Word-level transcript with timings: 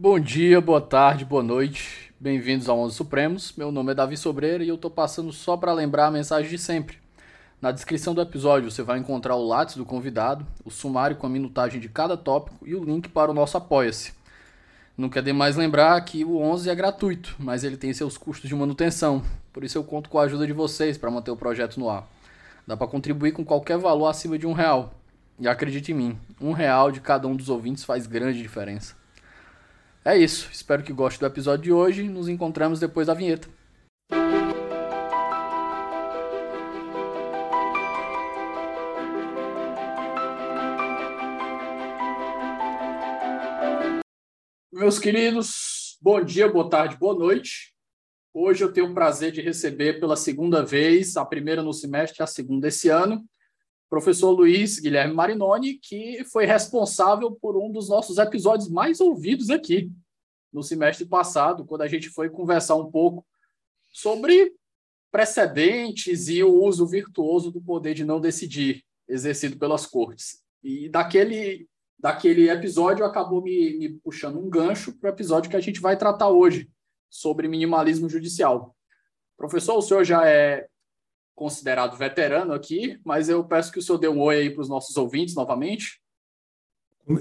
Bom 0.00 0.20
dia, 0.20 0.60
boa 0.60 0.80
tarde, 0.80 1.24
boa 1.24 1.42
noite. 1.42 2.14
Bem-vindos 2.20 2.68
ao 2.68 2.78
Onze 2.78 2.94
Supremos. 2.94 3.52
Meu 3.56 3.72
nome 3.72 3.90
é 3.90 3.94
Davi 3.96 4.16
Sobreira 4.16 4.62
e 4.62 4.68
eu 4.68 4.78
tô 4.78 4.88
passando 4.88 5.32
só 5.32 5.56
para 5.56 5.72
lembrar 5.72 6.06
a 6.06 6.10
mensagem 6.12 6.48
de 6.48 6.56
sempre. 6.56 6.98
Na 7.60 7.72
descrição 7.72 8.14
do 8.14 8.20
episódio 8.20 8.70
você 8.70 8.80
vai 8.80 9.00
encontrar 9.00 9.34
o 9.34 9.44
lápis 9.44 9.74
do 9.74 9.84
convidado, 9.84 10.46
o 10.64 10.70
sumário 10.70 11.16
com 11.16 11.26
a 11.26 11.28
minutagem 11.28 11.80
de 11.80 11.88
cada 11.88 12.16
tópico 12.16 12.64
e 12.64 12.76
o 12.76 12.84
link 12.84 13.08
para 13.08 13.32
o 13.32 13.34
nosso 13.34 13.56
Apoia-se. 13.56 14.12
Não 14.96 15.08
quer 15.08 15.20
demais 15.20 15.56
lembrar 15.56 16.00
que 16.02 16.24
o 16.24 16.38
11 16.38 16.70
é 16.70 16.74
gratuito, 16.76 17.34
mas 17.36 17.64
ele 17.64 17.76
tem 17.76 17.92
seus 17.92 18.16
custos 18.16 18.48
de 18.48 18.54
manutenção. 18.54 19.20
Por 19.52 19.64
isso 19.64 19.78
eu 19.78 19.82
conto 19.82 20.08
com 20.08 20.20
a 20.20 20.22
ajuda 20.22 20.46
de 20.46 20.52
vocês 20.52 20.96
para 20.96 21.10
manter 21.10 21.32
o 21.32 21.36
projeto 21.36 21.80
no 21.80 21.90
ar. 21.90 22.08
Dá 22.64 22.76
para 22.76 22.86
contribuir 22.86 23.32
com 23.32 23.44
qualquer 23.44 23.78
valor 23.78 24.06
acima 24.06 24.38
de 24.38 24.46
um 24.46 24.52
real. 24.52 24.94
E 25.40 25.48
acredite 25.48 25.90
em 25.90 25.96
mim, 25.96 26.18
um 26.40 26.52
real 26.52 26.92
de 26.92 27.00
cada 27.00 27.26
um 27.26 27.34
dos 27.34 27.48
ouvintes 27.48 27.82
faz 27.82 28.06
grande 28.06 28.40
diferença. 28.40 28.97
É 30.04 30.16
isso, 30.16 30.48
espero 30.52 30.82
que 30.82 30.92
goste 30.92 31.18
do 31.18 31.26
episódio 31.26 31.64
de 31.64 31.72
hoje. 31.72 32.08
Nos 32.08 32.28
encontramos 32.28 32.78
depois 32.78 33.08
da 33.08 33.14
vinheta. 33.14 33.48
Meus 44.72 45.00
queridos, 45.00 45.98
bom 46.00 46.22
dia, 46.24 46.48
boa 46.48 46.70
tarde, 46.70 46.96
boa 46.96 47.12
noite. 47.18 47.74
Hoje 48.32 48.62
eu 48.62 48.72
tenho 48.72 48.90
o 48.90 48.94
prazer 48.94 49.32
de 49.32 49.40
receber 49.40 49.98
pela 49.98 50.16
segunda 50.16 50.64
vez, 50.64 51.16
a 51.16 51.24
primeira 51.24 51.62
no 51.62 51.72
semestre, 51.72 52.22
a 52.22 52.26
segunda 52.26 52.68
esse 52.68 52.88
ano, 52.88 53.24
professor 53.88 54.30
Luiz 54.30 54.78
Guilherme 54.78 55.14
Marinoni, 55.14 55.74
que 55.74 56.24
foi 56.24 56.44
responsável 56.44 57.32
por 57.32 57.56
um 57.56 57.70
dos 57.70 57.88
nossos 57.88 58.18
episódios 58.18 58.68
mais 58.68 59.00
ouvidos 59.00 59.50
aqui 59.50 59.90
no 60.52 60.62
semestre 60.62 61.06
passado, 61.06 61.64
quando 61.64 61.82
a 61.82 61.88
gente 61.88 62.08
foi 62.08 62.28
conversar 62.28 62.76
um 62.76 62.90
pouco 62.90 63.26
sobre 63.90 64.54
precedentes 65.10 66.28
e 66.28 66.42
o 66.42 66.52
uso 66.62 66.86
virtuoso 66.86 67.50
do 67.50 67.60
poder 67.60 67.94
de 67.94 68.04
não 68.04 68.20
decidir 68.20 68.84
exercido 69.08 69.58
pelas 69.58 69.86
cortes. 69.86 70.42
E 70.62 70.88
daquele 70.88 71.66
daquele 71.98 72.48
episódio 72.48 73.04
acabou 73.04 73.42
me, 73.42 73.76
me 73.76 73.88
puxando 73.88 74.38
um 74.38 74.48
gancho 74.48 74.96
para 74.98 75.10
o 75.10 75.12
episódio 75.12 75.50
que 75.50 75.56
a 75.56 75.60
gente 75.60 75.80
vai 75.80 75.96
tratar 75.96 76.28
hoje, 76.28 76.70
sobre 77.10 77.48
minimalismo 77.48 78.08
judicial. 78.08 78.76
Professor, 79.36 79.76
o 79.76 79.82
senhor 79.82 80.04
já 80.04 80.28
é 80.28 80.68
considerado 81.38 81.96
veterano 81.96 82.52
aqui, 82.52 82.98
mas 83.04 83.28
eu 83.28 83.44
peço 83.44 83.70
que 83.70 83.78
o 83.78 83.82
senhor 83.82 83.96
dê 83.98 84.08
um 84.08 84.20
oi 84.20 84.38
aí 84.38 84.50
para 84.50 84.60
os 84.60 84.68
nossos 84.68 84.96
ouvintes 84.96 85.36
novamente. 85.36 86.02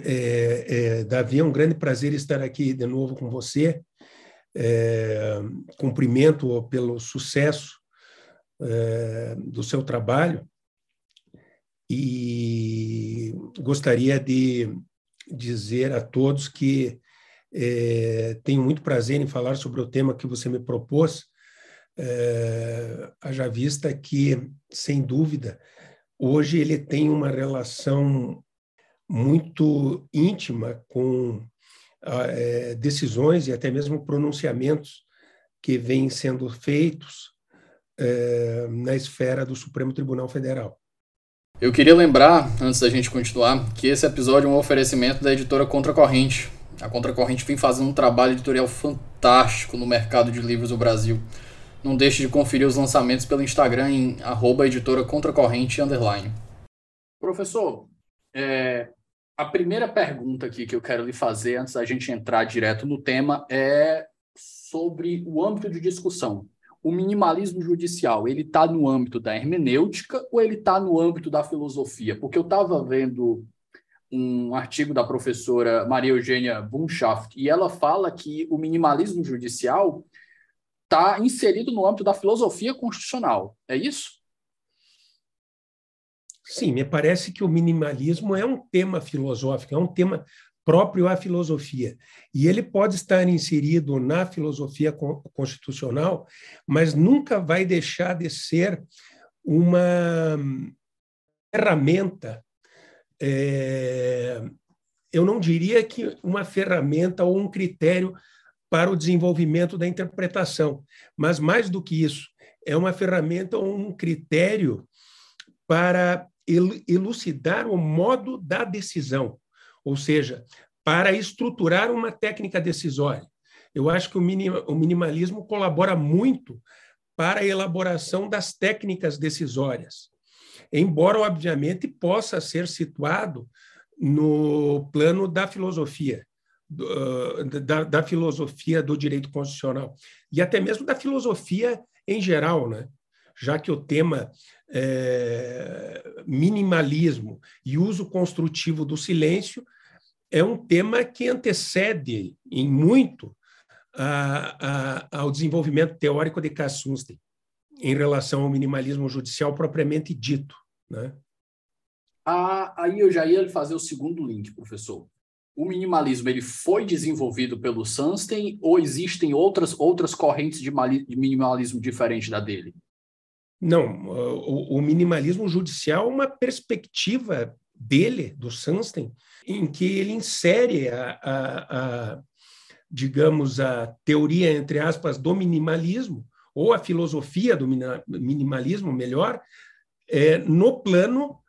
É, 0.03 0.65
é, 0.67 1.03
Davi, 1.03 1.37
é 1.37 1.43
um 1.43 1.51
grande 1.51 1.75
prazer 1.75 2.13
estar 2.13 2.41
aqui 2.41 2.73
de 2.73 2.87
novo 2.87 3.15
com 3.15 3.29
você. 3.29 3.79
É, 4.55 5.39
cumprimento 5.77 6.63
pelo 6.63 6.99
sucesso 6.99 7.79
é, 8.59 9.35
do 9.35 9.61
seu 9.61 9.83
trabalho 9.83 10.49
e 11.87 13.35
gostaria 13.59 14.19
de 14.19 14.75
dizer 15.31 15.93
a 15.93 16.01
todos 16.01 16.47
que 16.47 16.99
é, 17.53 18.39
tenho 18.43 18.63
muito 18.63 18.81
prazer 18.81 19.21
em 19.21 19.27
falar 19.27 19.55
sobre 19.57 19.79
o 19.79 19.87
tema 19.87 20.15
que 20.15 20.25
você 20.25 20.49
me 20.49 20.59
propôs, 20.59 21.27
é, 21.97 23.11
haja 23.21 23.49
vista 23.49 23.93
que, 23.93 24.49
sem 24.71 25.01
dúvida, 25.01 25.59
hoje 26.17 26.59
ele 26.59 26.77
tem 26.77 27.09
uma 27.09 27.29
relação 27.29 28.43
muito 29.09 30.07
íntima 30.13 30.83
com 30.87 31.41
é, 32.03 32.75
decisões 32.75 33.47
e 33.47 33.53
até 33.53 33.71
mesmo 33.71 34.05
pronunciamentos 34.05 35.05
que 35.61 35.77
vêm 35.77 36.09
sendo 36.09 36.49
feitos 36.49 37.31
é, 37.97 38.67
na 38.69 38.95
esfera 38.95 39.45
do 39.45 39.55
Supremo 39.55 39.93
Tribunal 39.93 40.29
Federal. 40.29 40.79
Eu 41.59 41.71
queria 41.71 41.95
lembrar, 41.95 42.47
antes 42.61 42.79
da 42.79 42.89
gente 42.89 43.09
continuar, 43.09 43.73
que 43.73 43.87
esse 43.87 44.05
episódio 44.05 44.47
é 44.47 44.51
um 44.51 44.57
oferecimento 44.57 45.23
da 45.23 45.33
editora 45.33 45.65
Contracorrente. 45.65 46.51
A 46.79 46.87
Contracorrente 46.87 47.43
vem 47.43 47.57
fazendo 47.57 47.89
um 47.89 47.93
trabalho 47.93 48.33
editorial 48.33 48.67
fantástico 48.67 49.75
no 49.75 49.87
mercado 49.87 50.31
de 50.31 50.39
livros 50.39 50.69
do 50.69 50.77
Brasil. 50.77 51.19
Não 51.83 51.95
deixe 51.95 52.21
de 52.21 52.29
conferir 52.29 52.67
os 52.67 52.75
lançamentos 52.75 53.25
pelo 53.25 53.41
Instagram 53.41 53.89
em 53.89 54.17
arroba 54.23 54.67
editora 54.67 55.03
Contracorrente 55.03 55.81
underline. 55.81 56.31
Professor, 57.19 57.87
é, 58.33 58.89
a 59.35 59.45
primeira 59.45 59.87
pergunta 59.87 60.45
aqui 60.45 60.65
que 60.65 60.75
eu 60.75 60.81
quero 60.81 61.05
lhe 61.05 61.13
fazer, 61.13 61.57
antes 61.57 61.73
da 61.73 61.85
gente 61.85 62.11
entrar 62.11 62.43
direto 62.43 62.85
no 62.85 63.01
tema, 63.01 63.45
é 63.49 64.05
sobre 64.35 65.23
o 65.25 65.43
âmbito 65.45 65.69
de 65.69 65.79
discussão 65.79 66.47
o 66.87 66.91
minimalismo 66.91 67.61
judicial 67.61 68.29
ele 68.29 68.43
está 68.43 68.65
no 68.65 68.87
âmbito 68.87 69.19
da 69.19 69.35
hermenêutica 69.35 70.25
ou 70.31 70.39
ele 70.39 70.55
está 70.55 70.79
no 70.79 70.99
âmbito 70.99 71.29
da 71.29 71.43
filosofia? 71.43 72.17
Porque 72.17 72.37
eu 72.37 72.43
estava 72.43 72.81
vendo 72.81 73.45
um 74.09 74.55
artigo 74.55 74.93
da 74.93 75.03
professora 75.03 75.85
Maria 75.85 76.11
Eugênia 76.11 76.61
Bunschaft 76.61 77.37
e 77.37 77.49
ela 77.49 77.69
fala 77.69 78.09
que 78.09 78.47
o 78.49 78.57
minimalismo 78.57 79.21
judicial 79.21 80.05
está 80.87 81.19
inserido 81.19 81.71
no 81.71 81.85
âmbito 81.85 82.03
da 82.03 82.13
filosofia 82.13 82.73
constitucional. 82.73 83.57
É 83.67 83.75
isso? 83.75 84.17
Sim, 86.43 86.71
me 86.71 86.85
parece 86.85 87.33
que 87.33 87.43
o 87.43 87.47
minimalismo 87.47 88.33
é 88.33 88.45
um 88.45 88.65
tema 88.69 89.01
filosófico, 89.01 89.75
é 89.75 89.77
um 89.77 89.87
tema 89.87 90.25
próprio 90.63 91.07
à 91.07 91.17
filosofia. 91.17 91.97
E 92.33 92.47
ele 92.47 92.63
pode 92.63 92.95
estar 92.95 93.27
inserido 93.27 93.99
na 93.99 94.25
filosofia 94.25 94.93
constitucional, 95.33 96.25
mas 96.65 96.93
nunca 96.93 97.39
vai 97.39 97.65
deixar 97.65 98.13
de 98.13 98.29
ser 98.29 98.81
uma 99.43 100.37
ferramenta. 101.53 102.43
É, 103.21 104.41
eu 105.11 105.25
não 105.25 105.39
diria 105.39 105.83
que 105.83 106.17
uma 106.23 106.45
ferramenta 106.45 107.25
ou 107.25 107.37
um 107.37 107.49
critério 107.49 108.13
para 108.69 108.91
o 108.91 108.95
desenvolvimento 108.95 109.77
da 109.77 109.87
interpretação, 109.87 110.83
mas 111.15 111.39
mais 111.39 111.69
do 111.69 111.81
que 111.81 112.03
isso, 112.03 112.27
é 112.65 112.75
uma 112.75 112.91
ferramenta 112.91 113.57
ou 113.57 113.75
um 113.75 113.95
critério 113.95 114.87
para 115.65 116.27
elucidar 116.87 117.67
o 117.67 117.77
modo 117.77 118.37
da 118.37 118.63
decisão. 118.63 119.39
Ou 119.83 119.95
seja, 119.95 120.43
para 120.83 121.11
estruturar 121.13 121.91
uma 121.91 122.11
técnica 122.11 122.59
decisória. 122.59 123.25
Eu 123.73 123.89
acho 123.89 124.09
que 124.09 124.17
o, 124.17 124.21
minimalismo 124.75 125.45
colabora 125.45 125.95
muito 125.95 126.61
para 127.15 127.41
a 127.41 127.45
elaboração 127.45 128.27
das 128.29 128.53
técnicas 128.53 129.17
decisórias, 129.17 130.09
embora, 130.71 131.19
obviamente, 131.19 131.87
possa 131.87 132.41
ser 132.41 132.67
situado 132.67 133.49
no 133.97 134.89
plano 134.91 135.27
da 135.27 135.47
filosofia, 135.47 136.26
da, 136.69 137.83
da, 137.83 138.03
filosofia 138.03 138.83
do 138.83 138.97
direito 138.97 139.31
constitucional, 139.31 139.95
e 140.31 140.41
até 140.41 140.59
mesmo 140.59 140.85
da 140.85 140.95
filosofia 140.95 141.79
em 142.07 142.21
geral, 142.21 142.69
né? 142.69 142.87
já 143.39 143.59
que 143.59 143.71
o 143.71 143.77
tema 143.77 144.31
é, 144.69 146.03
minimalismo 146.25 147.39
e 147.65 147.77
uso 147.77 148.09
construtivo 148.09 148.83
do 148.83 148.97
silêncio 148.97 149.65
é 150.31 150.43
um 150.43 150.57
tema 150.57 151.03
que 151.03 151.27
antecede 151.27 152.35
em 152.51 152.67
muito 152.69 153.35
a, 153.95 155.07
a, 155.11 155.19
ao 155.19 155.31
desenvolvimento 155.31 155.97
teórico 155.97 156.41
de 156.41 156.49
Kassunstein 156.49 157.19
em 157.79 157.95
relação 157.95 158.41
ao 158.41 158.49
minimalismo 158.49 159.07
judicial 159.07 159.53
propriamente 159.53 160.13
dito. 160.13 160.55
Né? 160.89 161.13
Ah, 162.25 162.73
aí 162.81 162.99
eu 162.99 163.11
já 163.11 163.25
ia 163.25 163.47
fazer 163.49 163.75
o 163.75 163.79
segundo 163.79 164.25
link, 164.25 164.53
professor. 164.53 165.07
O 165.57 165.65
minimalismo 165.65 166.29
ele 166.29 166.41
foi 166.41 166.85
desenvolvido 166.85 167.59
pelo 167.59 167.83
Sunstein 167.83 168.59
ou 168.61 168.77
existem 168.77 169.33
outras, 169.33 169.77
outras 169.79 170.13
correntes 170.13 170.61
de, 170.61 170.69
minimalismo 170.69 171.81
diferente 171.81 172.29
da 172.29 172.39
dele? 172.39 172.75
Não, 173.59 174.05
o, 174.07 174.77
o 174.77 174.81
minimalismo 174.83 175.47
judicial 175.49 176.05
é 176.05 176.13
uma 176.13 176.27
perspectiva 176.27 177.55
dele, 177.73 178.35
do 178.37 178.51
Sunstein, 178.51 179.11
em 179.47 179.65
que 179.65 179.85
ele 179.97 180.11
insere 180.11 180.89
a, 180.89 181.19
a, 181.23 181.77
a, 182.13 182.21
digamos, 182.89 183.59
a 183.59 183.87
teoria, 184.05 184.53
entre 184.53 184.77
aspas, 184.77 185.17
do 185.17 185.35
minimalismo, 185.35 186.23
ou 186.53 186.71
a 186.71 186.77
filosofia 186.77 187.55
do 187.55 187.67
minimalismo, 187.67 188.93
melhor, 188.93 189.41
é, 190.07 190.37
no 190.37 190.81
plano 190.81 191.39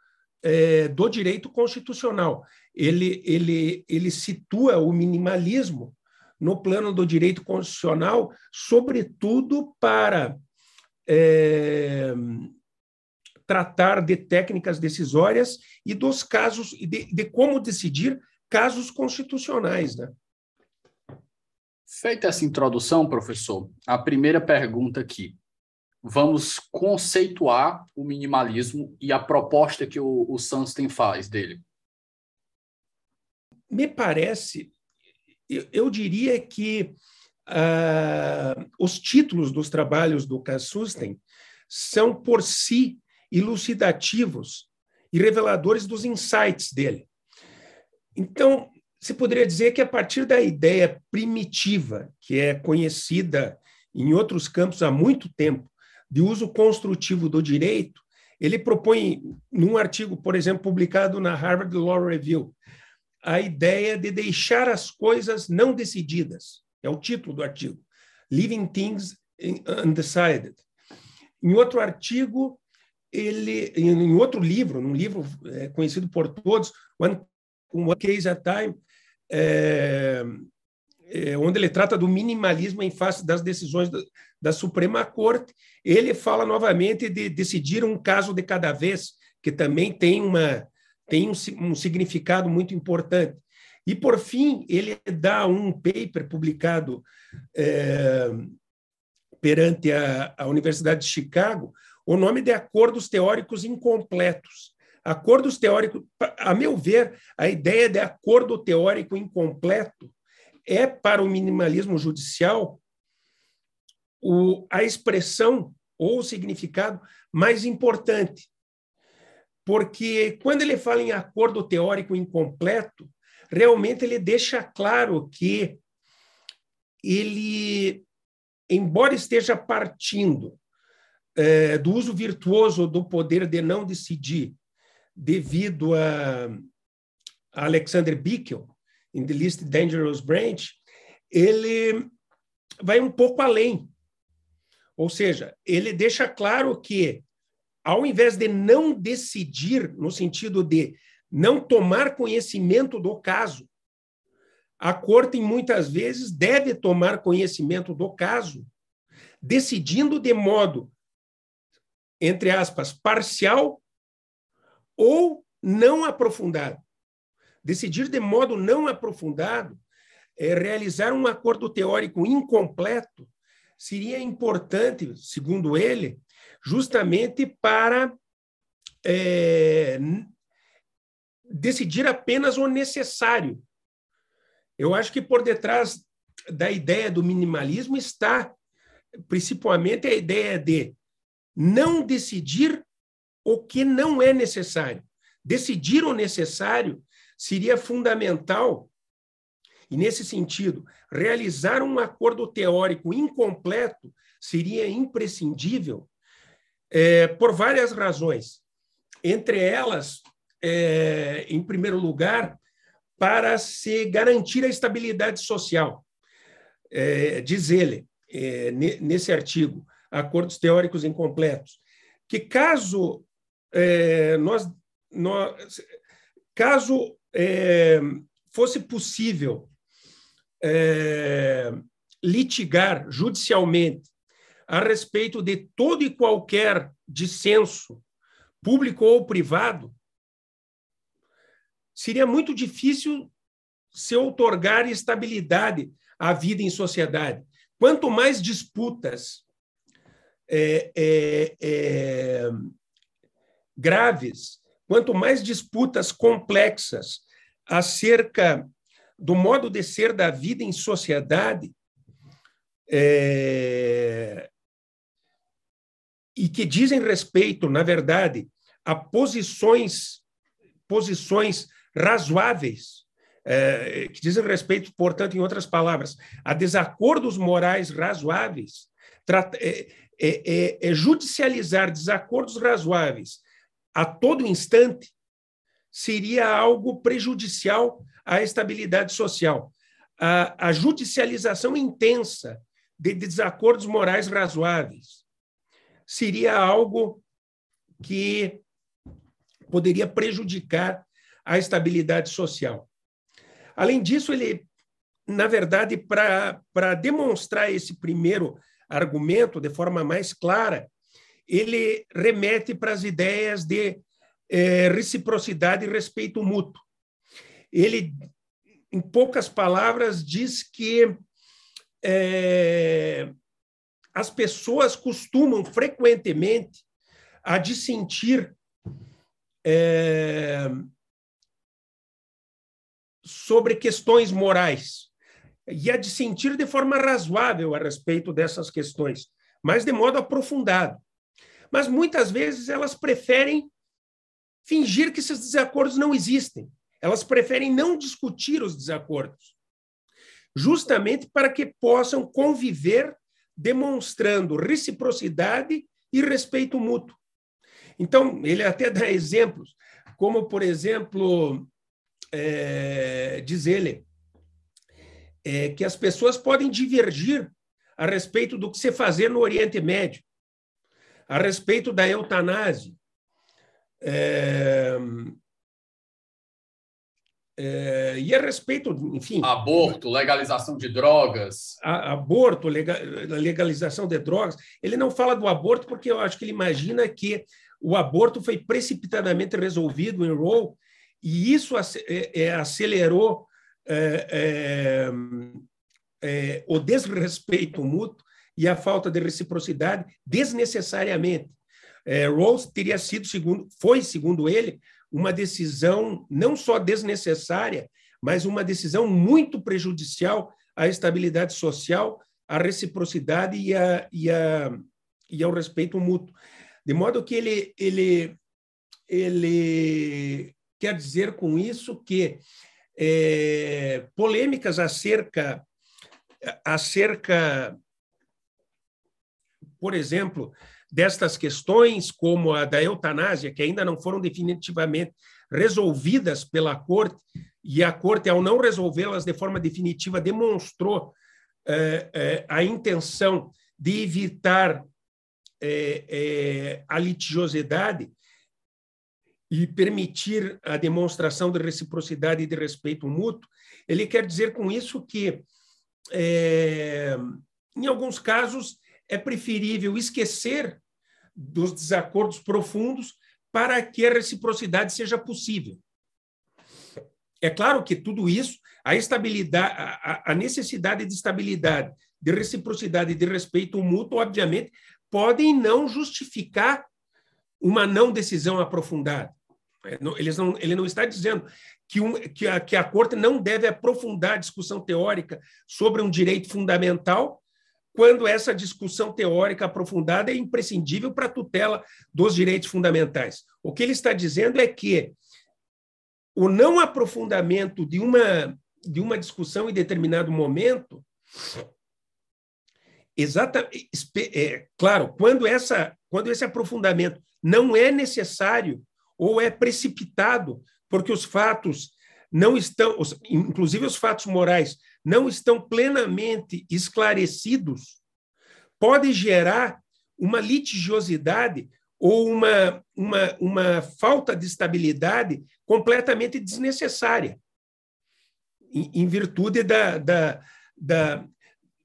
é, 0.43 0.88
do 0.88 1.08
direito 1.08 1.50
constitucional. 1.50 2.44
Ele, 2.78 3.20
ele, 3.26 3.84
ele 3.88 4.08
situa 4.08 4.78
o 4.78 4.92
minimalismo 4.92 5.92
no 6.38 6.62
plano 6.62 6.92
do 6.92 7.04
direito 7.04 7.42
constitucional, 7.42 8.32
sobretudo 8.52 9.75
para 9.80 10.38
é, 11.08 12.14
tratar 13.44 14.00
de 14.00 14.16
técnicas 14.16 14.78
decisórias 14.78 15.58
e 15.84 15.92
dos 15.92 16.22
casos, 16.22 16.70
de, 16.70 17.12
de 17.12 17.25
como 17.25 17.58
decidir 17.58 18.20
casos 18.48 18.92
constitucionais. 18.92 19.96
Né? 19.96 20.12
Feita 21.84 22.28
essa 22.28 22.44
introdução, 22.44 23.08
professor, 23.08 23.69
a 23.84 23.98
primeira 23.98 24.40
pergunta 24.40 25.00
aqui. 25.00 25.36
Vamos 26.00 26.60
conceituar 26.70 27.84
o 27.96 28.04
minimalismo 28.04 28.96
e 29.00 29.10
a 29.10 29.19
proposta 29.19 29.84
que 29.84 29.98
o, 29.98 30.26
o 30.28 30.38
Sunstein 30.38 30.88
faz 30.88 31.28
dele. 31.28 31.60
Me 33.70 33.87
parece, 33.87 34.73
eu, 35.49 35.67
eu 35.73 35.91
diria 35.91 36.41
que 36.41 36.94
uh, 37.49 38.70
os 38.79 38.99
títulos 38.99 39.53
dos 39.53 39.69
trabalhos 39.69 40.26
do 40.26 40.41
Kassusten 40.41 41.20
são 41.69 42.15
por 42.15 42.43
si 42.43 42.99
elucidativos 43.31 44.69
e 45.12 45.19
reveladores 45.19 45.87
dos 45.87 46.05
insights 46.05 46.73
dele. 46.73 47.06
Então, 48.17 48.70
se 49.00 49.15
poderia 49.15 49.47
dizer 49.47 49.73
que 49.73 49.81
a 49.81 49.87
partir 49.87 50.25
da 50.25 50.41
ideia 50.41 51.00
primitiva, 51.11 52.12
que 52.20 52.38
é 52.38 52.55
conhecida 52.55 53.59
em 53.94 54.12
outros 54.12 54.49
campos 54.49 54.82
há 54.82 54.91
muito 54.91 55.32
tempo, 55.35 55.70
de 56.11 56.20
uso 56.20 56.49
construtivo 56.49 57.29
do 57.29 57.43
direito, 57.43 58.00
ele 58.41 58.59
propõe, 58.59 59.23
num 59.53 59.76
artigo, 59.76 60.17
por 60.17 60.35
exemplo, 60.35 60.62
publicado 60.62 61.20
na 61.20 61.35
Harvard 61.35 61.76
Law 61.76 62.05
Review, 62.05 62.55
a 63.23 63.41
ideia 63.41 63.99
de 63.99 64.11
deixar 64.11 64.69
as 64.69 64.91
coisas 64.91 65.49
não 65.49 65.73
decididas. 65.73 66.62
É 66.82 66.88
o 66.88 67.00
título 67.00 67.37
do 67.37 67.43
artigo. 67.43 67.81
Leaving 68.31 68.67
Things 68.67 69.17
Undecided. 69.85 70.55
Em 71.43 71.55
outro 71.55 71.81
artigo, 71.81 72.59
ele, 73.12 73.73
em 73.76 74.15
outro 74.15 74.41
livro, 74.41 74.81
num 74.81 74.94
livro 74.94 75.25
é, 75.47 75.69
conhecido 75.69 76.09
por 76.09 76.29
todos, 76.29 76.73
One, 76.99 77.20
One 77.73 77.97
Case 77.97 78.29
at 78.29 78.47
a 78.47 78.61
Time, 78.61 78.75
é, 79.31 80.25
é, 81.06 81.38
onde 81.38 81.59
ele 81.59 81.69
trata 81.69 81.97
do 81.97 82.09
minimalismo 82.09 82.82
em 82.82 82.91
face 82.91 83.25
das 83.25 83.41
decisões 83.41 83.88
da, 83.88 83.99
da, 84.41 84.53
Suprema 84.53 85.05
Corte, 85.05 85.55
ele 85.85 86.12
fala 86.12 86.44
novamente 86.44 87.09
de 87.09 87.29
decidir 87.29 87.85
um 87.85 87.97
caso 87.97 88.32
de 88.32 88.43
cada 88.43 88.73
vez, 88.73 89.12
que 89.43 89.53
também 89.53 89.93
tem, 89.93 90.20
uma, 90.20 90.67
tem 91.08 91.28
um, 91.28 91.32
um 91.60 91.75
significado 91.75 92.49
muito 92.49 92.75
importante. 92.75 93.37
E, 93.87 93.94
por 93.94 94.19
fim, 94.19 94.66
ele 94.69 95.00
dá 95.10 95.46
um 95.46 95.72
paper 95.72 96.28
publicado 96.28 97.02
é, 97.56 98.28
perante 99.40 99.90
a, 99.90 100.34
a 100.37 100.46
Universidade 100.46 101.00
de 101.00 101.10
Chicago, 101.10 101.72
o 102.06 102.16
nome 102.16 102.43
de 102.43 102.52
Acordos 102.52 103.08
Teóricos 103.08 103.64
Incompletos. 103.64 104.76
Acordos 105.05 105.56
teóricos, 105.56 106.02
a 106.38 106.55
meu 106.55 106.76
ver, 106.76 107.19
a 107.37 107.49
ideia 107.49 107.88
de 107.88 107.99
acordo 107.99 108.58
teórico 108.58 109.16
incompleto 109.16 110.12
é, 110.66 110.87
para 110.87 111.22
o 111.22 111.28
minimalismo 111.28 111.96
judicial, 111.96 112.78
o, 114.20 114.66
a 114.70 114.82
expressão 114.82 115.75
ou 115.96 116.19
o 116.19 116.22
significado 116.22 117.00
mais 117.32 117.64
importante. 117.64 118.50
Porque 119.69 120.38
quando 120.43 120.62
ele 120.62 120.79
fala 120.79 121.03
em 121.03 121.12
acordo 121.12 121.62
teórico 121.62 122.17
incompleto, 122.17 123.06
realmente 123.50 124.03
ele 124.03 124.19
deixa 124.19 124.62
claro 124.62 125.29
que 125.29 125.79
ele, 127.05 128.03
embora 128.70 129.12
esteja 129.12 129.55
partindo 129.55 130.59
é, 131.37 131.76
do 131.76 131.93
uso 131.93 132.15
virtuoso 132.15 132.87
do 132.87 133.05
poder 133.05 133.47
de 133.47 133.61
não 133.61 133.85
decidir, 133.85 134.55
devido 135.15 135.94
a, 135.94 136.47
a 137.53 137.67
Alexander 137.67 138.19
Bickel, 138.19 138.67
em 139.12 139.26
The 139.26 139.35
Least 139.35 139.65
Dangerous 139.65 140.20
Branch, 140.23 140.67
ele 141.31 142.09
vai 142.82 143.00
um 143.00 143.11
pouco 143.11 143.43
além. 143.43 143.87
Ou 144.97 145.11
seja, 145.11 145.55
ele 145.67 145.93
deixa 145.93 146.26
claro 146.26 146.81
que, 146.81 147.23
ao 147.88 148.05
invés 148.05 148.37
de 148.37 148.49
não 148.49 148.93
decidir, 148.93 149.94
no 149.96 150.11
sentido 150.11 150.62
de 150.62 150.94
não 151.32 151.58
tomar 151.58 152.17
conhecimento 152.17 153.00
do 153.00 153.19
caso. 153.19 153.67
A 154.79 154.93
corte, 154.93 155.40
muitas 155.40 155.90
vezes, 155.90 156.31
deve 156.31 156.75
tomar 156.75 157.23
conhecimento 157.23 157.94
do 157.94 158.14
caso, 158.14 158.62
decidindo 159.40 160.20
de 160.20 160.35
modo, 160.35 160.93
entre 162.20 162.50
aspas, 162.50 162.93
parcial 162.93 163.81
ou 164.94 165.43
não 165.62 166.05
aprofundado. 166.05 166.76
Decidir 167.64 168.11
de 168.11 168.20
modo 168.20 168.55
não 168.55 168.87
aprofundado 168.87 169.81
é 170.38 170.52
realizar 170.52 171.14
um 171.14 171.26
acordo 171.26 171.70
teórico 171.70 172.26
incompleto 172.26 173.26
seria 173.79 174.19
importante, 174.19 175.17
segundo 175.17 175.75
ele, 175.75 176.20
justamente 176.69 177.47
para 177.47 178.15
é, 179.03 179.99
decidir 181.43 182.06
apenas 182.06 182.59
o 182.59 182.67
necessário. 182.67 183.62
Eu 184.76 184.94
acho 184.94 185.11
que 185.11 185.23
por 185.23 185.43
detrás 185.43 186.05
da 186.50 186.70
ideia 186.70 187.11
do 187.11 187.25
minimalismo 187.25 187.97
está 187.97 188.55
principalmente 189.26 190.06
a 190.06 190.15
ideia 190.15 190.59
de 190.59 190.94
não 191.56 192.03
decidir 192.03 192.85
o 193.43 193.65
que 193.65 193.82
não 193.82 194.20
é 194.20 194.35
necessário. 194.35 195.03
Decidir 195.43 196.05
o 196.05 196.12
necessário 196.12 197.03
seria 197.38 197.79
fundamental, 197.79 198.91
e 199.91 199.97
nesse 199.97 200.23
sentido, 200.23 200.85
realizar 201.11 201.82
um 201.82 201.99
acordo 201.99 202.47
teórico 202.47 203.15
incompleto 203.15 204.15
seria 204.38 204.87
imprescindível 204.87 206.06
é, 206.90 207.26
por 207.26 207.52
várias 207.52 207.93
razões. 207.93 208.61
Entre 209.23 209.58
elas, 209.58 210.23
é, 210.62 211.46
em 211.49 211.62
primeiro 211.62 211.99
lugar, 211.99 212.58
para 213.19 213.58
se 213.58 214.05
garantir 214.06 214.64
a 214.64 214.69
estabilidade 214.69 215.40
social. 215.40 216.05
É, 216.90 217.40
diz 217.40 217.70
ele, 217.70 218.06
é, 218.31 218.70
nesse 218.70 219.32
artigo, 219.32 219.85
Acordos 220.11 220.58
Teóricos 220.58 221.05
Incompletos, 221.05 221.81
que 222.29 222.40
caso 222.40 223.25
é, 223.73 224.37
nós, 224.38 224.69
nós, 225.11 225.82
caso 226.55 227.17
é, 227.34 228.00
fosse 228.52 228.81
possível 228.81 229.69
litigar 232.20 233.06
judicialmente 233.08 234.10
a 234.69 234.81
respeito 234.81 235.41
de 235.41 235.56
todo 235.75 236.05
e 236.05 236.10
qualquer 236.10 236.93
dissenso, 237.08 238.03
público 238.63 239.03
ou 239.03 239.25
privado, 239.25 239.94
seria 241.94 242.27
muito 242.27 242.55
difícil 242.55 243.32
se 243.91 244.15
outorgar 244.15 244.87
estabilidade 244.87 245.91
à 246.19 246.34
vida 246.34 246.63
em 246.63 246.69
sociedade. 246.69 247.43
Quanto 247.79 248.10
mais 248.10 248.43
disputas 248.43 249.43
é, 250.46 250.93
é, 250.94 251.56
é, 251.60 252.51
graves, 253.75 254.60
quanto 254.87 255.15
mais 255.15 255.43
disputas 255.43 256.13
complexas 256.13 257.20
acerca 257.67 258.69
do 259.19 259.34
modo 259.34 259.70
de 259.70 259.82
ser 259.82 260.13
da 260.13 260.31
vida 260.31 260.63
em 260.63 260.72
sociedade, 260.72 261.72
é, 262.91 264.51
e 266.38 266.48
que 266.48 266.64
dizem 266.64 267.00
respeito, 267.00 267.68
na 267.68 267.82
verdade, 267.82 268.48
a 268.84 268.94
posições 268.94 270.22
posições 270.86 271.68
razoáveis, 271.94 273.04
é, 273.44 274.08
que 274.08 274.22
dizem 274.22 274.42
respeito, 274.42 274.90
portanto, 274.96 275.36
em 275.36 275.40
outras 275.40 275.66
palavras, 275.66 276.16
a 276.42 276.54
desacordos 276.54 277.36
morais 277.36 277.90
razoáveis, 277.90 278.88
é, 279.28 279.58
é, 279.58 279.90
é, 280.20 280.88
é 280.88 280.94
judicializar 280.94 281.92
desacordos 281.92 282.56
razoáveis 282.56 283.40
a 283.94 284.06
todo 284.06 284.46
instante 284.46 285.12
seria 285.90 286.48
algo 286.48 287.00
prejudicial 287.00 288.02
à 288.24 288.40
estabilidade 288.40 289.12
social. 289.12 289.72
A, 290.18 290.68
a 290.68 290.72
judicialização 290.72 291.76
intensa 291.76 292.60
de 292.98 293.12
desacordos 293.12 293.86
morais 293.86 294.28
razoáveis 294.28 295.28
seria 296.08 296.56
algo 296.56 297.22
que 298.03 298.62
poderia 299.70 300.06
prejudicar 300.06 301.06
a 301.44 301.58
estabilidade 301.58 302.31
social. 302.31 302.88
Além 303.77 304.03
disso, 304.03 304.32
ele, 304.32 304.67
na 305.27 305.46
verdade, 305.46 305.98
para 305.98 306.94
demonstrar 306.94 307.70
esse 307.70 308.00
primeiro 308.00 308.58
argumento 308.88 309.60
de 309.60 309.69
forma 309.69 310.03
mais 310.03 310.32
clara, 310.32 310.91
ele 311.46 312.06
remete 312.15 312.74
para 312.74 312.93
as 312.93 313.05
ideias 313.05 313.67
de 313.67 314.00
é, 314.48 314.88
reciprocidade 314.88 315.84
e 315.84 315.91
respeito 315.91 316.43
mútuo. 316.43 316.82
Ele, 317.70 318.15
em 318.91 319.00
poucas 319.00 319.46
palavras, 319.46 320.24
diz 320.24 320.62
que 320.62 321.15
é, 322.03 323.31
as 324.15 324.31
pessoas 324.31 324.96
costumam 324.96 325.65
frequentemente 325.65 326.84
a 327.43 327.58
dissentir 327.58 328.55
é, 329.65 330.69
sobre 333.24 333.77
questões 333.77 334.32
morais 334.32 335.08
e 335.67 335.91
a 335.91 335.96
dissentir 335.96 336.56
de 336.56 336.67
forma 336.67 336.96
razoável 336.96 337.74
a 337.74 337.79
respeito 337.79 338.32
dessas 338.32 338.70
questões, 338.70 339.29
mas 339.62 339.84
de 339.84 339.93
modo 339.93 340.19
aprofundado. 340.19 340.98
Mas 341.70 341.86
muitas 341.86 342.31
vezes 342.31 342.69
elas 342.69 342.94
preferem 342.94 343.70
fingir 344.67 345.12
que 345.12 345.20
esses 345.20 345.38
desacordos 345.41 345.96
não 345.96 346.15
existem. 346.15 346.70
Elas 347.00 347.22
preferem 347.22 347.72
não 347.72 347.96
discutir 347.96 348.62
os 348.62 348.77
desacordos, 348.77 349.55
justamente 350.56 351.29
para 351.32 351.50
que 351.53 351.74
possam 351.81 352.27
conviver 352.27 353.17
demonstrando 353.58 354.55
reciprocidade 354.55 355.84
e 356.12 356.20
respeito 356.22 356.79
mútuo. 356.79 357.17
Então, 357.98 358.41
ele 358.44 358.62
até 358.62 358.88
dá 358.88 359.10
exemplos, 359.10 359.74
como, 360.17 360.48
por 360.48 360.62
exemplo, 360.62 361.69
é, 362.32 363.41
diz 363.41 363.67
ele, 363.67 364.06
é, 365.44 365.70
que 365.70 365.84
as 365.84 365.96
pessoas 365.96 366.36
podem 366.36 366.70
divergir 366.70 367.50
a 367.96 368.06
respeito 368.06 368.56
do 368.56 368.70
que 368.70 368.79
se 368.79 368.93
fazer 368.93 369.29
no 369.29 369.41
Oriente 369.41 369.81
Médio, 369.81 370.22
a 371.27 371.38
respeito 371.38 371.93
da 371.93 372.08
eutanásia, 372.08 372.94
é, 374.00 374.96
é, 377.60 378.15
e 378.20 378.32
a 378.32 378.41
respeito, 378.41 378.91
enfim. 379.12 379.41
Aborto, 379.43 380.08
legalização 380.08 380.77
de 380.77 380.88
drogas. 380.88 381.77
A, 381.82 382.12
aborto, 382.12 382.69
legalização 382.69 384.06
de 384.06 384.17
drogas. 384.17 384.56
Ele 384.81 384.96
não 384.96 385.10
fala 385.10 385.34
do 385.34 385.48
aborto 385.48 385.84
porque 385.88 386.08
eu 386.08 386.20
acho 386.20 386.38
que 386.38 386.44
ele 386.44 386.53
imagina 386.53 387.08
que 387.08 387.44
o 387.81 387.96
aborto 387.96 388.41
foi 388.41 388.58
precipitadamente 388.58 389.56
resolvido 389.56 390.24
em 390.24 390.32
Roe 390.32 390.69
e 391.20 391.53
isso 391.53 391.77
é, 391.77 391.82
é, 392.32 392.55
acelerou 392.55 393.44
é, 393.88 395.10
é, 396.22 396.65
o 396.69 396.79
desrespeito 396.79 397.82
mútuo 397.82 398.24
e 398.56 398.69
a 398.69 398.77
falta 398.77 399.10
de 399.10 399.19
reciprocidade 399.19 400.05
desnecessariamente. 400.24 401.50
É, 402.06 402.27
teria 402.72 402.98
sido, 402.98 403.27
segundo, 403.27 403.67
foi, 403.81 404.00
segundo 404.03 404.48
ele, 404.48 404.81
uma 405.10 405.32
decisão 405.32 406.27
não 406.31 406.55
só 406.56 406.79
desnecessária, 406.79 407.91
mas 408.20 408.44
uma 408.44 408.65
decisão 408.65 409.06
muito 409.06 409.60
prejudicial 409.60 410.53
à 410.77 410.86
estabilidade 410.86 411.55
social, 411.55 412.20
à 412.46 412.58
reciprocidade 412.58 413.56
e, 413.56 413.74
a, 413.74 414.08
e, 414.12 414.31
a, 414.31 414.79
e 415.31 415.43
ao 415.43 415.53
respeito 415.53 416.00
mútuo. 416.00 416.34
De 416.84 416.94
modo 416.94 417.24
que 417.24 417.34
ele, 417.34 417.74
ele, 417.79 418.36
ele 419.08 420.55
quer 420.79 420.94
dizer 420.94 421.36
com 421.36 421.58
isso 421.58 422.03
que 422.03 422.38
é, 422.96 424.08
polêmicas 424.17 424.79
acerca, 424.79 425.65
acerca, 426.65 427.79
por 429.79 429.94
exemplo, 429.94 430.53
destas 430.90 431.36
questões, 431.36 432.10
como 432.10 432.52
a 432.52 432.64
da 432.64 432.82
eutanásia, 432.82 433.52
que 433.52 433.62
ainda 433.62 433.84
não 433.84 434.00
foram 434.00 434.20
definitivamente 434.20 435.12
resolvidas 435.50 436.44
pela 436.44 436.74
Corte, 436.76 437.16
e 437.62 437.84
a 437.84 437.92
Corte, 437.92 438.28
ao 438.28 438.42
não 438.42 438.58
resolvê-las 438.58 439.24
de 439.24 439.34
forma 439.34 439.60
definitiva, 439.60 440.20
demonstrou 440.20 441.12
é, 441.66 442.10
é, 442.14 442.46
a 442.48 442.62
intenção 442.62 443.50
de 443.78 444.02
evitar 444.02 444.82
é 445.60 446.84
a 446.88 447.00
litigiosidade 447.00 448.08
e 449.50 449.66
permitir 449.66 450.58
a 450.62 450.76
demonstração 450.76 451.50
de 451.50 451.58
reciprocidade 451.58 452.42
e 452.42 452.46
de 452.46 452.54
respeito 452.54 453.08
mútuo, 453.08 453.50
ele 453.88 454.06
quer 454.06 454.24
dizer 454.24 454.52
com 454.52 454.70
isso 454.70 455.04
que, 455.04 455.42
em 457.74 457.86
alguns 457.86 458.20
casos, 458.20 458.78
é 459.08 459.17
preferível 459.17 459.96
esquecer 459.96 460.81
dos 461.34 461.72
desacordos 461.72 462.38
profundos 462.38 463.15
para 463.50 463.81
que 463.82 464.06
a 464.06 464.12
reciprocidade 464.12 464.93
seja 464.93 465.17
possível. 465.17 465.79
É 467.41 467.48
claro 467.48 467.84
que 467.84 467.94
tudo 467.94 468.29
isso, 468.29 468.58
a 468.84 468.96
estabilidade, 468.96 469.74
a, 469.77 470.32
a 470.32 470.34
necessidade 470.34 471.06
de 471.06 471.15
estabilidade, 471.15 471.94
de 472.20 472.32
reciprocidade 472.32 473.12
e 473.12 473.15
de 473.15 473.24
respeito 473.24 473.82
mútuo, 473.82 474.19
obviamente, 474.19 474.72
podem 475.10 475.56
não 475.56 475.88
justificar 475.88 476.84
uma 477.60 477.86
não 477.86 478.10
decisão 478.10 478.58
aprofundada. 478.58 479.32
É, 479.86 479.98
eles 480.19 480.36
não, 480.36 480.58
ele 480.58 480.74
não 480.74 480.84
está 480.84 481.05
dizendo 481.05 481.46
que, 481.88 482.00
um, 482.00 482.15
que, 482.15 482.46
a, 482.46 482.60
que 482.60 482.77
a 482.77 482.84
corte 482.84 483.15
não 483.15 483.41
deve 483.41 483.67
aprofundar 483.67 484.32
a 484.32 484.38
discussão 484.38 484.81
teórica 484.81 485.41
sobre 485.67 486.03
um 486.03 486.10
direito 486.10 486.48
fundamental 486.48 487.43
quando 487.98 488.28
essa 488.28 488.55
discussão 488.55 489.12
teórica 489.12 489.64
aprofundada 489.64 490.31
é 490.31 490.36
imprescindível 490.36 491.12
para 491.12 491.26
a 491.26 491.28
tutela 491.28 491.84
dos 492.14 492.32
direitos 492.32 492.69
fundamentais. 492.69 493.43
O 493.60 493.72
que 493.72 493.82
ele 493.82 493.90
está 493.90 494.12
dizendo 494.12 494.60
é 494.60 494.69
que 494.69 495.12
o 496.32 496.48
não 496.48 496.78
aprofundamento 496.78 497.84
de 497.84 497.98
uma, 497.98 498.56
de 498.84 499.00
uma 499.00 499.19
discussão 499.19 499.69
em 499.69 499.72
determinado 499.72 500.31
momento, 500.31 501.05
exatamente, 503.17 503.90
é, 504.32 504.69
claro, 504.78 505.12
quando, 505.19 505.44
essa, 505.44 505.98
quando 506.08 506.31
esse 506.31 506.44
aprofundamento 506.44 507.20
não 507.43 507.74
é 507.74 507.90
necessário 507.90 508.81
ou 509.19 509.40
é 509.40 509.50
precipitado, 509.50 510.62
porque 510.88 511.10
os 511.10 511.24
fatos 511.24 511.90
não 512.31 512.57
estão, 512.57 512.96
inclusive 513.28 513.87
os 513.87 513.96
fatos 513.96 514.26
morais, 514.26 514.78
não 515.09 515.27
estão 515.27 515.59
plenamente 515.59 516.66
esclarecidos, 516.70 518.03
pode 518.79 519.11
gerar 519.11 519.81
uma 520.18 520.38
litigiosidade 520.38 521.70
ou 521.98 522.29
uma, 522.29 522.85
uma, 522.94 523.37
uma 523.40 523.83
falta 523.83 524.37
de 524.37 524.44
estabilidade 524.46 525.42
completamente 525.64 526.38
desnecessária, 526.38 527.40
em, 528.70 528.90
em 528.92 529.07
virtude 529.07 529.62
da, 529.62 529.96
da, 529.96 530.44
da. 530.77 531.24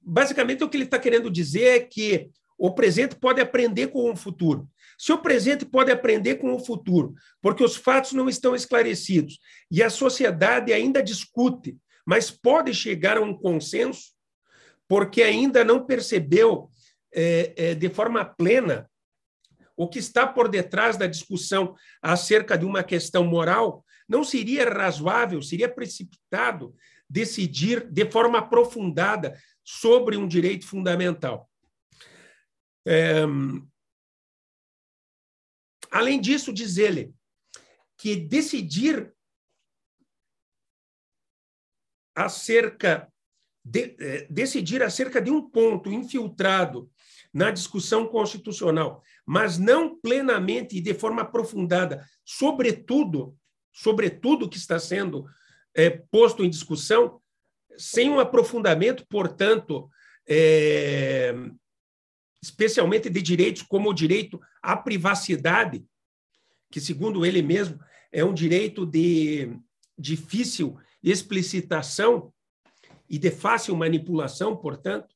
Basicamente, 0.02 0.62
o 0.62 0.68
que 0.68 0.76
ele 0.76 0.84
está 0.84 0.98
querendo 0.98 1.30
dizer 1.30 1.64
é 1.64 1.80
que 1.80 2.30
o 2.58 2.72
presente 2.74 3.16
pode 3.16 3.40
aprender 3.40 3.86
com 3.88 4.12
o 4.12 4.16
futuro. 4.16 4.68
Se 4.98 5.12
o 5.12 5.18
presente 5.18 5.64
pode 5.64 5.90
aprender 5.90 6.36
com 6.36 6.54
o 6.54 6.58
futuro, 6.58 7.14
porque 7.40 7.64
os 7.64 7.74
fatos 7.74 8.12
não 8.12 8.28
estão 8.28 8.54
esclarecidos 8.54 9.38
e 9.70 9.82
a 9.82 9.88
sociedade 9.88 10.72
ainda 10.72 11.02
discute, 11.02 11.76
mas 12.04 12.30
pode 12.30 12.74
chegar 12.74 13.16
a 13.16 13.20
um 13.20 13.36
consenso, 13.36 14.12
porque 14.88 15.22
ainda 15.22 15.64
não 15.64 15.84
percebeu 15.84 16.70
é, 17.12 17.54
é, 17.56 17.74
de 17.74 17.88
forma 17.88 18.24
plena 18.24 18.90
o 19.76 19.88
que 19.88 19.98
está 19.98 20.26
por 20.26 20.48
detrás 20.48 20.96
da 20.96 21.06
discussão 21.06 21.74
acerca 22.00 22.56
de 22.56 22.64
uma 22.64 22.84
questão 22.84 23.24
moral, 23.24 23.84
não 24.08 24.22
seria 24.22 24.68
razoável, 24.68 25.42
seria 25.42 25.68
precipitado 25.68 26.74
decidir 27.08 27.90
de 27.90 28.10
forma 28.10 28.38
aprofundada 28.38 29.38
sobre 29.64 30.16
um 30.16 30.28
direito 30.28 30.66
fundamental. 30.66 31.50
É, 32.86 33.22
além 35.90 36.20
disso, 36.20 36.52
diz 36.52 36.76
ele 36.76 37.12
que 37.96 38.16
decidir 38.16 39.12
acerca 42.14 43.08
de, 43.64 43.96
é, 43.98 44.26
decidir 44.28 44.82
acerca 44.82 45.20
de 45.20 45.30
um 45.30 45.42
ponto 45.42 45.90
infiltrado 45.90 46.90
na 47.32 47.50
discussão 47.50 48.06
constitucional, 48.06 49.02
mas 49.26 49.58
não 49.58 49.98
plenamente 49.98 50.76
e 50.76 50.80
de 50.80 50.94
forma 50.94 51.22
aprofundada, 51.22 52.06
sobretudo, 52.24 53.36
sobretudo 53.72 54.48
que 54.48 54.56
está 54.56 54.78
sendo 54.78 55.26
é, 55.74 55.90
posto 55.90 56.44
em 56.44 56.50
discussão, 56.50 57.20
sem 57.76 58.08
um 58.08 58.20
aprofundamento, 58.20 59.04
portanto, 59.08 59.90
é, 60.28 61.34
especialmente 62.40 63.10
de 63.10 63.20
direitos 63.20 63.62
como 63.62 63.90
o 63.90 63.94
direito 63.94 64.40
à 64.62 64.76
privacidade, 64.76 65.84
que, 66.70 66.80
segundo 66.80 67.26
ele 67.26 67.42
mesmo, 67.42 67.80
é 68.12 68.24
um 68.24 68.32
direito 68.32 68.86
de 68.86 69.56
difícil 69.98 70.76
explicitação 71.10 72.32
e 73.08 73.18
de 73.18 73.30
fácil 73.30 73.76
manipulação, 73.76 74.56
portanto, 74.56 75.14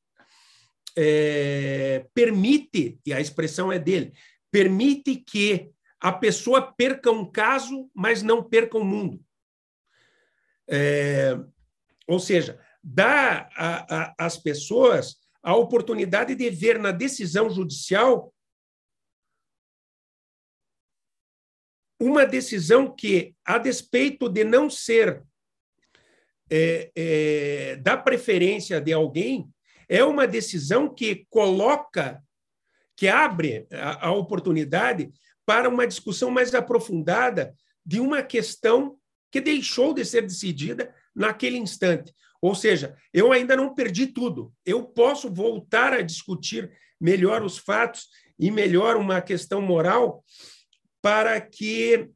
é, 0.95 2.05
permite, 2.13 2.99
e 3.05 3.13
a 3.13 3.19
expressão 3.19 3.71
é 3.71 3.79
dele, 3.79 4.13
permite 4.51 5.15
que 5.15 5.71
a 5.99 6.11
pessoa 6.11 6.61
perca 6.61 7.11
um 7.11 7.29
caso, 7.29 7.89
mas 7.93 8.21
não 8.21 8.43
perca 8.43 8.77
o 8.77 8.83
mundo. 8.83 9.23
É, 10.67 11.37
ou 12.07 12.19
seja, 12.19 12.59
dá 12.83 13.49
às 14.17 14.37
pessoas 14.37 15.17
a 15.41 15.55
oportunidade 15.55 16.35
de 16.35 16.49
ver 16.49 16.79
na 16.79 16.91
decisão 16.91 17.49
judicial 17.49 18.33
uma 21.99 22.25
decisão 22.25 22.93
que, 22.95 23.35
a 23.43 23.57
despeito 23.57 24.29
de 24.29 24.43
não 24.45 24.69
ser 24.69 25.25
é, 26.49 26.91
é, 26.95 27.75
da 27.77 27.97
preferência 27.97 28.81
de 28.81 28.91
alguém, 28.91 29.47
é 29.87 30.03
uma 30.03 30.27
decisão 30.27 30.93
que 30.93 31.25
coloca, 31.29 32.21
que 32.95 33.07
abre 33.07 33.67
a, 33.71 34.07
a 34.07 34.11
oportunidade 34.11 35.11
para 35.45 35.69
uma 35.69 35.87
discussão 35.87 36.29
mais 36.29 36.53
aprofundada 36.53 37.55
de 37.85 37.99
uma 37.99 38.21
questão 38.21 38.97
que 39.31 39.41
deixou 39.41 39.93
de 39.93 40.05
ser 40.05 40.21
decidida 40.21 40.93
naquele 41.15 41.57
instante. 41.57 42.13
Ou 42.41 42.55
seja, 42.55 42.95
eu 43.13 43.31
ainda 43.31 43.55
não 43.55 43.73
perdi 43.73 44.07
tudo. 44.07 44.53
Eu 44.65 44.83
posso 44.83 45.31
voltar 45.31 45.93
a 45.93 46.01
discutir 46.01 46.71
melhor 46.99 47.43
os 47.43 47.57
fatos 47.57 48.07
e 48.37 48.49
melhor 48.49 48.95
uma 48.95 49.21
questão 49.21 49.61
moral 49.61 50.23
para 51.01 51.39
que, 51.39 52.09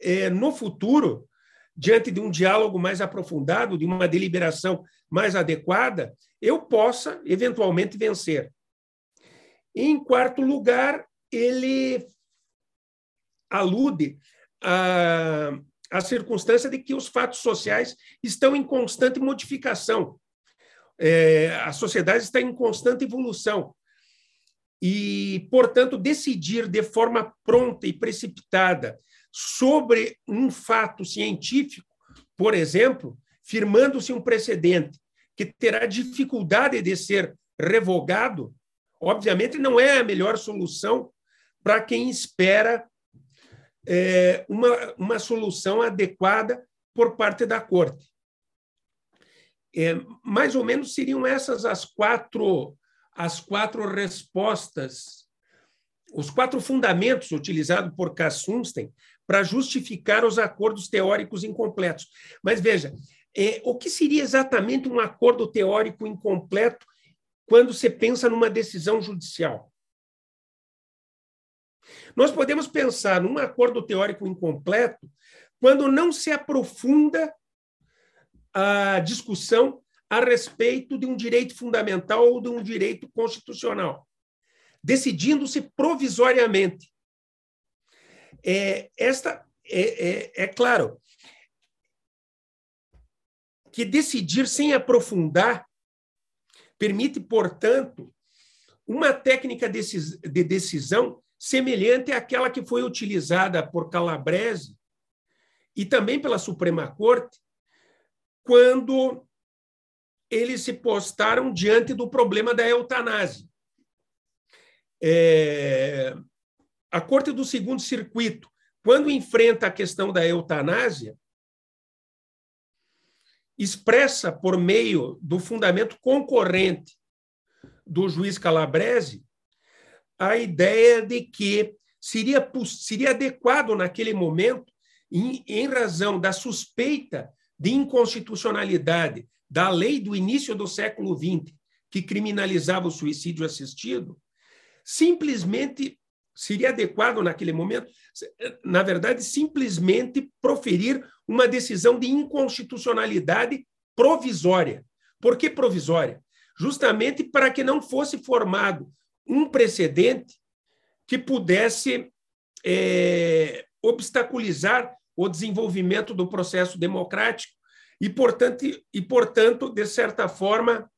é, 0.00 0.30
no 0.30 0.52
futuro, 0.52 1.28
diante 1.76 2.10
de 2.10 2.20
um 2.20 2.30
diálogo 2.30 2.78
mais 2.78 3.00
aprofundado, 3.00 3.76
de 3.76 3.84
uma 3.84 4.06
deliberação 4.06 4.84
mais 5.10 5.34
adequada, 5.34 6.16
eu 6.40 6.62
possa, 6.62 7.20
eventualmente, 7.24 7.98
vencer. 7.98 8.52
Em 9.74 10.02
quarto 10.02 10.40
lugar, 10.40 11.04
ele 11.32 12.06
alude 13.50 14.18
a, 14.62 15.50
a 15.90 16.00
circunstância 16.00 16.70
de 16.70 16.78
que 16.78 16.94
os 16.94 17.08
fatos 17.08 17.40
sociais 17.40 17.96
estão 18.22 18.54
em 18.54 18.62
constante 18.62 19.18
modificação. 19.18 20.18
É, 20.98 21.56
a 21.64 21.72
sociedade 21.72 22.22
está 22.22 22.40
em 22.40 22.54
constante 22.54 23.04
evolução. 23.04 23.74
E, 24.80 25.48
portanto, 25.50 25.96
decidir 25.96 26.68
de 26.68 26.82
forma 26.82 27.34
pronta 27.42 27.86
e 27.86 27.92
precipitada 27.92 28.98
sobre 29.36 30.16
um 30.28 30.48
fato 30.48 31.04
científico, 31.04 31.92
por 32.36 32.54
exemplo, 32.54 33.18
firmando-se 33.42 34.12
um 34.12 34.20
precedente 34.20 35.00
que 35.36 35.44
terá 35.44 35.86
dificuldade 35.86 36.80
de 36.80 36.96
ser 36.96 37.36
revogado, 37.60 38.54
obviamente 39.00 39.58
não 39.58 39.80
é 39.80 39.98
a 39.98 40.04
melhor 40.04 40.38
solução 40.38 41.10
para 41.64 41.82
quem 41.82 42.08
espera 42.08 42.88
é, 43.84 44.46
uma, 44.48 44.94
uma 44.96 45.18
solução 45.18 45.82
adequada 45.82 46.64
por 46.94 47.16
parte 47.16 47.44
da 47.44 47.60
corte. 47.60 48.06
É, 49.74 49.94
mais 50.22 50.54
ou 50.54 50.64
menos 50.64 50.94
seriam 50.94 51.26
essas 51.26 51.64
as 51.64 51.84
quatro 51.84 52.78
as 53.16 53.40
quatro 53.40 53.88
respostas, 53.88 55.24
os 56.12 56.30
quatro 56.30 56.60
fundamentos 56.60 57.32
utilizados 57.32 57.94
por 57.96 58.14
Kassunstein 58.14 58.92
para 59.26 59.42
justificar 59.42 60.24
os 60.24 60.38
acordos 60.38 60.88
teóricos 60.88 61.44
incompletos. 61.44 62.08
Mas 62.42 62.60
veja, 62.60 62.94
é, 63.36 63.60
o 63.64 63.76
que 63.76 63.90
seria 63.90 64.22
exatamente 64.22 64.88
um 64.88 65.00
acordo 65.00 65.46
teórico 65.46 66.06
incompleto 66.06 66.86
quando 67.46 67.72
você 67.72 67.90
pensa 67.90 68.28
numa 68.28 68.48
decisão 68.48 69.00
judicial? 69.00 69.72
Nós 72.16 72.30
podemos 72.30 72.66
pensar 72.66 73.20
num 73.20 73.38
acordo 73.38 73.84
teórico 73.84 74.26
incompleto 74.26 75.10
quando 75.60 75.90
não 75.90 76.12
se 76.12 76.30
aprofunda 76.30 77.34
a 78.52 79.00
discussão 79.00 79.82
a 80.08 80.20
respeito 80.20 80.96
de 80.96 81.06
um 81.06 81.16
direito 81.16 81.56
fundamental 81.56 82.32
ou 82.32 82.40
de 82.40 82.48
um 82.48 82.62
direito 82.62 83.08
constitucional, 83.08 84.06
decidindo-se 84.82 85.62
provisoriamente. 85.74 86.93
É, 88.44 88.90
esta 88.96 89.46
é, 89.64 90.08
é, 90.08 90.44
é 90.44 90.46
claro 90.46 91.00
que 93.72 93.84
decidir 93.84 94.46
sem 94.46 94.72
aprofundar 94.72 95.66
permite, 96.78 97.18
portanto, 97.18 98.12
uma 98.86 99.12
técnica 99.12 99.68
de 99.68 100.44
decisão 100.44 101.22
semelhante 101.38 102.12
àquela 102.12 102.50
que 102.50 102.64
foi 102.64 102.82
utilizada 102.82 103.66
por 103.66 103.88
Calabrese 103.88 104.76
e 105.74 105.84
também 105.84 106.20
pela 106.20 106.38
Suprema 106.38 106.94
Corte, 106.94 107.40
quando 108.44 109.26
eles 110.30 110.62
se 110.62 110.72
postaram 110.72 111.52
diante 111.52 111.94
do 111.94 112.08
problema 112.08 112.54
da 112.54 112.68
eutanásia. 112.68 113.48
É, 115.02 116.14
a 116.94 117.00
Corte 117.00 117.32
do 117.32 117.44
Segundo 117.44 117.82
Circuito, 117.82 118.48
quando 118.80 119.10
enfrenta 119.10 119.66
a 119.66 119.72
questão 119.72 120.12
da 120.12 120.24
eutanásia, 120.24 121.18
expressa 123.58 124.30
por 124.30 124.56
meio 124.56 125.18
do 125.20 125.40
fundamento 125.40 125.98
concorrente 126.00 126.96
do 127.84 128.08
juiz 128.08 128.38
Calabrese 128.38 129.24
a 130.16 130.36
ideia 130.36 131.04
de 131.04 131.22
que 131.22 131.74
seria, 132.00 132.48
seria 132.64 133.10
adequado 133.10 133.74
naquele 133.74 134.14
momento, 134.14 134.72
em, 135.10 135.42
em 135.48 135.66
razão 135.66 136.20
da 136.20 136.32
suspeita 136.32 137.28
de 137.58 137.72
inconstitucionalidade 137.72 139.28
da 139.50 139.68
lei 139.68 139.98
do 139.98 140.14
início 140.14 140.54
do 140.54 140.68
século 140.68 141.16
XX, 141.16 141.52
que 141.90 142.00
criminalizava 142.00 142.86
o 142.86 142.92
suicídio 142.92 143.44
assistido, 143.44 144.16
simplesmente 144.84 145.98
seria 146.34 146.70
adequado 146.70 147.22
naquele 147.22 147.52
momento, 147.52 147.90
na 148.64 148.82
verdade, 148.82 149.22
simplesmente 149.22 150.30
proferir 150.40 151.06
uma 151.26 151.46
decisão 151.46 151.98
de 151.98 152.08
inconstitucionalidade 152.08 153.66
provisória. 153.94 154.84
Por 155.20 155.36
que 155.36 155.48
provisória? 155.48 156.22
Justamente 156.58 157.24
para 157.24 157.50
que 157.50 157.64
não 157.64 157.80
fosse 157.80 158.18
formado 158.18 158.90
um 159.26 159.48
precedente 159.48 160.36
que 161.06 161.18
pudesse 161.18 162.12
é, 162.64 163.66
obstaculizar 163.82 164.94
o 165.16 165.28
desenvolvimento 165.28 166.14
do 166.14 166.26
processo 166.26 166.78
democrático 166.78 167.52
e, 168.00 168.08
portanto, 168.08 168.64
e, 168.92 169.02
portanto 169.02 169.70
de 169.70 169.86
certa 169.86 170.28
forma, 170.28 170.90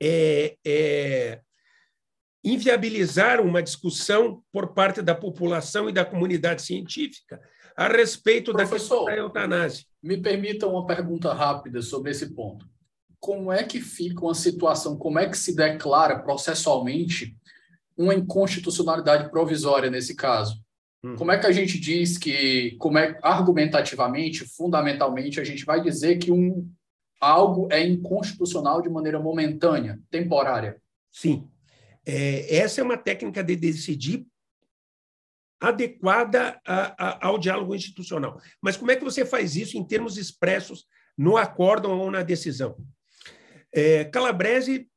é, 0.00 0.56
é, 0.64 1.40
inviabilizar 2.42 3.40
uma 3.40 3.62
discussão 3.62 4.42
por 4.52 4.68
parte 4.74 5.02
da 5.02 5.14
população 5.14 5.88
e 5.88 5.92
da 5.92 6.04
comunidade 6.04 6.62
científica 6.62 7.40
a 7.76 7.88
respeito 7.88 8.52
Professor, 8.52 9.06
da 9.06 9.16
eutanásia. 9.16 9.84
Me 10.02 10.16
permita 10.16 10.66
uma 10.66 10.84
pergunta 10.84 11.32
rápida 11.32 11.80
sobre 11.80 12.10
esse 12.10 12.34
ponto. 12.34 12.66
Como 13.20 13.52
é 13.52 13.62
que 13.62 13.80
fica 13.80 14.24
uma 14.24 14.34
situação, 14.34 14.96
como 14.96 15.18
é 15.18 15.28
que 15.28 15.36
se 15.36 15.54
declara 15.54 16.18
processualmente 16.18 17.36
uma 17.96 18.14
inconstitucionalidade 18.14 19.30
provisória 19.30 19.90
nesse 19.90 20.14
caso? 20.14 20.60
Hum. 21.04 21.14
Como 21.16 21.30
é 21.30 21.38
que 21.38 21.46
a 21.46 21.52
gente 21.52 21.78
diz 21.78 22.18
que, 22.18 22.76
como 22.78 22.98
é 22.98 23.16
argumentativamente, 23.22 24.44
fundamentalmente, 24.44 25.40
a 25.40 25.44
gente 25.44 25.64
vai 25.64 25.80
dizer 25.80 26.18
que 26.18 26.32
um 26.32 26.68
algo 27.20 27.68
é 27.70 27.84
inconstitucional 27.84 28.82
de 28.82 28.88
maneira 28.88 29.20
momentânea, 29.20 30.00
temporária? 30.10 30.80
Sim. 31.12 31.48
É, 32.04 32.56
essa 32.56 32.80
é 32.80 32.84
uma 32.84 32.96
técnica 32.96 33.42
de 33.42 33.56
decidir 33.56 34.26
adequada 35.60 36.60
a, 36.64 37.04
a, 37.06 37.26
ao 37.26 37.38
diálogo 37.38 37.74
institucional. 37.74 38.40
Mas 38.60 38.76
como 38.76 38.90
é 38.90 38.96
que 38.96 39.04
você 39.04 39.24
faz 39.24 39.56
isso 39.56 39.76
em 39.76 39.84
termos 39.84 40.16
expressos 40.16 40.86
no 41.16 41.36
acórdão 41.36 41.98
ou 41.98 42.10
na 42.10 42.22
decisão? 42.22 42.76
É, 43.72 44.04
Calabrese 44.04 44.88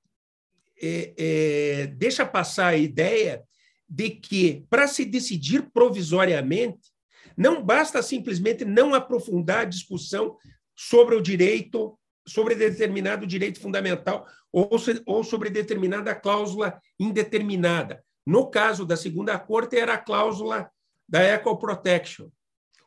é, 0.81 1.13
é 1.17 1.87
deixa 1.87 2.25
passar 2.25 2.67
a 2.67 2.77
ideia 2.77 3.43
de 3.89 4.09
que, 4.09 4.65
para 4.69 4.87
se 4.87 5.03
decidir 5.03 5.69
provisoriamente, 5.73 6.91
não 7.35 7.61
basta 7.63 8.01
simplesmente 8.01 8.63
não 8.63 8.93
aprofundar 8.93 9.61
a 9.61 9.65
discussão 9.65 10.37
sobre 10.75 11.15
o 11.15 11.21
direito, 11.21 11.97
sobre 12.27 12.55
determinado 12.55 13.25
direito 13.25 13.60
fundamental 13.60 14.27
ou, 14.51 14.69
ou 15.05 15.23
sobre 15.23 15.49
determinada 15.49 16.13
cláusula 16.13 16.79
indeterminada. 16.99 18.03
No 18.25 18.49
caso 18.49 18.86
da 18.86 18.95
segunda 18.95 19.38
corte, 19.39 19.77
era 19.77 19.95
a 19.95 19.97
cláusula 19.97 20.69
da 21.07 21.23
equal 21.23 21.57
protection. 21.57 22.29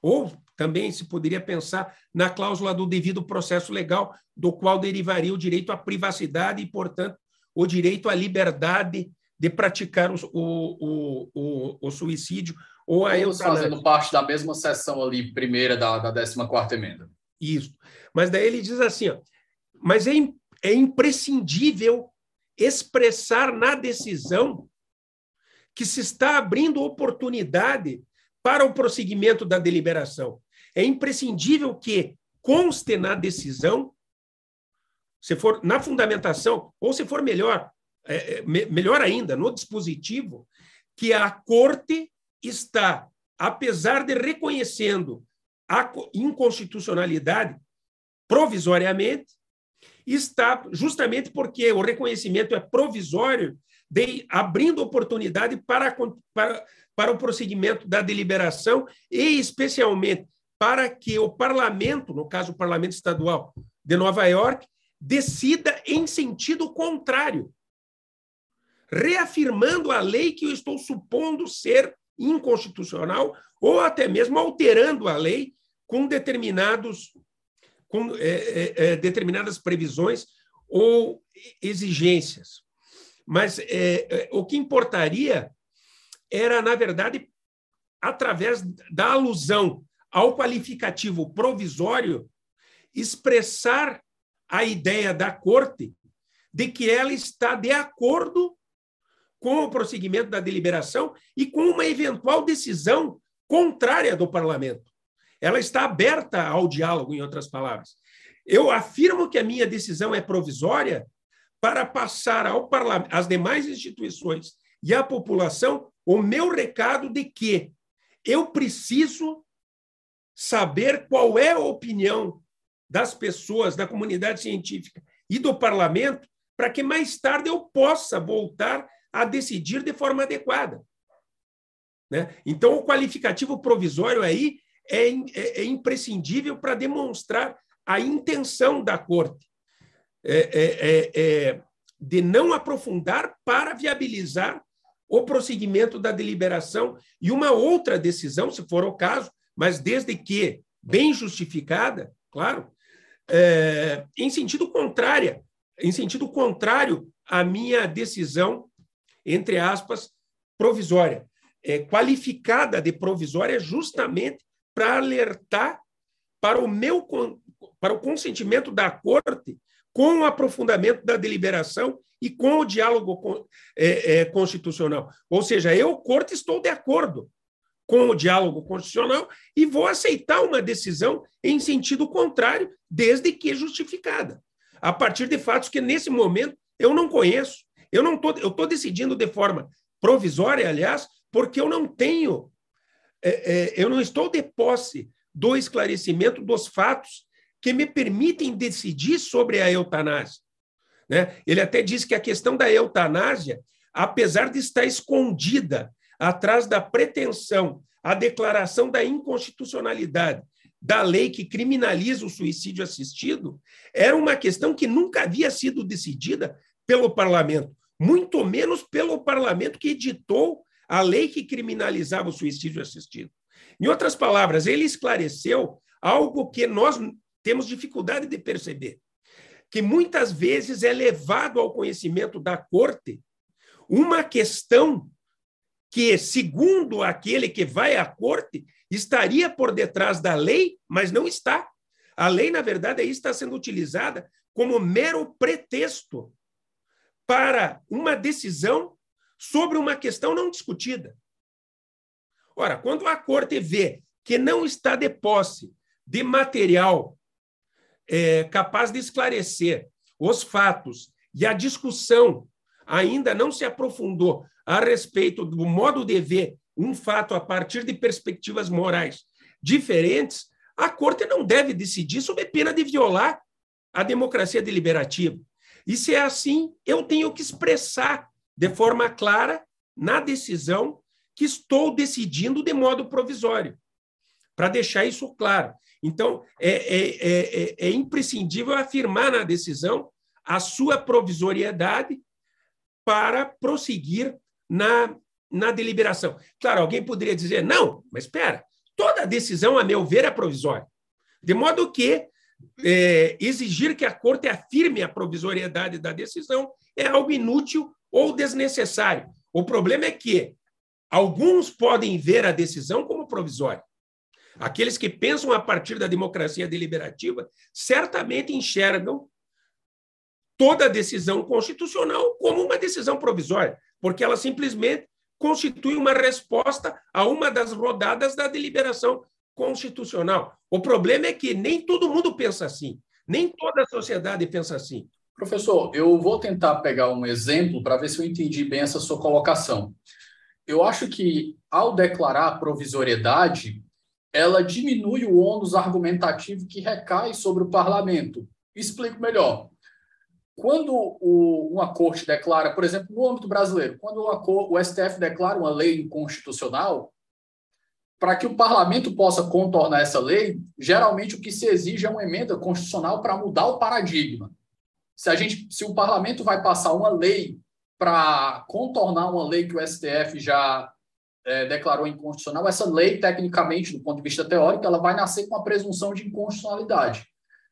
Ou 0.00 0.32
também 0.56 0.92
se 0.92 1.06
poderia 1.06 1.40
pensar 1.40 1.96
na 2.12 2.30
cláusula 2.30 2.74
do 2.74 2.86
devido 2.86 3.22
processo 3.22 3.72
legal, 3.72 4.14
do 4.36 4.52
qual 4.52 4.78
derivaria 4.78 5.32
o 5.32 5.38
direito 5.38 5.72
à 5.72 5.76
privacidade 5.76 6.62
e, 6.62 6.66
portanto, 6.66 7.16
o 7.54 7.66
direito 7.66 8.08
à 8.08 8.14
liberdade 8.14 9.10
de 9.38 9.50
praticar 9.50 10.10
o, 10.12 10.16
o, 10.32 11.30
o, 11.34 11.78
o 11.80 11.90
suicídio 11.90 12.54
ou 12.86 13.06
a 13.06 13.18
Todos 13.18 13.38
fazendo 13.38 13.82
parte 13.82 14.12
da 14.12 14.22
mesma 14.22 14.54
sessão 14.54 15.02
ali, 15.02 15.32
primeira 15.32 15.76
da, 15.76 15.98
da 15.98 16.12
14 16.12 16.74
emenda. 16.74 17.10
Isso. 17.44 17.76
Mas 18.12 18.30
daí 18.30 18.46
ele 18.46 18.62
diz 18.62 18.80
assim, 18.80 19.10
ó, 19.10 19.20
mas 19.74 20.06
é, 20.06 20.12
é 20.62 20.72
imprescindível 20.72 22.08
expressar 22.56 23.52
na 23.52 23.74
decisão 23.74 24.68
que 25.74 25.84
se 25.84 26.00
está 26.00 26.38
abrindo 26.38 26.82
oportunidade 26.82 28.02
para 28.42 28.64
o 28.64 28.72
prosseguimento 28.72 29.44
da 29.44 29.58
deliberação. 29.58 30.40
É 30.74 30.84
imprescindível 30.84 31.74
que 31.74 32.16
conste 32.40 32.96
na 32.96 33.14
decisão, 33.14 33.92
se 35.20 35.34
for 35.34 35.62
na 35.64 35.80
fundamentação, 35.80 36.72
ou 36.80 36.92
se 36.92 37.04
for 37.04 37.22
melhor, 37.22 37.70
é, 38.06 38.38
é 38.38 38.42
melhor 38.42 39.00
ainda, 39.00 39.36
no 39.36 39.52
dispositivo, 39.52 40.46
que 40.96 41.12
a 41.12 41.30
corte 41.30 42.12
está, 42.42 43.08
apesar 43.38 44.04
de 44.04 44.14
reconhecendo 44.14 45.24
a 45.80 45.92
inconstitucionalidade 46.14 47.58
provisoriamente, 48.28 49.34
está 50.06 50.62
justamente 50.72 51.30
porque 51.30 51.70
o 51.72 51.80
reconhecimento 51.80 52.54
é 52.54 52.60
provisório, 52.60 53.58
de, 53.90 54.26
abrindo 54.28 54.82
oportunidade 54.82 55.56
para, 55.56 55.96
para, 56.32 56.64
para 56.96 57.12
o 57.12 57.18
prosseguimento 57.18 57.86
da 57.86 58.00
deliberação 58.00 58.86
e, 59.10 59.38
especialmente, 59.38 60.26
para 60.58 60.88
que 60.88 61.18
o 61.18 61.28
parlamento, 61.28 62.14
no 62.14 62.28
caso 62.28 62.52
o 62.52 62.56
parlamento 62.56 62.92
estadual 62.92 63.54
de 63.84 63.96
Nova 63.96 64.26
York, 64.26 64.66
decida 65.00 65.82
em 65.86 66.06
sentido 66.06 66.72
contrário, 66.72 67.52
reafirmando 68.90 69.90
a 69.90 70.00
lei 70.00 70.32
que 70.32 70.46
eu 70.46 70.52
estou 70.52 70.78
supondo 70.78 71.46
ser 71.46 71.94
inconstitucional 72.18 73.36
ou 73.60 73.80
até 73.80 74.08
mesmo 74.08 74.38
alterando 74.38 75.08
a 75.08 75.16
lei 75.16 75.54
com 75.86 76.06
determinados 76.06 77.12
com 77.94 78.12
é, 78.16 78.26
é, 78.26 78.74
é, 78.76 78.96
determinadas 78.96 79.56
previsões 79.56 80.26
ou 80.68 81.22
exigências. 81.62 82.64
Mas 83.24 83.60
é, 83.60 83.68
é, 84.10 84.28
o 84.32 84.44
que 84.44 84.56
importaria 84.56 85.48
era, 86.28 86.60
na 86.60 86.74
verdade, 86.74 87.30
através 88.02 88.62
da 88.90 89.12
alusão 89.12 89.84
ao 90.10 90.36
qualificativo 90.36 91.32
provisório, 91.32 92.28
expressar 92.92 94.02
a 94.48 94.64
ideia 94.64 95.14
da 95.14 95.30
corte 95.30 95.94
de 96.52 96.68
que 96.68 96.90
ela 96.90 97.12
está 97.12 97.54
de 97.54 97.70
acordo 97.70 98.56
com 99.38 99.64
o 99.64 99.70
prosseguimento 99.70 100.30
da 100.30 100.40
deliberação 100.40 101.14
e 101.36 101.46
com 101.46 101.62
uma 101.70 101.86
eventual 101.86 102.44
decisão 102.44 103.20
contrária 103.46 104.16
do 104.16 104.26
parlamento. 104.26 104.93
Ela 105.44 105.60
está 105.60 105.84
aberta 105.84 106.42
ao 106.42 106.66
diálogo, 106.66 107.12
em 107.12 107.20
outras 107.20 107.46
palavras. 107.46 107.96
Eu 108.46 108.70
afirmo 108.70 109.28
que 109.28 109.38
a 109.38 109.44
minha 109.44 109.66
decisão 109.66 110.14
é 110.14 110.20
provisória 110.22 111.06
para 111.60 111.84
passar 111.84 112.46
ao 112.46 112.66
parlamento, 112.66 113.14
às 113.14 113.28
demais 113.28 113.66
instituições 113.66 114.54
e 114.82 114.94
à 114.94 115.02
população 115.02 115.92
o 116.06 116.22
meu 116.22 116.48
recado 116.48 117.10
de 117.10 117.26
que 117.26 117.70
eu 118.24 118.46
preciso 118.46 119.44
saber 120.34 121.06
qual 121.08 121.38
é 121.38 121.50
a 121.52 121.58
opinião 121.58 122.42
das 122.88 123.12
pessoas, 123.12 123.76
da 123.76 123.86
comunidade 123.86 124.40
científica 124.40 125.02
e 125.28 125.38
do 125.38 125.58
parlamento, 125.58 126.26
para 126.56 126.70
que 126.70 126.82
mais 126.82 127.18
tarde 127.18 127.50
eu 127.50 127.60
possa 127.66 128.18
voltar 128.18 128.88
a 129.12 129.26
decidir 129.26 129.82
de 129.82 129.92
forma 129.92 130.22
adequada. 130.22 130.82
Né? 132.10 132.34
Então, 132.46 132.76
o 132.76 132.84
qualificativo 132.86 133.60
provisório 133.60 134.22
aí 134.22 134.63
é, 134.90 135.08
é, 135.08 135.60
é 135.60 135.64
imprescindível 135.64 136.58
para 136.58 136.74
demonstrar 136.74 137.56
a 137.86 138.00
intenção 138.00 138.82
da 138.82 138.96
corte 138.96 139.46
é, 140.24 140.38
é, 140.38 140.64
é, 140.64 141.10
é, 141.14 141.62
de 142.00 142.22
não 142.22 142.52
aprofundar 142.52 143.36
para 143.44 143.74
viabilizar 143.74 144.62
o 145.06 145.22
prosseguimento 145.22 145.98
da 145.98 146.10
deliberação 146.10 146.96
e 147.20 147.30
uma 147.30 147.50
outra 147.50 147.98
decisão, 147.98 148.50
se 148.50 148.66
for 148.68 148.84
o 148.84 148.94
caso, 148.94 149.30
mas 149.54 149.78
desde 149.78 150.16
que 150.16 150.62
bem 150.82 151.12
justificada, 151.12 152.12
claro, 152.30 152.70
em 154.18 154.28
sentido 154.28 154.70
contrário, 154.70 155.42
em 155.78 155.92
sentido 155.92 156.28
contrário 156.28 157.08
à 157.28 157.44
minha 157.44 157.86
decisão, 157.86 158.68
entre 159.24 159.58
aspas, 159.58 160.10
provisória. 160.58 161.26
É, 161.62 161.78
qualificada 161.78 162.80
de 162.80 162.92
provisória 162.92 163.58
justamente 163.58 164.44
para 164.74 164.96
alertar 164.96 165.80
para 166.40 166.58
o 166.58 166.68
meu 166.68 167.06
para 167.80 167.94
o 167.94 168.00
consentimento 168.00 168.70
da 168.70 168.90
corte 168.90 169.58
com 169.92 170.20
o 170.20 170.24
aprofundamento 170.24 171.04
da 171.04 171.16
deliberação 171.16 171.98
e 172.20 172.28
com 172.30 172.58
o 172.58 172.64
diálogo 172.64 173.48
é, 173.76 174.20
é, 174.20 174.24
constitucional. 174.24 175.10
Ou 175.28 175.42
seja, 175.42 175.74
eu, 175.74 175.96
corte, 175.98 176.34
estou 176.34 176.60
de 176.60 176.68
acordo 176.68 177.30
com 177.86 178.08
o 178.08 178.14
diálogo 178.14 178.62
constitucional 178.62 179.28
e 179.56 179.66
vou 179.66 179.86
aceitar 179.86 180.42
uma 180.42 180.62
decisão 180.62 181.22
em 181.42 181.60
sentido 181.60 182.08
contrário, 182.08 182.70
desde 182.90 183.30
que 183.32 183.54
justificada, 183.54 184.42
a 184.80 184.92
partir 184.92 185.28
de 185.28 185.38
fatos 185.38 185.68
que, 185.68 185.80
nesse 185.80 186.08
momento, 186.08 186.56
eu 186.78 186.94
não 186.94 187.08
conheço. 187.08 187.64
Eu 187.92 188.02
não 188.02 188.16
tô, 188.16 188.30
eu 188.38 188.48
estou 188.48 188.66
decidindo 188.66 189.14
de 189.14 189.26
forma 189.26 189.68
provisória, 190.00 190.68
aliás, 190.68 191.06
porque 191.30 191.60
eu 191.60 191.68
não 191.68 191.86
tenho 191.86 192.50
é, 193.24 193.30
é, 193.30 193.74
eu 193.76 193.88
não 193.88 194.00
estou 194.00 194.30
de 194.30 194.42
posse 194.42 195.08
do 195.34 195.56
esclarecimento 195.56 196.42
dos 196.42 196.66
fatos 196.66 197.26
que 197.60 197.72
me 197.72 197.86
permitem 197.86 198.54
decidir 198.54 199.18
sobre 199.18 199.62
a 199.62 199.72
eutanásia. 199.72 200.42
Né? 201.08 201.38
Ele 201.46 201.60
até 201.60 201.80
diz 201.80 202.04
que 202.04 202.14
a 202.14 202.20
questão 202.20 202.56
da 202.56 202.70
eutanásia, 202.70 203.60
apesar 203.92 204.50
de 204.50 204.58
estar 204.58 204.84
escondida 204.84 205.90
atrás 206.18 206.66
da 206.66 206.80
pretensão, 206.80 207.82
a 208.02 208.14
declaração 208.14 208.90
da 208.90 209.02
inconstitucionalidade 209.02 210.42
da 210.80 211.00
lei 211.00 211.30
que 211.30 211.46
criminaliza 211.46 212.26
o 212.26 212.30
suicídio 212.30 212.84
assistido, 212.84 213.58
era 213.94 214.14
uma 214.14 214.36
questão 214.36 214.74
que 214.74 214.86
nunca 214.86 215.22
havia 215.22 215.50
sido 215.50 215.82
decidida 215.82 216.58
pelo 216.86 217.14
parlamento, 217.14 217.74
muito 217.98 218.44
menos 218.44 218.82
pelo 218.82 219.24
parlamento 219.24 219.78
que 219.78 219.88
editou 219.88 220.62
a 220.94 221.02
lei 221.02 221.26
que 221.26 221.42
criminalizava 221.42 222.28
o 222.28 222.32
suicídio 222.32 222.80
assistido. 222.80 223.28
Em 223.80 223.88
outras 223.88 224.14
palavras, 224.14 224.64
ele 224.64 224.84
esclareceu 224.84 225.82
algo 226.00 226.52
que 226.52 226.68
nós 226.68 227.00
temos 227.42 227.66
dificuldade 227.66 228.28
de 228.28 228.38
perceber, 228.38 229.00
que 229.68 229.82
muitas 229.82 230.30
vezes 230.30 230.84
é 230.84 230.92
levado 230.92 231.58
ao 231.58 231.74
conhecimento 231.74 232.38
da 232.38 232.56
corte 232.56 233.20
uma 233.88 234.22
questão 234.22 235.10
que, 235.90 236.16
segundo 236.16 237.02
aquele 237.02 237.48
que 237.48 237.64
vai 237.64 237.96
à 237.96 238.06
corte, 238.06 238.64
estaria 238.88 239.50
por 239.50 239.72
detrás 239.72 240.20
da 240.20 240.36
lei, 240.36 240.78
mas 240.88 241.10
não 241.10 241.26
está. 241.26 241.68
A 242.16 242.28
lei, 242.28 242.52
na 242.52 242.62
verdade, 242.62 243.02
aí 243.02 243.10
está 243.10 243.34
sendo 243.34 243.56
utilizada 243.56 244.30
como 244.52 244.78
mero 244.78 245.34
pretexto 245.36 246.32
para 247.26 247.82
uma 247.90 248.14
decisão 248.14 248.93
sobre 249.50 249.78
uma 249.78 249.96
questão 249.96 250.34
não 250.34 250.50
discutida. 250.50 251.16
Ora, 252.56 252.76
quando 252.78 253.06
a 253.06 253.16
corte 253.16 253.58
vê 253.60 254.02
que 254.24 254.38
não 254.38 254.64
está 254.64 254.96
de 254.96 255.08
posse 255.10 255.72
de 256.06 256.22
material 256.22 257.18
é, 258.08 258.44
capaz 258.44 258.90
de 258.90 258.98
esclarecer 258.98 259.88
os 260.18 260.42
fatos 260.42 261.12
e 261.34 261.44
a 261.44 261.52
discussão 261.52 262.48
ainda 262.86 263.34
não 263.34 263.50
se 263.50 263.64
aprofundou 263.64 264.46
a 264.64 264.80
respeito 264.80 265.44
do 265.44 265.64
modo 265.66 266.04
de 266.04 266.20
ver 266.20 266.56
um 266.76 266.94
fato 266.94 267.34
a 267.34 267.40
partir 267.40 267.84
de 267.84 267.94
perspectivas 267.94 268.68
morais 268.68 269.24
diferentes, 269.62 270.46
a 270.76 270.88
corte 270.88 271.24
não 271.26 271.44
deve 271.44 271.72
decidir 271.72 272.20
sob 272.20 272.44
pena 272.46 272.72
de 272.72 272.84
violar 272.84 273.40
a 273.92 274.02
democracia 274.02 274.60
deliberativa. 274.60 275.38
E 275.86 275.96
se 275.96 276.14
é 276.14 276.20
assim, 276.20 276.74
eu 276.84 277.02
tenho 277.02 277.32
que 277.32 277.42
expressar 277.42 278.28
de 278.56 278.68
forma 278.68 279.08
clara 279.10 279.64
na 279.96 280.20
decisão 280.20 281.00
que 281.34 281.44
estou 281.44 281.94
decidindo 281.94 282.62
de 282.62 282.72
modo 282.72 283.08
provisório, 283.08 283.76
para 284.54 284.68
deixar 284.68 285.04
isso 285.04 285.34
claro. 285.34 285.74
Então, 286.02 286.44
é, 286.60 286.70
é, 286.70 287.08
é, 287.16 287.74
é, 287.78 287.90
imprescindível 287.90 288.74
afirmar 288.74 289.32
na 289.32 289.42
decisão 289.42 290.10
a 290.44 290.60
sua 290.60 290.98
provisoriedade 290.98 292.20
para 293.04 293.46
prosseguir 293.46 294.36
na, 294.68 295.16
na 295.50 295.70
deliberação. 295.70 296.36
Claro, 296.60 296.82
alguém 296.82 297.02
poderia 297.02 297.34
dizer, 297.34 297.64
não, 297.64 298.04
mas 298.12 298.24
espera, 298.24 298.62
toda 298.94 299.26
decisão, 299.26 299.78
a 299.78 299.84
meu 299.84 300.04
ver, 300.04 300.24
é 300.24 300.30
provisória. 300.30 300.86
De 301.42 301.54
modo 301.54 301.90
que 301.90 302.28
é, 302.82 303.36
exigir 303.40 303.96
que 303.96 304.04
a 304.04 304.12
corte 304.12 304.48
afirme 304.48 305.02
a 305.02 305.08
provisoriedade 305.08 305.98
da 305.98 306.12
decisão 306.12 306.70
é 306.96 307.06
algo 307.06 307.30
inútil 307.30 307.90
ou 308.14 308.32
desnecessário. 308.32 309.28
O 309.52 309.64
problema 309.64 310.04
é 310.04 310.12
que 310.12 310.54
alguns 311.10 311.68
podem 311.68 312.16
ver 312.16 312.46
a 312.46 312.52
decisão 312.52 313.04
como 313.04 313.26
provisória. 313.26 313.82
Aqueles 314.56 314.96
que 314.96 315.10
pensam 315.10 315.52
a 315.52 315.60
partir 315.60 315.98
da 315.98 316.06
democracia 316.06 316.68
deliberativa 316.68 317.50
certamente 317.72 318.54
enxergam 318.54 319.28
toda 320.56 320.88
decisão 320.88 321.42
constitucional 321.42 322.36
como 322.36 322.62
uma 322.62 322.78
decisão 322.78 323.18
provisória, 323.18 323.76
porque 324.00 324.22
ela 324.22 324.36
simplesmente 324.36 325.08
constitui 325.36 325.96
uma 325.96 326.12
resposta 326.12 326.96
a 327.12 327.26
uma 327.26 327.50
das 327.50 327.72
rodadas 327.72 328.36
da 328.36 328.46
deliberação 328.46 329.24
constitucional. 329.56 330.56
O 330.70 330.80
problema 330.80 331.26
é 331.26 331.32
que 331.32 331.52
nem 331.52 331.84
todo 331.84 332.08
mundo 332.08 332.36
pensa 332.36 332.64
assim, 332.64 333.00
nem 333.26 333.48
toda 333.48 333.82
a 333.82 333.86
sociedade 333.86 334.46
pensa 334.46 334.76
assim. 334.76 335.08
Professor, 335.36 335.90
eu 335.94 336.20
vou 336.20 336.38
tentar 336.38 336.76
pegar 336.76 337.12
um 337.12 337.26
exemplo 337.26 337.82
para 337.82 337.96
ver 337.96 338.08
se 338.08 338.20
eu 338.20 338.24
entendi 338.24 338.64
bem 338.64 338.80
essa 338.80 339.00
sua 339.00 339.20
colocação. 339.20 339.92
Eu 340.66 340.82
acho 340.82 341.08
que, 341.08 341.56
ao 341.70 341.94
declarar 341.94 342.58
provisoriedade, 342.60 343.84
ela 344.32 344.62
diminui 344.62 345.24
o 345.24 345.36
ônus 345.36 345.74
argumentativo 345.74 346.66
que 346.66 346.80
recai 346.80 347.34
sobre 347.34 347.64
o 347.64 347.70
parlamento. 347.70 348.48
Explico 348.74 349.20
melhor. 349.20 349.70
Quando 350.56 350.92
o, 350.92 351.68
uma 351.72 351.92
corte 351.92 352.24
declara, 352.24 352.72
por 352.72 352.84
exemplo, 352.84 353.08
no 353.10 353.28
âmbito 353.28 353.48
brasileiro, 353.48 353.98
quando 353.98 354.18
o 354.18 354.82
STF 354.82 355.18
declara 355.18 355.58
uma 355.58 355.70
lei 355.70 356.02
inconstitucional, 356.02 357.12
para 358.20 358.36
que 358.36 358.46
o 358.46 358.54
parlamento 358.54 359.14
possa 359.16 359.50
contornar 359.50 360.00
essa 360.00 360.20
lei, 360.20 360.60
geralmente 360.78 361.34
o 361.34 361.40
que 361.40 361.50
se 361.50 361.66
exige 361.66 362.06
é 362.06 362.10
uma 362.10 362.22
emenda 362.22 362.56
constitucional 362.56 363.20
para 363.20 363.36
mudar 363.36 363.66
o 363.66 363.78
paradigma. 363.78 364.50
Se 365.16 365.30
a 365.30 365.34
gente, 365.34 365.66
se 365.70 365.84
o 365.84 365.94
parlamento 365.94 366.42
vai 366.42 366.62
passar 366.62 366.92
uma 366.92 367.08
lei 367.08 367.58
para 367.98 368.64
contornar 368.68 369.30
uma 369.30 369.46
lei 369.48 369.66
que 369.68 369.76
o 369.76 369.86
STF 369.86 370.38
já 370.40 370.92
é, 371.46 371.66
declarou 371.66 372.06
inconstitucional, 372.06 372.66
essa 372.66 372.88
lei, 372.90 373.18
tecnicamente, 373.18 373.92
do 373.92 374.02
ponto 374.02 374.16
de 374.16 374.22
vista 374.22 374.44
teórico, 374.44 374.84
ela 374.84 374.98
vai 374.98 375.14
nascer 375.14 375.46
com 375.48 375.56
a 375.56 375.62
presunção 375.62 376.12
de 376.12 376.26
inconstitucionalidade. 376.26 377.26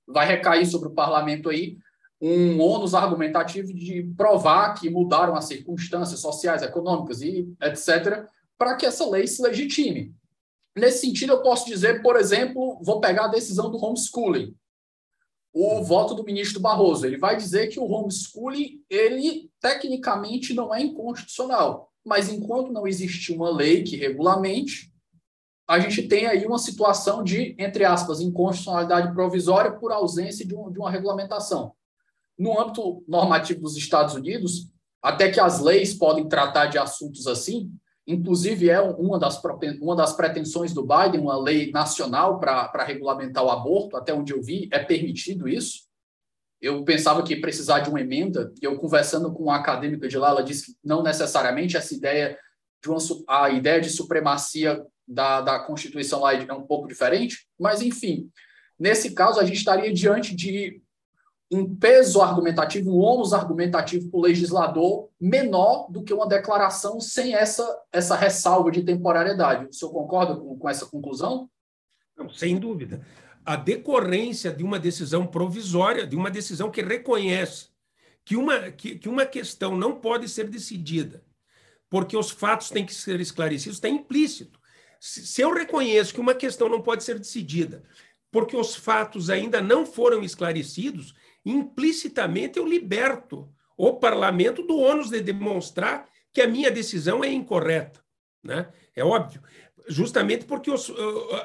Vai 0.06 0.26
recair 0.26 0.66
sobre 0.66 0.88
o 0.88 0.94
parlamento 0.94 1.48
aí 1.48 1.76
um 2.20 2.60
ônus 2.60 2.94
argumentativo 2.94 3.74
de 3.74 4.04
provar 4.16 4.74
que 4.74 4.88
mudaram 4.88 5.34
as 5.34 5.46
circunstâncias 5.46 6.20
sociais, 6.20 6.62
econômicas 6.62 7.20
e 7.20 7.52
etc., 7.60 8.26
para 8.56 8.76
que 8.76 8.86
essa 8.86 9.08
lei 9.10 9.26
se 9.26 9.42
legitime. 9.42 10.14
Nesse 10.76 11.06
sentido, 11.06 11.32
eu 11.32 11.42
posso 11.42 11.66
dizer, 11.66 12.00
por 12.00 12.16
exemplo, 12.16 12.78
vou 12.80 13.00
pegar 13.00 13.24
a 13.24 13.28
decisão 13.28 13.70
do 13.70 13.84
homeschooling 13.84 14.54
o 15.52 15.82
voto 15.82 16.14
do 16.14 16.24
ministro 16.24 16.60
Barroso. 16.60 17.06
Ele 17.06 17.18
vai 17.18 17.36
dizer 17.36 17.68
que 17.68 17.78
o 17.78 17.84
homeschooling, 17.84 18.80
ele 18.88 19.50
tecnicamente 19.60 20.54
não 20.54 20.74
é 20.74 20.80
inconstitucional, 20.80 21.90
mas 22.04 22.28
enquanto 22.30 22.72
não 22.72 22.86
existe 22.86 23.32
uma 23.32 23.50
lei 23.50 23.82
que 23.82 23.96
regulamente, 23.96 24.92
a 25.68 25.78
gente 25.78 26.02
tem 26.02 26.26
aí 26.26 26.44
uma 26.44 26.58
situação 26.58 27.22
de, 27.22 27.54
entre 27.58 27.84
aspas, 27.84 28.20
inconstitucionalidade 28.20 29.12
provisória 29.14 29.72
por 29.72 29.92
ausência 29.92 30.46
de, 30.46 30.54
um, 30.54 30.70
de 30.70 30.78
uma 30.78 30.90
regulamentação. 30.90 31.72
No 32.38 32.58
âmbito 32.58 33.04
normativo 33.06 33.60
dos 33.60 33.76
Estados 33.76 34.14
Unidos, 34.14 34.68
até 35.00 35.30
que 35.30 35.40
as 35.40 35.60
leis 35.60 35.94
podem 35.94 36.28
tratar 36.28 36.66
de 36.66 36.78
assuntos 36.78 37.26
assim, 37.26 37.70
Inclusive, 38.06 38.68
é 38.68 38.80
uma 38.80 39.18
das, 39.18 39.40
uma 39.80 39.94
das 39.94 40.12
pretensões 40.14 40.74
do 40.74 40.82
Biden, 40.82 41.20
uma 41.20 41.40
lei 41.40 41.70
nacional 41.70 42.40
para 42.40 42.84
regulamentar 42.84 43.44
o 43.44 43.50
aborto, 43.50 43.96
até 43.96 44.12
onde 44.12 44.32
eu 44.32 44.42
vi, 44.42 44.68
é 44.72 44.78
permitido 44.80 45.48
isso. 45.48 45.82
Eu 46.60 46.84
pensava 46.84 47.22
que 47.22 47.36
precisar 47.36 47.80
de 47.80 47.90
uma 47.90 48.00
emenda, 48.00 48.52
e 48.60 48.64
eu 48.64 48.76
conversando 48.76 49.32
com 49.32 49.44
uma 49.44 49.56
acadêmica 49.56 50.08
de 50.08 50.18
lá, 50.18 50.30
ela 50.30 50.42
disse 50.42 50.66
que 50.66 50.78
não 50.84 51.02
necessariamente 51.02 51.76
essa 51.76 51.94
ideia 51.94 52.36
de 52.82 52.90
uma, 52.90 52.98
a 53.28 53.50
ideia 53.50 53.80
de 53.80 53.90
supremacia 53.90 54.84
da, 55.06 55.40
da 55.40 55.58
Constituição 55.60 56.20
lá 56.20 56.34
é 56.34 56.52
um 56.52 56.66
pouco 56.66 56.88
diferente, 56.88 57.46
mas 57.58 57.82
enfim, 57.82 58.28
nesse 58.78 59.14
caso 59.14 59.38
a 59.38 59.44
gente 59.44 59.58
estaria 59.58 59.92
diante 59.92 60.34
de 60.34 60.81
um 61.52 61.76
peso 61.76 62.22
argumentativo, 62.22 62.90
um 62.90 62.98
ônus 62.98 63.32
argumentativo 63.32 64.08
para 64.08 64.18
o 64.18 64.22
legislador 64.22 65.10
menor 65.20 65.86
do 65.90 66.02
que 66.02 66.14
uma 66.14 66.26
declaração 66.26 66.98
sem 66.98 67.34
essa, 67.34 67.78
essa 67.92 68.16
ressalva 68.16 68.70
de 68.70 68.82
temporariedade. 68.82 69.66
O 69.66 69.72
senhor 69.72 69.92
concorda 69.92 70.34
com, 70.34 70.58
com 70.58 70.68
essa 70.68 70.86
conclusão? 70.86 71.50
Não, 72.16 72.28
sem 72.30 72.58
dúvida. 72.58 73.04
A 73.44 73.56
decorrência 73.56 74.50
de 74.50 74.64
uma 74.64 74.78
decisão 74.78 75.26
provisória, 75.26 76.06
de 76.06 76.16
uma 76.16 76.30
decisão 76.30 76.70
que 76.70 76.80
reconhece 76.80 77.68
que 78.24 78.36
uma, 78.36 78.70
que, 78.70 78.98
que 78.98 79.08
uma 79.08 79.26
questão 79.26 79.76
não 79.76 79.96
pode 79.96 80.28
ser 80.28 80.48
decidida 80.48 81.22
porque 81.90 82.16
os 82.16 82.30
fatos 82.30 82.70
têm 82.70 82.86
que 82.86 82.94
ser 82.94 83.20
esclarecidos, 83.20 83.76
está 83.76 83.86
implícito. 83.86 84.58
Se, 84.98 85.26
se 85.26 85.42
eu 85.42 85.52
reconheço 85.52 86.14
que 86.14 86.20
uma 86.20 86.34
questão 86.34 86.66
não 86.66 86.80
pode 86.80 87.04
ser 87.04 87.18
decidida 87.18 87.84
porque 88.30 88.56
os 88.56 88.74
fatos 88.74 89.28
ainda 89.28 89.60
não 89.60 89.84
foram 89.84 90.22
esclarecidos, 90.22 91.14
implicitamente 91.44 92.58
eu 92.58 92.66
liberto 92.66 93.48
o 93.76 93.94
parlamento 93.94 94.62
do 94.62 94.76
ônus 94.78 95.10
de 95.10 95.20
demonstrar 95.20 96.08
que 96.32 96.40
a 96.40 96.48
minha 96.48 96.70
decisão 96.70 97.22
é 97.24 97.30
incorreta. 97.30 98.00
Né? 98.42 98.68
É 98.94 99.04
óbvio. 99.04 99.42
Justamente 99.88 100.44
porque 100.44 100.70
os, 100.70 100.90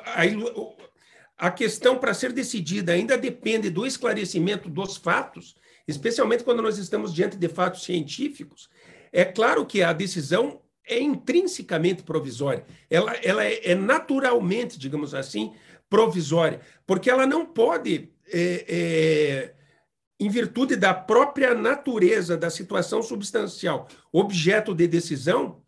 a, 0.06 1.48
a 1.48 1.52
questão 1.52 1.98
para 1.98 2.14
ser 2.14 2.32
decidida 2.32 2.94
ainda 2.94 3.18
depende 3.18 3.70
do 3.70 3.86
esclarecimento 3.86 4.70
dos 4.70 4.98
fatos, 4.98 5.56
especialmente 5.88 6.44
quando 6.44 6.62
nós 6.62 6.78
estamos 6.78 7.14
diante 7.14 7.38
de 7.38 7.48
fatos 7.48 7.84
científicos. 7.84 8.70
É 9.12 9.26
claro 9.26 9.66
que 9.66 9.82
a 9.82 9.94
decisão 9.94 10.62
é 10.86 11.00
intrinsecamente 11.00 12.04
provisória, 12.04 12.66
ela, 12.90 13.14
ela 13.18 13.44
é, 13.44 13.72
é 13.72 13.76
naturalmente, 13.76 14.80
digamos 14.80 15.14
assim, 15.14 15.54
provisória, 15.90 16.62
porque 16.86 17.10
ela 17.10 17.26
não 17.26 17.46
pode 17.46 18.10
é, 18.32 18.66
é, 18.68 19.54
em 20.20 20.30
virtude 20.30 20.76
da 20.76 20.94
própria 20.94 21.54
natureza 21.54 22.36
da 22.36 22.50
situação 22.50 23.04
substancial, 23.04 23.88
objeto 24.12 24.74
de 24.74 24.88
decisão, 24.88 25.62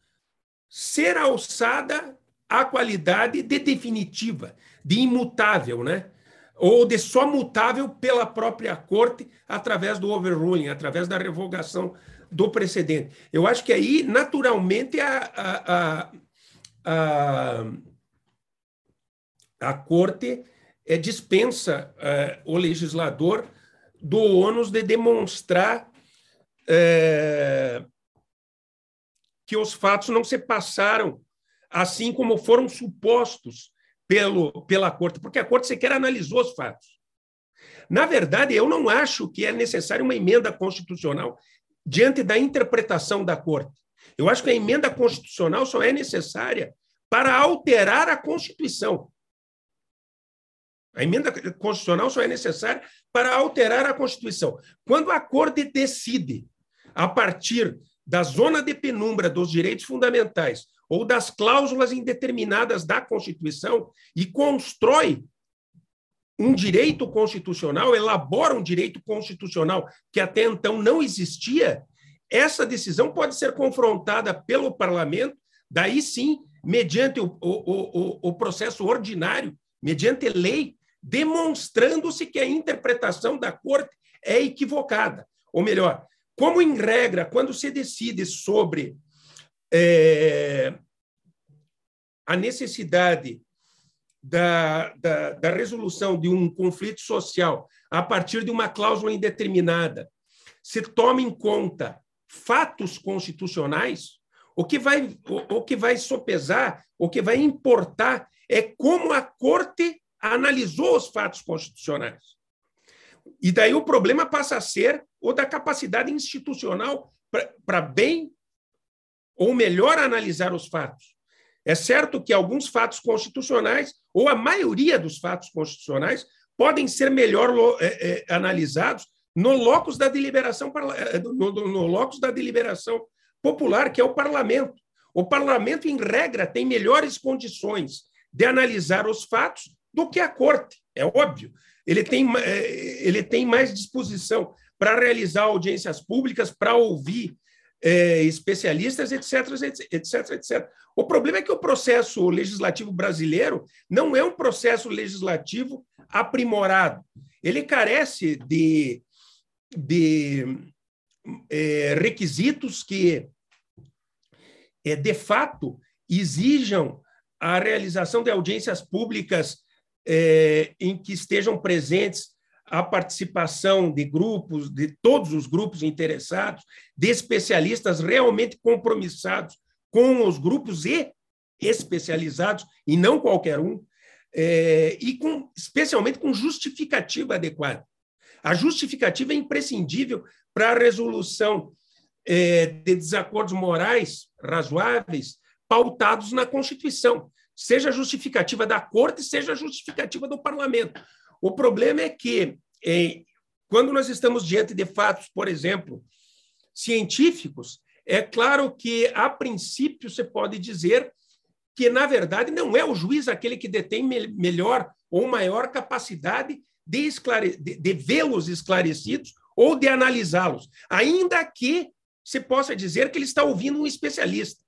ser 0.68 1.18
alçada 1.18 2.18
à 2.48 2.66
qualidade 2.66 3.44
de 3.44 3.60
definitiva, 3.60 4.56
de 4.84 5.00
imutável, 5.00 5.84
né? 5.84 6.10
ou 6.60 6.86
de 6.86 7.00
só 7.00 7.26
mutável 7.26 7.88
pela 7.88 8.26
própria 8.26 8.76
corte 8.76 9.28
através 9.48 9.98
do 9.98 10.12
overruling, 10.12 10.68
através 10.68 11.08
da 11.08 11.18
revogação 11.18 11.96
do 12.30 12.52
precedente. 12.52 13.16
Eu 13.32 13.48
acho 13.48 13.64
que 13.64 13.72
aí, 13.72 14.04
naturalmente, 14.04 15.00
a, 15.00 15.32
a, 15.36 16.12
a, 16.84 17.66
a, 19.62 19.74
corte 19.74 20.44
é, 20.86 20.98
dispensa 20.98 21.94
é, 21.98 22.40
o 22.46 22.58
legislador 22.58 23.46
do 24.02 24.20
ônus 24.20 24.72
de 24.72 24.82
demonstrar 24.82 25.90
é, 26.68 27.84
que 29.46 29.58
os 29.58 29.74
fatos 29.74 30.10
não 30.10 30.24
se 30.24 30.38
passaram 30.38 31.22
assim 31.70 32.12
como 32.12 32.38
foram 32.38 32.68
supostos 32.68 33.72
pelo, 34.08 34.66
pela 34.66 34.90
corte, 34.90 35.20
porque 35.20 35.40
a 35.40 35.46
corte 35.46 35.68
sequer 35.68 35.92
analisou 35.92 36.42
os 36.42 36.54
fatos. 36.54 37.00
Na 37.90 38.06
verdade, 38.06 38.56
eu 38.56 38.68
não 38.68 38.90
acho 38.90 39.30
que 39.30 39.46
é 39.46 39.52
necessária 39.52 40.04
uma 40.04 40.16
emenda 40.16 40.52
constitucional 40.52 41.38
diante 41.86 42.24
da 42.24 42.38
interpretação 42.38 43.24
da 43.24 43.36
corte. 43.36 43.80
Eu 44.18 44.30
acho 44.30 44.44
que 44.44 44.50
a 44.50 44.54
emenda 44.54 44.90
constitucional 44.90 45.66
só 45.66 45.82
é 45.82 45.92
necessária 45.92 46.74
para 47.10 47.36
alterar 47.36 48.08
a 48.08 48.18
Constituição. 48.18 49.12
A 50.96 51.04
emenda 51.04 51.32
constitucional 51.54 52.10
só 52.10 52.22
é 52.22 52.28
necessária 52.28 52.82
para 53.14 53.36
alterar 53.36 53.86
a 53.86 53.94
Constituição. 53.94 54.58
Quando 54.86 55.12
a 55.12 55.20
Corte 55.20 55.64
decide, 55.64 56.48
a 56.96 57.08
partir 57.08 57.78
da 58.06 58.24
zona 58.24 58.62
de 58.62 58.74
penumbra 58.74 59.30
dos 59.30 59.52
direitos 59.52 59.86
fundamentais 59.86 60.66
ou 60.90 61.06
das 61.06 61.30
cláusulas 61.30 61.92
indeterminadas 61.92 62.84
da 62.86 63.00
Constituição 63.00 63.92
e 64.16 64.26
constrói 64.26 65.24
um 66.40 66.56
direito 66.56 67.08
constitucional, 67.08 67.94
elabora 67.94 68.56
um 68.56 68.64
direito 68.64 69.02
constitucional 69.04 69.88
que 70.12 70.22
até 70.22 70.46
então 70.46 70.82
não 70.82 71.04
existia, 71.04 71.84
essa 72.32 72.66
decisão 72.66 73.12
pode 73.12 73.36
ser 73.36 73.54
confrontada 73.54 74.34
pelo 74.34 74.72
parlamento, 74.72 75.38
daí 75.70 76.02
sim, 76.02 76.40
mediante 76.64 77.20
o, 77.20 77.38
o, 77.42 78.20
o, 78.22 78.30
o 78.30 78.34
processo 78.34 78.86
ordinário, 78.86 79.56
mediante 79.84 80.30
lei, 80.30 80.79
demonstrando-se 81.02 82.26
que 82.26 82.40
a 82.40 82.46
interpretação 82.46 83.38
da 83.38 83.52
corte 83.52 83.96
é 84.24 84.40
equivocada. 84.40 85.28
Ou 85.52 85.64
melhor, 85.64 86.06
como 86.38 86.62
em 86.62 86.76
regra, 86.76 87.26
quando 87.26 87.54
se 87.54 87.72
decide 87.72 88.26
sobre 88.26 88.98
é, 89.72 90.78
a 92.26 92.36
necessidade 92.36 93.42
da, 94.22 94.94
da, 94.96 95.32
da, 95.32 95.52
resolução 95.52 96.20
de 96.20 96.28
um 96.28 96.54
conflito 96.54 97.02
social 97.02 97.68
a 97.90 98.04
partir 98.04 98.44
de 98.44 98.52
uma 98.52 98.68
cláusula 98.68 99.12
indeterminada, 99.12 100.10
se 100.62 100.82
toma 100.82 101.22
em 101.22 101.32
conta 101.32 102.00
fatos 102.28 102.98
constitucionais, 102.98 104.20
o 104.56 104.66
que 104.66 104.78
vai, 104.78 105.18
o, 105.28 105.56
o 105.56 105.64
que 105.64 105.76
vai 105.76 105.98
sopesar, 105.98 106.86
o 106.98 107.10
que 107.10 107.22
vai 107.22 107.38
importar 107.38 108.30
é 108.50 108.62
como 108.62 109.14
a 109.14 109.22
corte 109.22 110.02
analisou 110.22 110.96
os 110.96 111.08
fatos 111.08 111.42
constitucionais. 111.42 112.24
E 113.42 113.52
daí 113.52 113.74
o 113.74 113.84
problema 113.84 114.26
passa 114.26 114.58
a 114.58 114.62
ser 114.62 115.06
ou 115.22 115.34
da 115.34 115.46
capacidade 115.46 116.12
institucional 116.12 117.14
para 117.66 117.82
bem 117.82 118.32
ou 119.36 119.54
melhor 119.54 119.98
analisar 119.98 120.54
os 120.54 120.68
fatos. 120.68 121.16
É 121.66 121.76
certo 121.76 122.22
que 122.22 122.34
alguns 122.34 122.68
fatos 122.68 123.00
constitucionais, 123.00 123.94
ou 124.14 124.28
a 124.28 124.36
maioria 124.36 124.98
dos 124.98 125.20
fatos 125.20 125.50
constitucionais, 125.50 126.26
podem 126.58 126.88
ser 126.88 127.10
melhor 127.12 127.54
é, 127.80 128.26
é, 128.30 128.34
analisados 128.34 129.06
no 129.36 129.54
locus 129.54 129.98
da 129.98 130.10
deliberação 130.10 130.74
é, 130.96 131.20
no, 131.20 131.52
no 131.52 131.88
locus 131.88 132.20
da 132.20 132.32
deliberação 132.32 133.06
popular, 133.42 133.92
que 133.92 134.02
é 134.02 134.04
o 134.04 134.14
parlamento. 134.14 134.74
O 135.14 135.26
parlamento, 135.26 135.88
em 135.88 135.98
regra, 135.98 136.46
tem 136.46 136.66
melhores 136.66 137.18
condições 137.18 138.04
de 138.32 138.46
analisar 138.46 139.08
os 139.08 139.24
fatos 139.24 139.76
do 139.94 140.10
que 140.10 140.20
a 140.20 140.30
corte, 140.30 140.78
é 140.96 141.06
óbvio. 141.06 141.52
Ele 141.86 142.04
tem, 142.04 142.28
é, 142.38 143.08
ele 143.08 143.24
tem 143.24 143.46
mais 143.46 143.74
disposição 143.74 144.54
para 144.78 145.00
realizar 145.00 145.44
audiências 145.44 146.02
públicas, 146.02 146.52
para 146.52 146.76
ouvir 146.76 147.36
é, 147.82 148.24
especialistas, 148.24 149.12
etc, 149.12 149.48
etc, 149.92 150.32
etc. 150.32 150.70
O 150.96 151.06
problema 151.06 151.38
é 151.38 151.42
que 151.42 151.52
o 151.52 151.60
processo 151.60 152.30
legislativo 152.30 152.92
brasileiro 152.92 153.66
não 153.90 154.16
é 154.16 154.24
um 154.24 154.36
processo 154.36 154.90
legislativo 154.90 155.86
aprimorado. 156.10 157.04
Ele 157.42 157.64
carece 157.64 158.36
de, 158.36 159.02
de 159.76 160.58
é, 161.50 161.96
requisitos 162.00 162.84
que, 162.84 163.30
é, 164.86 164.96
de 164.96 165.14
fato, 165.14 165.80
exijam 166.10 167.02
a 167.40 167.60
realização 167.60 168.22
de 168.22 168.30
audiências 168.30 168.82
públicas 168.82 169.60
é, 170.08 170.74
em 170.80 170.98
que 170.98 171.14
estejam 171.14 171.58
presentes 171.58 172.30
a 172.66 172.84
participação 172.84 173.92
de 173.92 174.06
grupos, 174.06 174.70
de 174.70 174.96
todos 175.02 175.34
os 175.34 175.48
grupos 175.48 175.82
interessados, 175.82 176.64
de 176.96 177.10
especialistas 177.10 178.00
realmente 178.00 178.60
compromissados 178.62 179.58
com 179.92 180.28
os 180.28 180.38
grupos 180.38 180.86
e 180.86 181.12
especializados, 181.60 182.66
e 182.86 182.96
não 182.96 183.20
qualquer 183.20 183.60
um, 183.60 183.84
é, 184.34 184.98
e 185.02 185.18
com, 185.18 185.50
especialmente 185.58 186.20
com 186.20 186.34
justificativa 186.34 187.36
adequada. 187.36 187.84
A 188.44 188.54
justificativa 188.54 189.34
é 189.34 189.36
imprescindível 189.36 190.24
para 190.54 190.72
a 190.72 190.78
resolução 190.78 191.74
é, 192.26 192.68
de 192.68 192.96
desacordos 192.96 193.54
morais 193.54 194.28
razoáveis 194.42 195.38
pautados 195.68 196.32
na 196.32 196.46
Constituição, 196.46 197.32
seja 197.60 197.92
justificativa 197.92 198.66
da 198.66 198.80
Corte, 198.80 199.22
seja 199.22 199.54
justificativa 199.54 200.30
do 200.30 200.42
Parlamento. 200.42 201.04
O 201.42 201.52
problema 201.52 202.00
é 202.00 202.10
que, 202.10 202.58
é, 202.86 203.22
quando 203.68 203.92
nós 203.92 204.08
estamos 204.08 204.48
diante 204.48 204.74
de 204.74 204.86
fatos, 204.86 205.30
por 205.36 205.50
exemplo, 205.50 206.02
científicos, 206.74 207.82
é 208.06 208.22
claro 208.22 208.72
que, 208.72 209.12
a 209.14 209.30
princípio, 209.30 210.10
você 210.10 210.24
pode 210.24 210.58
dizer 210.58 211.14
que, 211.76 211.90
na 211.90 212.08
verdade, 212.08 212.50
não 212.50 212.78
é 212.78 212.86
o 212.86 212.96
juiz 212.96 213.28
aquele 213.28 213.58
que 213.58 213.68
detém 213.68 214.04
melhor 214.04 214.90
ou 215.12 215.28
maior 215.28 215.70
capacidade 215.70 216.62
de, 216.88 217.10
de, 217.60 217.76
de 217.76 217.94
vê-los 217.94 218.48
esclarecidos 218.48 219.34
ou 219.54 219.76
de 219.76 219.90
analisá-los, 219.90 220.70
ainda 220.90 221.44
que 221.44 221.90
se 222.24 222.40
possa 222.40 222.74
dizer 222.74 223.12
que 223.12 223.18
ele 223.18 223.26
está 223.26 223.44
ouvindo 223.44 223.82
um 223.82 223.86
especialista. 223.86 224.64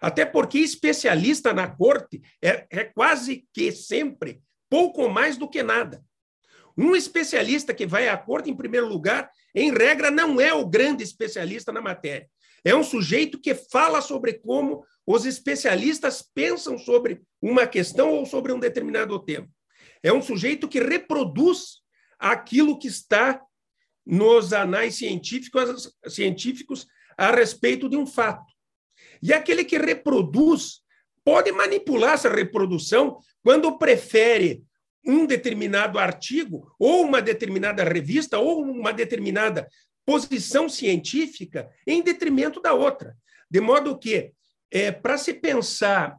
Até 0.00 0.24
porque 0.24 0.58
especialista 0.58 1.52
na 1.52 1.68
corte 1.68 2.22
é, 2.42 2.66
é 2.70 2.84
quase 2.84 3.46
que 3.52 3.70
sempre 3.70 4.40
pouco 4.68 5.08
mais 5.08 5.36
do 5.36 5.48
que 5.48 5.62
nada. 5.62 6.02
Um 6.76 6.96
especialista 6.96 7.74
que 7.74 7.86
vai 7.86 8.08
à 8.08 8.16
corte, 8.16 8.48
em 8.48 8.56
primeiro 8.56 8.88
lugar, 8.88 9.30
em 9.54 9.72
regra, 9.72 10.10
não 10.10 10.40
é 10.40 10.54
o 10.54 10.66
grande 10.66 11.02
especialista 11.02 11.72
na 11.72 11.82
matéria. 11.82 12.28
É 12.64 12.74
um 12.74 12.84
sujeito 12.84 13.38
que 13.38 13.54
fala 13.54 14.00
sobre 14.00 14.34
como 14.34 14.84
os 15.06 15.26
especialistas 15.26 16.22
pensam 16.22 16.78
sobre 16.78 17.22
uma 17.40 17.66
questão 17.66 18.10
ou 18.10 18.26
sobre 18.26 18.52
um 18.52 18.58
determinado 18.58 19.18
tema. 19.18 19.48
É 20.02 20.12
um 20.12 20.22
sujeito 20.22 20.68
que 20.68 20.80
reproduz 20.80 21.80
aquilo 22.18 22.78
que 22.78 22.88
está 22.88 23.40
nos 24.06 24.52
anais 24.52 24.96
científicos, 24.96 25.92
científicos 26.08 26.86
a 27.16 27.30
respeito 27.30 27.88
de 27.88 27.96
um 27.96 28.06
fato. 28.06 28.49
E 29.22 29.32
aquele 29.32 29.64
que 29.64 29.78
reproduz 29.78 30.80
pode 31.24 31.52
manipular 31.52 32.14
essa 32.14 32.28
reprodução 32.28 33.18
quando 33.42 33.78
prefere 33.78 34.62
um 35.04 35.26
determinado 35.26 35.98
artigo, 35.98 36.74
ou 36.78 37.04
uma 37.04 37.22
determinada 37.22 37.82
revista, 37.82 38.38
ou 38.38 38.62
uma 38.62 38.92
determinada 38.92 39.68
posição 40.04 40.68
científica 40.68 41.70
em 41.86 42.02
detrimento 42.02 42.60
da 42.60 42.74
outra. 42.74 43.16
De 43.50 43.60
modo 43.60 43.98
que, 43.98 44.32
é, 44.70 44.92
para 44.92 45.16
se 45.16 45.34
pensar 45.34 46.18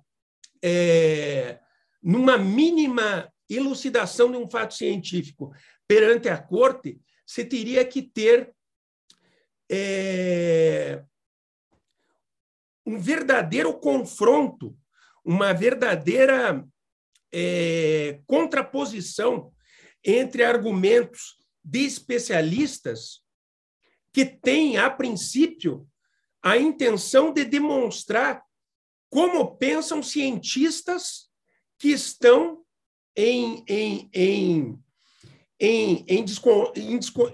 é, 0.63 1.59
numa 2.01 2.37
mínima 2.37 3.31
elucidação 3.49 4.31
de 4.31 4.37
um 4.37 4.49
fato 4.49 4.73
científico 4.73 5.53
perante 5.87 6.29
a 6.29 6.37
corte, 6.37 6.99
você 7.25 7.43
teria 7.45 7.83
que 7.85 8.01
ter 8.01 8.53
é, 9.69 11.03
um 12.85 12.99
verdadeiro 12.99 13.73
confronto, 13.73 14.75
uma 15.23 15.53
verdadeira 15.53 16.65
é, 17.31 18.19
contraposição 18.25 19.51
entre 20.03 20.43
argumentos 20.43 21.37
de 21.63 21.85
especialistas 21.85 23.21
que 24.11 24.25
têm, 24.25 24.77
a 24.77 24.89
princípio, 24.89 25.87
a 26.41 26.57
intenção 26.57 27.31
de 27.31 27.45
demonstrar 27.45 28.43
como 29.09 29.57
pensam 29.57 30.01
cientistas 30.01 31.29
que 31.77 31.89
estão 31.89 32.63
em, 33.15 33.63
em, 33.67 34.09
em, 34.13 34.79
em, 35.63 36.03
em, 36.07 36.25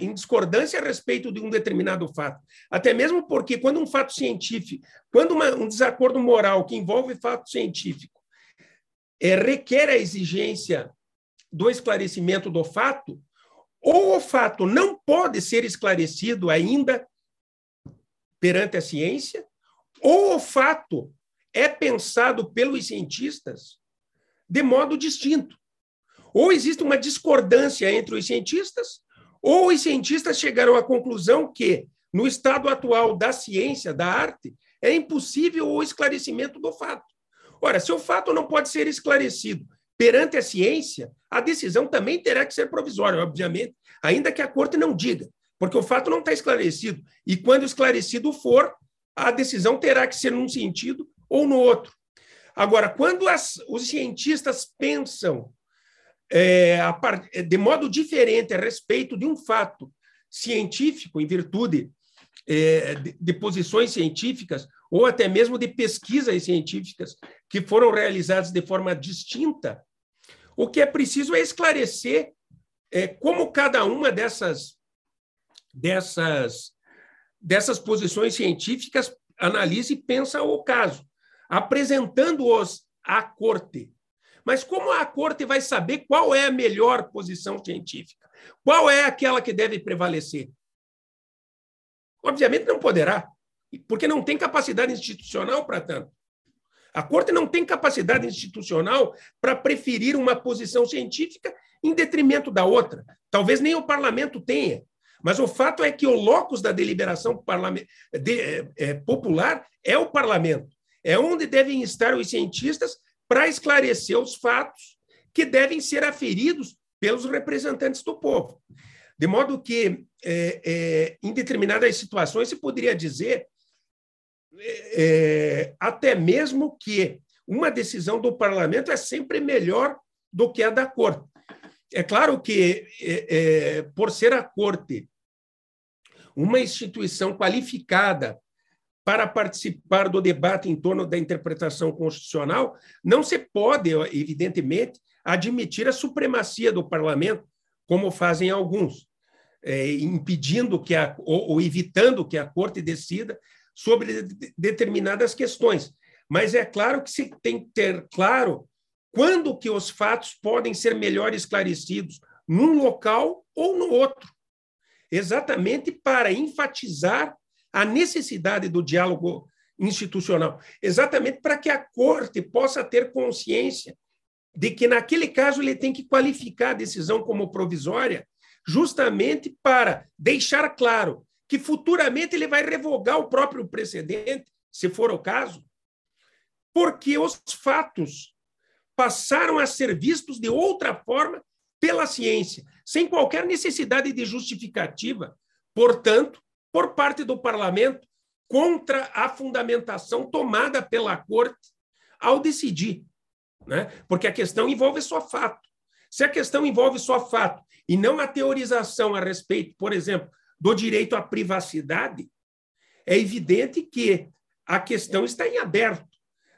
em, 0.01 0.13
discordância 0.13 0.81
a 0.81 0.83
respeito 0.83 1.31
de 1.31 1.39
um 1.39 1.49
determinado 1.49 2.05
fato. 2.13 2.45
Até 2.69 2.93
mesmo 2.93 3.25
porque, 3.25 3.57
quando 3.57 3.79
um 3.79 3.87
fato 3.87 4.11
científico, 4.11 4.85
quando 5.09 5.31
uma, 5.31 5.49
um 5.55 5.65
desacordo 5.65 6.19
moral 6.19 6.65
que 6.65 6.75
envolve 6.75 7.15
fato 7.15 7.49
científico 7.49 8.21
é, 9.21 9.33
requer 9.35 9.87
a 9.87 9.95
exigência 9.95 10.91
do 11.49 11.69
esclarecimento 11.69 12.51
do 12.51 12.65
fato, 12.65 13.17
ou 13.81 14.17
o 14.17 14.19
fato 14.19 14.65
não 14.65 14.99
pode 15.05 15.39
ser 15.41 15.63
esclarecido 15.63 16.49
ainda 16.49 17.07
perante 18.41 18.75
a 18.75 18.81
ciência, 18.81 19.45
ou 20.01 20.35
o 20.35 20.39
fato 20.39 21.13
é 21.53 21.69
pensado 21.69 22.51
pelos 22.51 22.87
cientistas 22.87 23.79
de 24.49 24.61
modo 24.61 24.97
distinto. 24.97 25.57
Ou 26.38 26.52
existe 26.52 26.84
uma 26.84 27.00
discordância 27.00 27.91
entre 27.91 28.13
os 28.13 28.28
cientistas, 28.28 29.00
ou 29.41 29.69
os 29.69 29.82
cientistas 29.82 30.39
chegaram 30.39 30.76
à 30.76 30.84
conclusão 30.84 31.52
que, 31.52 31.88
no 32.13 32.28
estado 32.28 32.69
atual 32.69 33.17
da 33.17 33.32
ciência, 33.32 33.91
da 33.91 34.06
arte, 34.06 34.54
é 34.80 34.93
impossível 34.93 35.67
o 35.67 35.82
esclarecimento 35.82 36.60
do 36.60 36.71
fato. 36.71 37.12
Ora, 37.60 37.80
se 37.80 37.91
o 37.91 37.97
fato 37.97 38.32
não 38.34 38.45
pode 38.45 38.69
ser 38.69 38.86
esclarecido 38.86 39.65
perante 39.97 40.38
a 40.38 40.41
ciência, 40.43 41.12
a 41.28 41.41
decisão 41.41 41.88
também 41.88 42.21
terá 42.21 42.45
que 42.45 42.54
ser 42.54 42.69
provisória, 42.69 43.19
obviamente, 43.19 43.73
ainda 44.04 44.32
que 44.32 44.43
a 44.43 44.47
corte 44.47 44.78
não 44.78 44.95
diga, 44.95 45.28
porque 45.58 45.76
o 45.76 45.82
fato 45.82 46.12
não 46.12 46.19
está 46.19 46.32
esclarecido. 46.32 47.02
E 47.26 47.36
quando 47.36 47.65
esclarecido 47.65 48.32
for, 48.32 48.76
a 49.15 49.32
decisão 49.32 49.80
terá 49.80 50.06
que 50.06 50.15
ser 50.15 50.32
num 50.32 50.47
sentido 50.47 51.10
ou 51.28 51.47
no 51.47 51.58
outro. 51.58 51.91
Agora, 52.56 52.89
quando 52.89 53.28
as, 53.28 53.56
os 53.67 53.88
cientistas 53.88 54.67
pensam 54.78 55.52
é, 56.32 56.80
a, 56.80 56.91
de 57.47 57.57
modo 57.57 57.89
diferente 57.89 58.53
a 58.53 58.59
respeito 58.59 59.17
de 59.17 59.25
um 59.25 59.36
fato 59.36 59.91
científico, 60.30 61.21
em 61.21 61.28
virtude 61.28 61.89
é, 62.47 62.95
de, 62.95 63.17
de 63.19 63.34
posições 63.34 63.91
científicas, 63.91 64.67
ou 64.89 65.05
até 65.05 65.28
mesmo 65.28 65.57
de 65.57 65.67
pesquisas 65.67 66.43
científicas 66.43 67.15
que 67.49 67.61
foram 67.61 67.91
realizadas 67.91 68.51
de 68.51 68.61
forma 68.61 68.95
distinta, 68.95 69.84
o 70.55 70.67
que 70.67 70.82
é 70.82 70.86
preciso 70.86 71.36
é 71.36 71.39
esclarecer 71.39 72.34
é, 72.91 73.07
como 73.07 73.51
cada 73.51 73.84
uma 73.86 74.11
dessas, 74.11 74.78
dessas, 75.73 76.71
dessas 77.39 77.78
posições 77.78 78.34
científicas 78.34 79.13
analisa 79.39 79.93
e 79.93 79.95
pensa 79.95 80.41
o 80.41 80.63
caso, 80.63 81.05
apresentando-os 81.49 82.84
à 83.03 83.21
corte. 83.21 83.91
Mas 84.48 84.64
como 84.64 84.93
a 84.93 85.06
corte 85.06 85.43
vai 85.43 85.60
saber 85.60 86.06
qual 86.08 86.34
é 86.34 86.45
a 86.45 86.52
melhor 86.52 87.12
posição 87.12 87.62
científica? 87.62 88.30
Qual 88.64 88.89
é 88.89 89.04
aquela 89.04 89.41
que 89.41 89.52
deve 89.52 89.78
prevalecer? 89.78 90.50
Obviamente 92.24 92.64
não 92.64 92.80
poderá 92.80 93.28
porque 93.89 94.08
não 94.08 94.24
tem 94.24 94.38
capacidade 94.38 94.93
institucional 94.93 95.66
para 95.66 95.82
tanto. 95.82 96.10
A 96.93 97.04
corte 97.04 97.34
não 97.34 97.45
tem 97.45 97.66
capacidade 97.66 98.26
institucional 98.26 99.14
para 99.41 99.54
preferir 99.54 100.16
uma 100.16 100.34
posição 100.34 100.86
científica 100.86 101.54
em 101.84 101.93
detrimento 101.93 102.50
da 102.50 102.64
outra. 102.64 103.04
Talvez 103.30 103.60
nem 103.60 103.76
o 103.76 103.86
parlamento 103.86 104.39
tenha. 104.39 104.82
Mas 105.22 105.39
o 105.39 105.48
fato 105.48 105.84
é 105.84 105.91
que 105.91 106.08
o 106.08 106.16
locus 106.16 106.62
da 106.62 106.72
deliberação 106.72 107.43
de, 108.14 108.72
é, 108.78 108.93
popular 108.93 109.68
é 109.84 109.98
o 109.98 110.10
parlamento. 110.10 110.74
É 111.04 111.20
onde 111.20 111.45
devem 111.45 111.82
estar 111.84 112.16
os 112.16 112.30
cientistas 112.30 112.98
para 113.28 113.47
esclarecer 113.47 114.17
os 114.17 114.36
fatos 114.36 114.97
que 115.34 115.45
devem 115.45 115.80
ser 115.80 116.03
aferidos 116.03 116.78
pelos 116.99 117.25
representantes 117.25 118.03
do 118.03 118.19
povo. 118.19 118.61
De 119.19 119.28
modo 119.28 119.61
que, 119.61 120.05
é, 120.23 120.61
é, 120.65 121.17
em 121.21 121.34
determinadas 121.34 121.95
situações, 121.97 122.49
se 122.49 122.55
poderia 122.55 122.95
dizer 122.95 123.47
é, 124.59 125.75
até 125.80 126.15
mesmo 126.15 126.78
que 126.80 127.19
uma 127.47 127.69
decisão 127.69 128.19
do 128.19 128.36
parlamento 128.36 128.91
é 128.91 128.97
sempre 128.97 129.39
melhor 129.39 129.97
do 130.32 130.51
que 130.51 130.63
a 130.63 130.69
da 130.69 130.86
corte. 130.86 131.28
É 131.93 132.03
claro 132.03 132.41
que, 132.41 132.88
é, 133.01 133.38
é, 133.38 133.82
por 133.84 134.11
ser 134.11 134.34
a 134.34 134.43
corte 134.43 135.09
uma 136.36 136.59
instituição 136.59 137.36
qualificada 137.36 138.39
para 139.08 139.26
participar 139.26 140.10
do 140.10 140.20
debate 140.20 140.70
em 140.70 140.76
torno 140.76 141.08
da 141.08 141.18
interpretação 141.18 141.93
constitucional, 141.93 142.76
não 143.01 143.24
se 143.24 143.39
pode, 143.39 143.91
evidentemente, 143.91 144.99
admitir 145.24 145.88
a 145.88 145.93
supremacia 145.93 146.74
do 146.74 146.84
parlamento, 146.84 147.47
como 147.88 148.12
fazem 148.12 148.49
alguns, 148.49 149.08
é, 149.64 149.93
impedindo 149.93 150.78
que 150.84 150.93
a, 150.93 151.16
ou, 151.20 151.51
ou 151.51 151.62
evitando 151.62 152.28
que 152.28 152.38
a 152.38 152.45
corte 152.45 152.82
decida 152.82 153.39
sobre 153.74 154.28
determinadas 154.58 155.34
questões. 155.34 155.93
Mas 156.28 156.53
é 156.53 156.66
claro 156.66 157.01
que 157.01 157.10
se 157.10 157.32
tem 157.41 157.64
que 157.64 157.70
ter 157.74 158.05
claro 158.12 158.68
quando 159.14 159.58
que 159.58 159.70
os 159.70 159.89
fatos 159.89 160.34
podem 160.34 160.74
ser 160.74 160.93
melhor 160.93 161.34
esclarecidos, 161.34 162.20
num 162.45 162.84
local 162.84 163.45
ou 163.55 163.78
no 163.78 163.89
outro, 163.89 164.30
exatamente 165.10 165.93
para 165.93 166.30
enfatizar 166.30 167.36
a 167.78 167.86
necessidade 167.86 168.69
do 168.69 168.82
diálogo 168.82 169.47
institucional, 169.78 170.59
exatamente 170.82 171.39
para 171.41 171.59
que 171.59 171.69
a 171.69 171.78
corte 171.78 172.41
possa 172.41 172.84
ter 172.84 173.11
consciência 173.11 173.95
de 174.55 174.71
que 174.71 174.88
naquele 174.88 175.28
caso 175.28 175.61
ele 175.61 175.75
tem 175.75 175.93
que 175.93 176.03
qualificar 176.03 176.71
a 176.71 176.73
decisão 176.73 177.21
como 177.21 177.51
provisória, 177.51 178.28
justamente 178.67 179.55
para 179.61 180.09
deixar 180.17 180.67
claro 180.71 181.23
que 181.47 181.59
futuramente 181.59 182.36
ele 182.36 182.47
vai 182.47 182.65
revogar 182.65 183.19
o 183.19 183.30
próprio 183.30 183.67
precedente, 183.67 184.51
se 184.71 184.89
for 184.89 185.11
o 185.11 185.19
caso, 185.19 185.63
porque 186.73 187.15
os 187.19 187.39
fatos 187.61 188.34
passaram 188.95 189.59
a 189.59 189.67
ser 189.67 189.95
vistos 189.95 190.39
de 190.39 190.49
outra 190.49 190.95
forma 190.95 191.45
pela 191.80 192.07
ciência, 192.07 192.65
sem 192.84 193.07
qualquer 193.07 193.45
necessidade 193.45 194.11
de 194.11 194.25
justificativa, 194.25 195.38
portanto, 195.75 196.41
por 196.78 196.93
parte 196.93 197.23
do 197.23 197.36
parlamento, 197.36 198.07
contra 198.47 199.09
a 199.11 199.28
fundamentação 199.28 200.30
tomada 200.30 200.80
pela 200.80 201.17
corte 201.17 201.73
ao 202.19 202.39
decidir. 202.39 203.03
Né? 203.65 203.86
Porque 204.07 204.28
a 204.28 204.32
questão 204.32 204.69
envolve 204.69 205.01
só 205.01 205.19
fato. 205.19 205.67
Se 206.07 206.23
a 206.23 206.30
questão 206.30 206.63
envolve 206.67 206.99
só 206.99 207.28
fato 207.28 207.63
e 207.89 207.97
não 207.97 208.19
a 208.19 208.28
teorização 208.28 209.15
a 209.15 209.19
respeito, 209.19 209.73
por 209.75 209.91
exemplo, 209.91 210.30
do 210.59 210.75
direito 210.75 211.15
à 211.15 211.21
privacidade, 211.23 212.30
é 213.07 213.17
evidente 213.17 213.82
que 213.82 214.30
a 214.63 214.80
questão 214.80 215.25
está 215.25 215.47
em 215.47 215.57
aberto. 215.57 216.05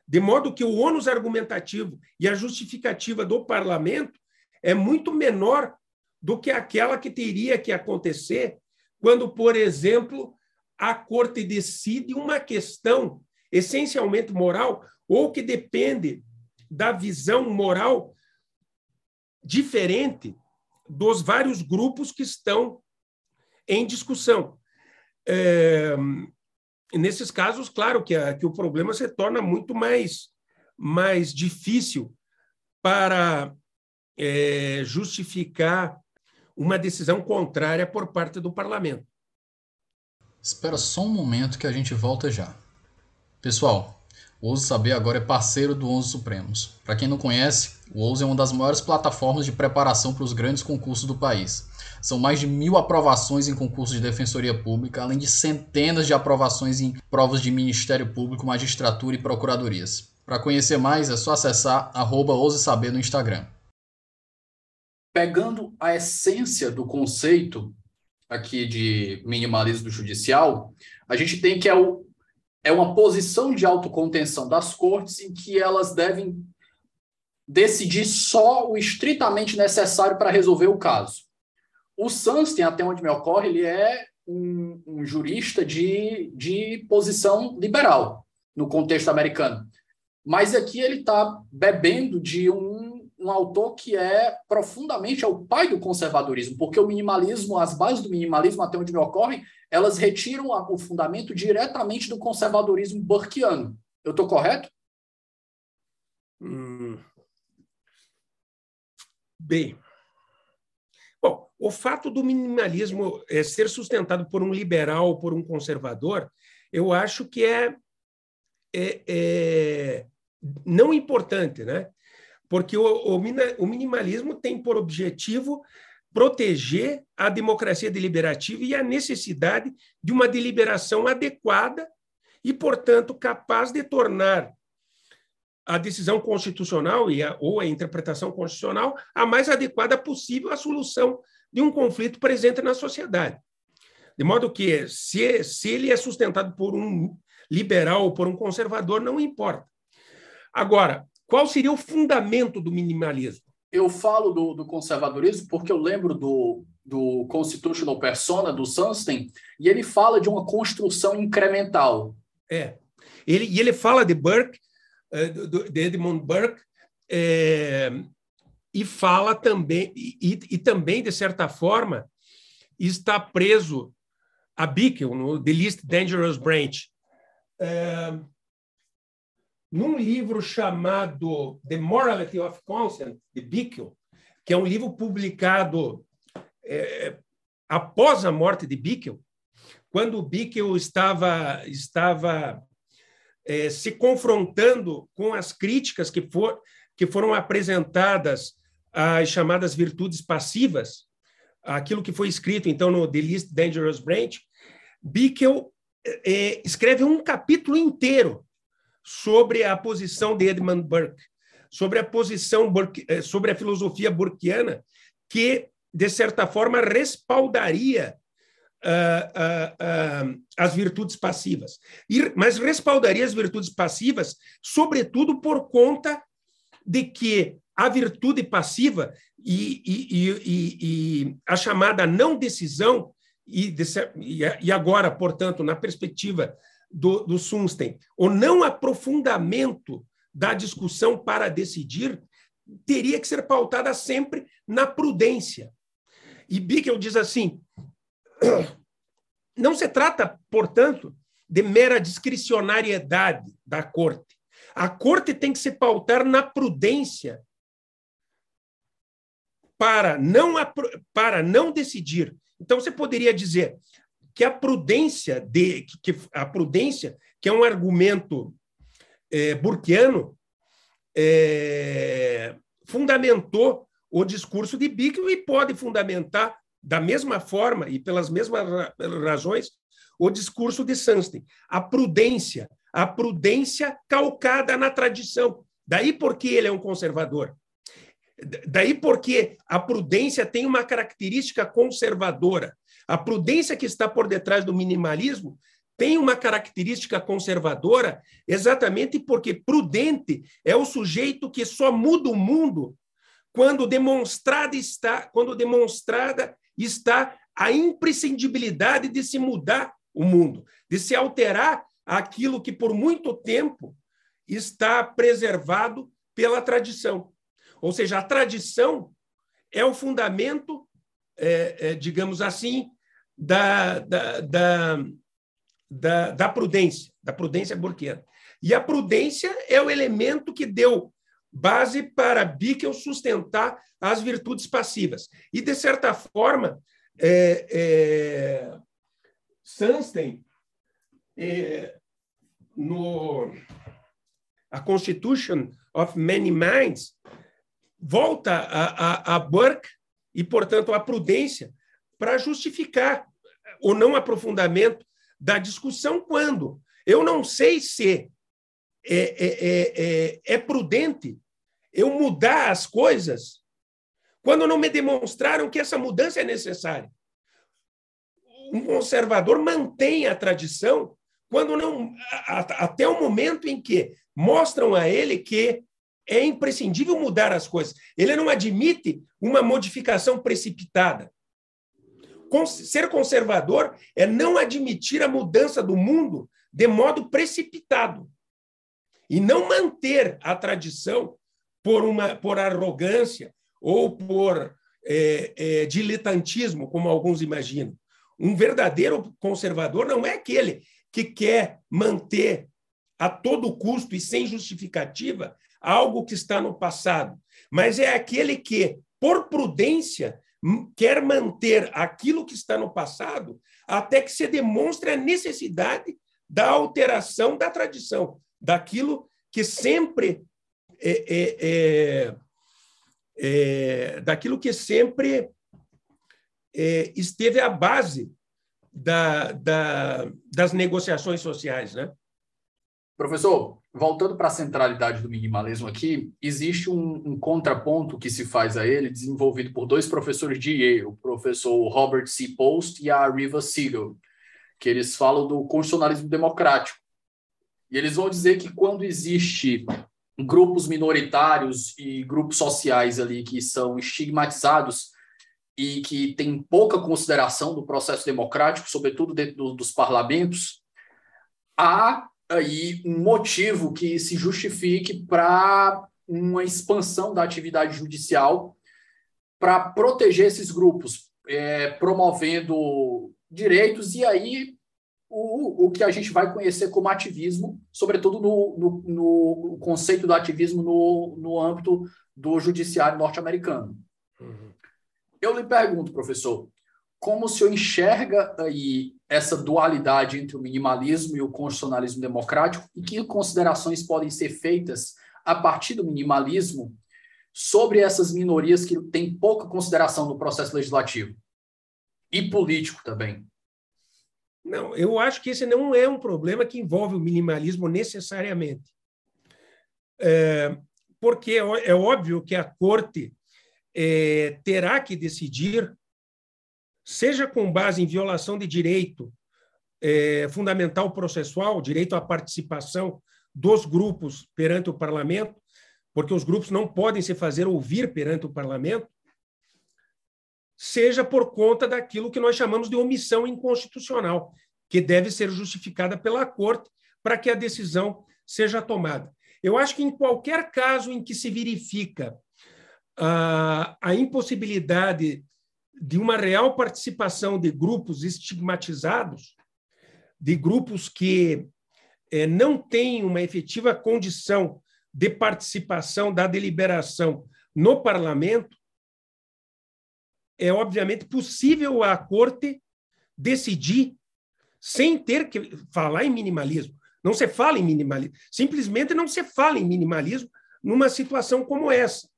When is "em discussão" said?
23.68-24.58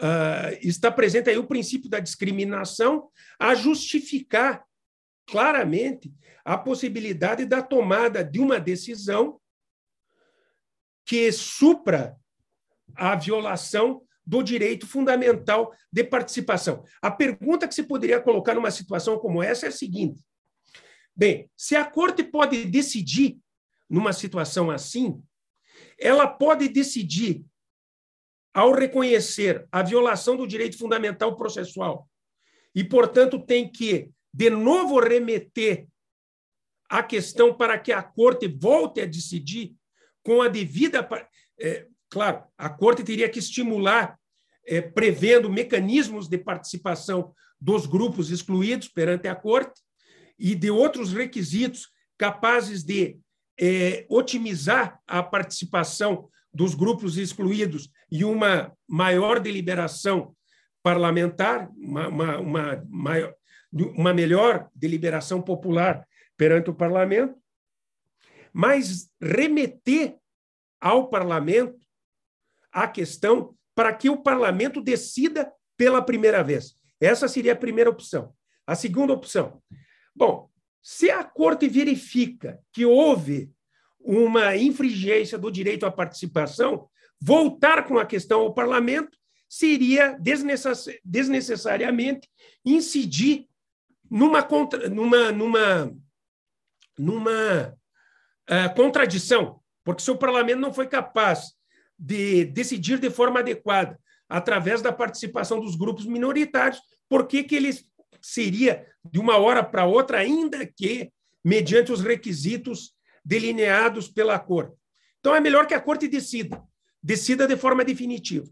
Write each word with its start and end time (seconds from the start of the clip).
uh, 0.00 0.58
está 0.60 0.90
presente 0.90 1.30
aí 1.30 1.38
o 1.38 1.46
princípio 1.46 1.88
da 1.88 2.00
discriminação 2.00 3.08
a 3.38 3.54
justificar 3.54 4.64
claramente 5.26 6.12
a 6.44 6.58
possibilidade 6.58 7.46
da 7.46 7.62
tomada 7.62 8.22
de 8.22 8.38
uma 8.38 8.60
decisão 8.60 9.40
que 11.06 11.30
supra 11.32 12.16
a 12.94 13.14
violação 13.14 14.02
do 14.26 14.42
direito 14.42 14.86
fundamental 14.86 15.72
de 15.92 16.02
participação. 16.04 16.84
A 17.02 17.10
pergunta 17.10 17.68
que 17.68 17.74
se 17.74 17.82
poderia 17.82 18.20
colocar 18.20 18.54
numa 18.54 18.70
situação 18.70 19.18
como 19.18 19.42
essa 19.42 19.66
é 19.66 19.68
a 19.68 19.72
seguinte: 19.72 20.22
bem, 21.14 21.50
se 21.56 21.76
a 21.76 21.84
corte 21.84 22.22
pode 22.22 22.64
decidir 22.64 23.38
numa 23.88 24.12
situação 24.12 24.70
assim, 24.70 25.22
ela 25.98 26.26
pode 26.26 26.68
decidir 26.68 27.44
ao 28.54 28.72
reconhecer 28.72 29.66
a 29.72 29.82
violação 29.82 30.36
do 30.36 30.46
direito 30.46 30.78
fundamental 30.78 31.36
processual 31.36 32.08
e, 32.72 32.84
portanto, 32.84 33.44
tem 33.44 33.68
que, 33.68 34.10
de 34.32 34.48
novo, 34.48 35.00
remeter 35.00 35.88
a 36.88 37.02
questão 37.02 37.52
para 37.52 37.76
que 37.78 37.92
a 37.92 38.02
corte 38.02 38.46
volte 38.46 39.00
a 39.00 39.06
decidir 39.06 39.74
com 40.22 40.40
a 40.40 40.48
devida. 40.48 41.06
É, 41.60 41.86
claro, 42.08 42.44
a 42.56 42.68
corte 42.68 43.02
teria 43.02 43.28
que 43.28 43.40
estimular, 43.40 44.18
é, 44.66 44.80
prevendo 44.80 45.50
mecanismos 45.50 46.28
de 46.28 46.38
participação 46.38 47.34
dos 47.60 47.86
grupos 47.86 48.30
excluídos 48.30 48.88
perante 48.88 49.26
a 49.26 49.34
corte 49.34 49.80
e 50.38 50.54
de 50.54 50.70
outros 50.70 51.12
requisitos 51.12 51.88
capazes 52.16 52.84
de 52.84 53.18
é, 53.58 54.06
otimizar 54.08 55.00
a 55.06 55.22
participação 55.22 56.28
dos 56.54 56.74
grupos 56.74 57.16
excluídos 57.16 57.90
e 58.10 58.24
uma 58.24 58.72
maior 58.88 59.40
deliberação 59.40 60.34
parlamentar, 60.82 61.68
uma, 61.76 62.08
uma, 62.08 62.38
uma, 62.38 62.84
maior, 62.88 63.34
uma 63.72 64.14
melhor 64.14 64.70
deliberação 64.74 65.42
popular 65.42 66.06
perante 66.36 66.70
o 66.70 66.74
parlamento, 66.74 67.34
mas 68.52 69.10
remeter 69.20 70.16
ao 70.80 71.08
parlamento 71.08 71.78
a 72.70 72.86
questão 72.86 73.56
para 73.74 73.92
que 73.92 74.08
o 74.08 74.22
parlamento 74.22 74.80
decida 74.80 75.50
pela 75.76 76.02
primeira 76.02 76.42
vez. 76.42 76.76
Essa 77.00 77.26
seria 77.26 77.54
a 77.54 77.56
primeira 77.56 77.90
opção. 77.90 78.32
A 78.66 78.74
segunda 78.74 79.12
opção. 79.12 79.60
Bom, 80.14 80.48
se 80.82 81.10
a 81.10 81.24
corte 81.24 81.68
verifica 81.68 82.60
que 82.72 82.84
houve 82.84 83.50
uma 84.04 84.54
infringência 84.54 85.38
do 85.38 85.50
direito 85.50 85.86
à 85.86 85.90
participação, 85.90 86.88
voltar 87.20 87.88
com 87.88 87.98
a 87.98 88.04
questão 88.04 88.42
ao 88.42 88.52
parlamento 88.52 89.16
seria 89.48 90.18
desnecessariamente 91.04 92.28
incidir 92.64 93.48
numa, 94.10 94.42
contra, 94.42 94.88
numa, 94.90 95.32
numa, 95.32 95.96
numa 96.98 97.76
uh, 98.50 98.74
contradição, 98.76 99.60
porque 99.82 100.02
se 100.02 100.10
o 100.10 100.18
parlamento 100.18 100.60
não 100.60 100.72
foi 100.72 100.86
capaz 100.86 101.54
de 101.98 102.44
decidir 102.46 102.98
de 102.98 103.08
forma 103.08 103.40
adequada 103.40 103.98
através 104.28 104.82
da 104.82 104.92
participação 104.92 105.60
dos 105.60 105.76
grupos 105.76 106.04
minoritários, 106.04 106.80
por 107.08 107.26
que, 107.26 107.42
que 107.44 107.54
ele 107.54 107.70
seria, 108.20 108.86
de 109.04 109.18
uma 109.18 109.38
hora 109.38 109.62
para 109.62 109.86
outra, 109.86 110.18
ainda 110.18 110.66
que 110.66 111.10
mediante 111.44 111.92
os 111.92 112.00
requisitos 112.00 112.93
delineados 113.24 114.08
pela 114.08 114.38
Corte. 114.38 114.76
Então, 115.18 115.34
é 115.34 115.40
melhor 115.40 115.66
que 115.66 115.74
a 115.74 115.80
Corte 115.80 116.06
decida, 116.06 116.62
decida 117.02 117.46
de 117.46 117.56
forma 117.56 117.84
definitiva. 117.84 118.46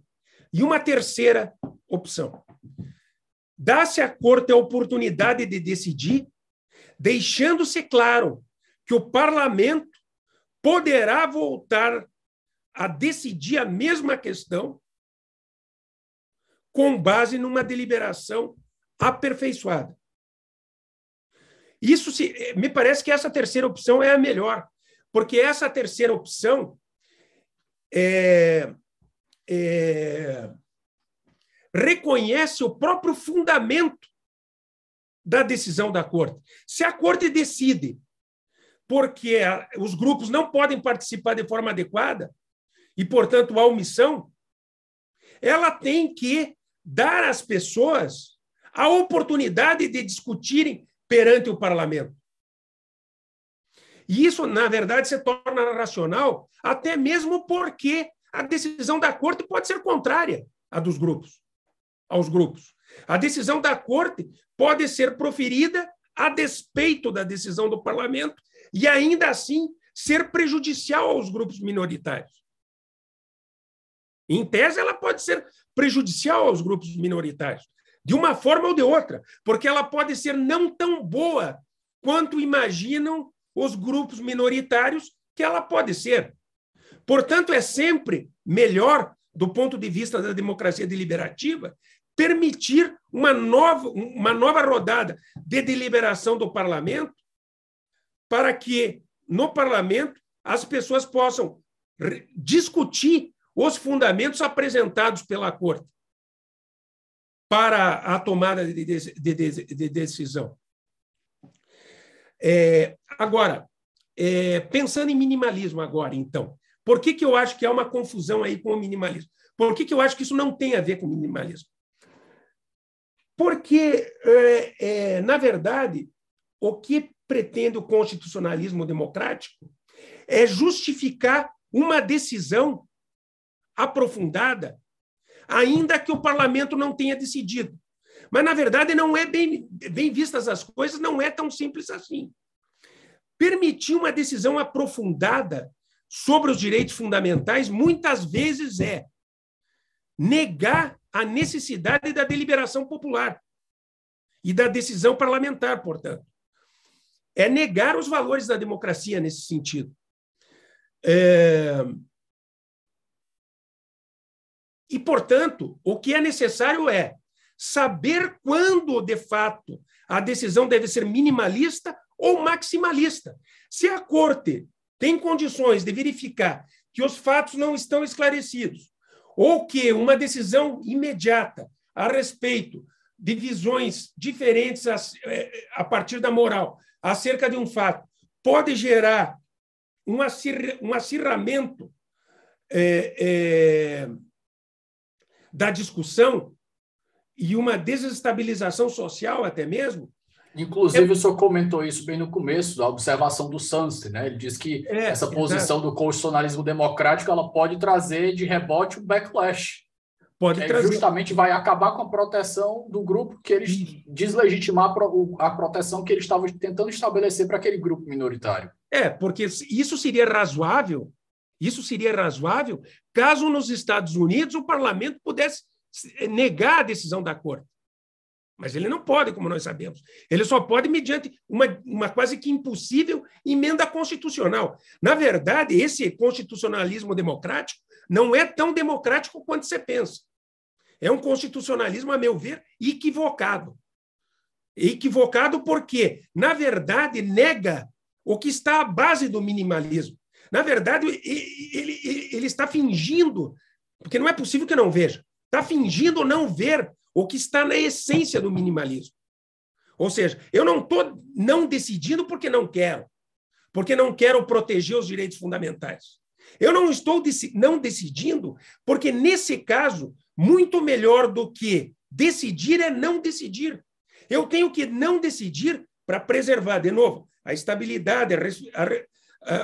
E 0.53 0.63
uma 0.63 0.81
terceira 0.81 1.53
opção: 1.89 2.43
dá-se 3.57 4.01
à 4.01 4.09
Corte 4.09 4.53
a 4.53 4.57
oportunidade 4.57 5.45
de 5.47 5.61
decidir, 5.61 6.27
deixando-se 6.99 7.83
claro 7.83 8.45
que 8.87 8.95
o 8.95 9.11
parlamento 9.11 9.91
poderá 10.63 11.27
voltar 11.27 12.07
a 12.75 12.89
decidir 12.89 13.59
a 13.59 13.65
mesma 13.65 14.17
questão 14.17 14.81
com 16.73 17.01
base 17.01 17.37
numa 17.37 17.63
deliberação 17.63 18.57
aperfeiçoada. 18.99 19.97
Isso 21.83 22.13
se, 22.13 22.55
me 22.55 22.71
parece 22.71 23.03
que 23.03 23.11
essa 23.11 23.29
terceira 23.29 23.67
opção 23.67 24.01
é 24.01 24.13
a 24.13 24.19
melhor, 24.19 24.69
porque 25.11 25.41
essa 25.41 25.69
terceira 25.69 26.15
opção 26.15 26.79
é, 27.93 28.73
é, 29.51 30.49
reconhece 31.75 32.63
o 32.63 32.71
próprio 32.71 33.15
fundamento 33.15 34.09
da 35.25 35.43
decisão 35.43 35.91
da 35.91 36.05
corte. 36.05 36.41
Se 36.67 36.85
a 36.85 36.93
corte 36.93 37.29
decide 37.29 37.99
porque 38.87 39.41
os 39.79 39.95
grupos 39.95 40.29
não 40.29 40.51
podem 40.51 40.81
participar 40.81 41.35
de 41.35 41.47
forma 41.49 41.71
adequada 41.71 42.33
e, 42.97 43.05
portanto, 43.05 43.59
há 43.59 43.67
omissão, 43.67 44.31
ela 45.41 45.71
tem 45.71 46.15
que 46.15 46.57
dar 46.85 47.25
às 47.25 47.43
pessoas 47.43 48.39
a 48.73 48.89
oportunidade 48.89 49.89
de 49.89 50.03
discutirem 50.03 50.87
perante 51.13 51.51
o 51.51 51.59
parlamento. 51.59 52.17
E 54.09 54.25
isso, 54.25 54.47
na 54.47 54.67
verdade, 54.67 55.07
se 55.09 55.19
torna 55.23 55.75
racional, 55.75 56.49
até 56.65 56.97
mesmo 56.97 57.47
porque 57.47 58.09
a 58.33 58.41
decisão 58.41 58.99
da 58.99 59.13
corte 59.13 59.47
pode 59.47 59.67
ser 59.67 59.83
contrária 59.83 60.47
à 60.71 60.81
dos 60.81 60.97
grupos, 60.97 61.43
aos 62.09 62.31
grupos. 62.31 62.75
A 63.07 63.19
decisão 63.19 63.61
da 63.61 63.77
corte 63.77 64.27
pode 64.57 64.89
ser 64.89 65.19
proferida 65.19 65.87
a 66.17 66.31
despeito 66.31 67.13
da 67.13 67.25
decisão 67.25 67.69
do 67.69 67.83
parlamento 67.83 68.43
e 68.73 68.89
ainda 68.89 69.29
assim 69.29 69.69
ser 69.95 70.31
prejudicial 70.31 71.11
aos 71.11 71.29
grupos 71.29 71.61
minoritários. 71.61 72.43
Em 74.31 74.47
tese, 74.47 74.81
ela 74.81 74.95
pode 74.95 75.21
ser 75.21 75.47
prejudicial 75.75 76.49
aos 76.49 76.63
grupos 76.63 76.97
minoritários 76.97 77.71
de 78.05 78.15
uma 78.15 78.35
forma 78.35 78.69
ou 78.69 78.75
de 78.75 78.83
outra, 78.83 79.23
porque 79.45 79.69
ela 79.69 79.85
pode 79.85 80.17
ser 80.17 80.35
não 80.35 80.71
tão 80.71 81.03
boa 81.03 81.59
quanto 82.01 82.41
imaginam 82.41 83.33
os 83.55 83.75
grupos 83.75 84.19
minoritários 84.19 85.13
que 85.37 85.43
ela 85.43 85.61
pode 85.61 85.95
ser. 85.95 86.35
Portanto, 87.07 87.53
é 87.53 87.61
sempre 87.61 88.31
melhor, 88.45 89.15
do 89.35 89.53
ponto 89.53 89.79
de 89.79 89.89
vista 89.89 90.21
da 90.21 90.33
democracia 90.33 90.87
deliberativa, 90.87 91.77
permitir 92.17 92.95
uma 93.11 93.33
nova, 93.33 93.89
uma 93.89 94.35
nova 94.35 94.63
rodada 94.63 95.19
de 95.37 95.63
deliberação 95.63 96.37
do 96.37 96.53
parlamento, 96.53 97.15
para 98.29 98.53
que 98.53 99.03
no 99.29 99.53
parlamento 99.53 100.21
as 100.45 100.65
pessoas 100.65 101.07
possam 101.07 101.63
discutir 102.35 103.33
os 103.55 103.77
fundamentos 103.77 104.41
apresentados 104.41 105.23
pela 105.23 105.53
Corte 105.53 105.87
para 107.53 107.97
a 107.97 108.19
tomada 108.19 108.65
de, 108.65 108.83
de, 108.83 109.13
de, 109.15 109.65
de 109.67 109.89
decisão. 109.91 110.57
É, 112.43 112.97
agora, 113.19 113.69
é, 114.17 114.61
pensando 114.61 115.11
em 115.11 115.15
minimalismo 115.15 115.83
agora, 115.83 116.15
então, 116.15 116.59
por 116.83 116.99
que, 116.99 117.13
que 117.13 117.23
eu 117.23 117.37
acho 117.37 117.59
que 117.59 117.67
há 117.67 117.71
uma 117.71 117.85
confusão 117.85 118.43
aí 118.43 118.59
com 118.59 118.73
o 118.73 118.81
minimalismo? 118.81 119.31
Por 119.55 119.75
que, 119.75 119.85
que 119.85 119.93
eu 119.93 120.01
acho 120.01 120.17
que 120.17 120.23
isso 120.23 120.35
não 120.35 120.57
tem 120.57 120.77
a 120.77 120.81
ver 120.81 120.97
com 120.97 121.07
minimalismo? 121.07 121.69
Porque, 123.37 124.11
é, 124.25 125.17
é, 125.17 125.21
na 125.21 125.37
verdade, 125.37 126.09
o 126.59 126.81
que 126.81 127.11
pretende 127.29 127.77
o 127.77 127.83
constitucionalismo 127.83 128.87
democrático 128.87 129.71
é 130.27 130.47
justificar 130.47 131.53
uma 131.71 132.01
decisão 132.01 132.89
aprofundada, 133.77 134.81
ainda 135.49 135.99
que 135.99 136.13
o 136.13 136.21
parlamento 136.21 136.77
não 136.77 136.95
tenha 136.95 137.17
decidido. 137.17 137.79
Mas, 138.31 138.45
na 138.45 138.55
verdade, 138.55 138.95
não 138.95 139.17
é 139.17 139.27
bem, 139.27 139.69
bem 139.71 140.13
vistas 140.13 140.49
as 140.49 140.65
coisas, 140.65 140.99
não 140.99 141.21
é 141.21 141.31
tão 141.31 141.51
simples 141.51 141.91
assim. 141.91 142.33
Permitir 143.37 143.95
uma 143.95 144.13
decisão 144.13 144.59
aprofundada 144.59 145.71
sobre 146.09 146.51
os 146.51 146.59
direitos 146.59 146.95
fundamentais, 146.95 147.69
muitas 147.69 148.25
vezes 148.25 148.81
é 148.81 149.07
negar 150.19 150.99
a 151.13 151.25
necessidade 151.25 152.13
da 152.13 152.25
deliberação 152.25 152.87
popular 152.87 153.43
e 154.43 154.53
da 154.53 154.69
decisão 154.69 155.17
parlamentar, 155.17 155.83
portanto. 155.83 156.25
É 157.35 157.49
negar 157.49 157.97
os 157.97 158.09
valores 158.09 158.47
da 158.47 158.57
democracia 158.57 159.21
nesse 159.21 159.43
sentido. 159.43 159.95
É... 161.05 161.85
E, 164.93 164.99
portanto, 164.99 165.81
o 165.83 165.99
que 165.99 166.15
é 166.15 166.21
necessário 166.21 166.89
é 166.89 167.15
saber 167.57 168.39
quando, 168.43 169.01
de 169.01 169.17
fato, 169.17 169.81
a 170.07 170.21
decisão 170.21 170.69
deve 170.69 170.87
ser 170.87 171.07
minimalista 171.07 171.97
ou 172.19 172.43
maximalista. 172.43 173.35
Se 173.71 173.89
a 173.89 173.99
corte 173.99 174.69
tem 174.99 175.19
condições 175.19 175.83
de 175.83 175.91
verificar 175.93 176.67
que 176.93 177.03
os 177.03 177.17
fatos 177.17 177.55
não 177.55 177.75
estão 177.75 178.05
esclarecidos, 178.05 178.93
ou 179.35 179.67
que 179.67 179.93
uma 179.93 180.15
decisão 180.15 180.83
imediata 180.85 181.67
a 181.95 182.07
respeito 182.07 182.85
de 183.19 183.35
visões 183.35 184.13
diferentes 184.17 184.87
a, 184.87 184.97
é, 185.25 185.51
a 185.75 185.85
partir 185.85 186.21
da 186.21 186.31
moral 186.31 186.79
acerca 187.01 187.49
de 187.49 187.57
um 187.57 187.67
fato 187.67 188.07
pode 188.43 188.75
gerar 188.77 189.39
um, 190.07 190.21
acir, 190.21 190.79
um 190.83 190.93
acirramento 190.93 191.91
é, 192.71 193.15
é, 193.19 194.09
da 195.53 195.71
discussão 195.71 196.53
e 197.37 197.57
uma 197.57 197.77
desestabilização 197.77 198.89
social 198.89 199.45
até 199.45 199.67
mesmo. 199.67 200.11
Inclusive, 200.55 201.09
é... 201.09 201.13
o 201.13 201.17
senhor 201.17 201.37
comentou 201.37 201.85
isso 201.85 202.05
bem 202.05 202.19
no 202.19 202.31
começo, 202.31 202.77
da 202.77 202.89
observação 202.89 203.49
do 203.49 203.59
Sanst, 203.59 204.09
né? 204.11 204.27
Ele 204.27 204.37
diz 204.37 204.57
que 204.57 204.87
é, 204.87 205.07
essa 205.07 205.27
posição 205.31 205.81
do 205.81 205.95
constitucionalismo 205.95 206.63
democrático 206.63 207.31
ela 207.31 207.51
pode 207.51 207.79
trazer 207.79 208.35
de 208.35 208.45
rebote 208.45 209.01
um 209.01 209.05
backlash. 209.05 209.83
Pode 210.39 210.61
que 210.61 210.67
trazer. 210.67 210.89
Justamente 210.89 211.33
vai 211.33 211.53
acabar 211.53 211.93
com 211.93 212.03
a 212.03 212.09
proteção 212.09 212.87
do 212.91 213.03
grupo 213.03 213.41
que 213.43 213.53
eles 213.53 214.03
deslegitimar 214.07 214.93
a 215.39 215.51
proteção 215.51 216.03
que 216.03 216.13
eles 216.13 216.25
estavam 216.25 216.47
tentando 216.49 216.91
estabelecer 216.91 217.47
para 217.47 217.57
aquele 217.57 217.79
grupo 217.79 218.03
minoritário. 218.09 218.71
É, 218.91 219.09
porque 219.09 219.45
isso 219.45 219.97
seria 219.97 220.27
razoável, 220.27 221.13
isso 221.67 221.83
seria 221.83 222.15
razoável 222.15 222.83
caso 223.13 223.49
nos 223.49 223.71
Estados 223.71 224.17
Unidos 224.17 224.55
o 224.55 224.65
parlamento 224.65 225.21
pudesse 225.23 225.63
negar 226.29 226.81
a 226.81 226.83
decisão 226.83 227.23
da 227.23 227.35
Corte. 227.35 227.67
Mas 228.57 228.77
ele 228.77 228.89
não 228.89 229.03
pode, 229.03 229.33
como 229.33 229.49
nós 229.49 229.63
sabemos. 229.63 230.03
Ele 230.31 230.45
só 230.45 230.61
pode 230.61 230.89
mediante 230.89 231.33
uma, 231.49 231.67
uma 231.85 232.09
quase 232.09 232.37
que 232.39 232.51
impossível 232.51 233.25
emenda 233.45 233.87
constitucional. 233.87 234.79
Na 235.01 235.15
verdade, 235.15 235.75
esse 235.75 236.11
constitucionalismo 236.13 237.15
democrático 237.15 237.81
não 238.09 238.37
é 238.37 238.47
tão 238.47 238.73
democrático 238.73 239.45
quanto 239.45 239.67
você 239.67 239.79
pensa. 239.79 240.21
É 241.01 241.11
um 241.11 241.19
constitucionalismo, 241.19 242.13
a 242.13 242.19
meu 242.19 242.39
ver, 242.39 242.63
equivocado. 242.81 243.77
Equivocado 244.77 245.65
porque, 245.65 246.23
na 246.35 246.55
verdade, 246.55 247.21
nega 247.21 247.89
o 248.25 248.39
que 248.39 248.49
está 248.49 248.81
à 248.81 248.85
base 248.85 249.29
do 249.29 249.43
minimalismo. 249.43 250.17
Na 250.53 250.61
verdade, 250.61 251.07
ele, 251.07 251.71
ele, 251.73 252.31
ele 252.31 252.47
está 252.47 252.67
fingindo, 252.67 253.55
porque 253.99 254.19
não 254.19 254.29
é 254.29 254.35
possível 254.35 254.67
que 254.67 254.77
não 254.77 254.91
veja, 254.91 255.25
está 255.47 255.63
fingindo 255.63 256.27
não 256.27 256.47
ver 256.47 256.93
o 257.15 257.27
que 257.27 257.37
está 257.37 257.65
na 257.65 257.75
essência 257.75 258.39
do 258.39 258.51
minimalismo. 258.51 259.15
Ou 259.97 260.11
seja, 260.11 260.39
eu 260.53 260.63
não 260.63 260.81
estou 260.81 261.19
não 261.35 261.67
decidindo 261.67 262.27
porque 262.27 262.51
não 262.51 262.69
quero, 262.69 263.07
porque 263.73 263.97
não 263.97 264.15
quero 264.15 264.47
proteger 264.47 264.99
os 264.99 265.07
direitos 265.07 265.39
fundamentais. 265.39 266.21
Eu 266.61 266.71
não 266.71 266.91
estou 266.91 267.23
não 267.55 267.79
decidindo 267.79 268.55
porque, 268.85 269.11
nesse 269.11 269.57
caso, 269.57 270.15
muito 270.37 270.83
melhor 270.83 271.33
do 271.33 271.51
que 271.51 271.95
decidir 272.11 272.81
é 272.81 272.91
não 272.91 273.23
decidir. 273.23 273.83
Eu 274.29 274.47
tenho 274.47 274.71
que 274.71 274.85
não 274.85 275.19
decidir 275.19 275.87
para 276.05 276.21
preservar, 276.21 276.79
de 276.79 276.91
novo, 276.91 277.27
a 277.45 277.55
estabilidade, 277.55 278.35
a, 278.35 278.39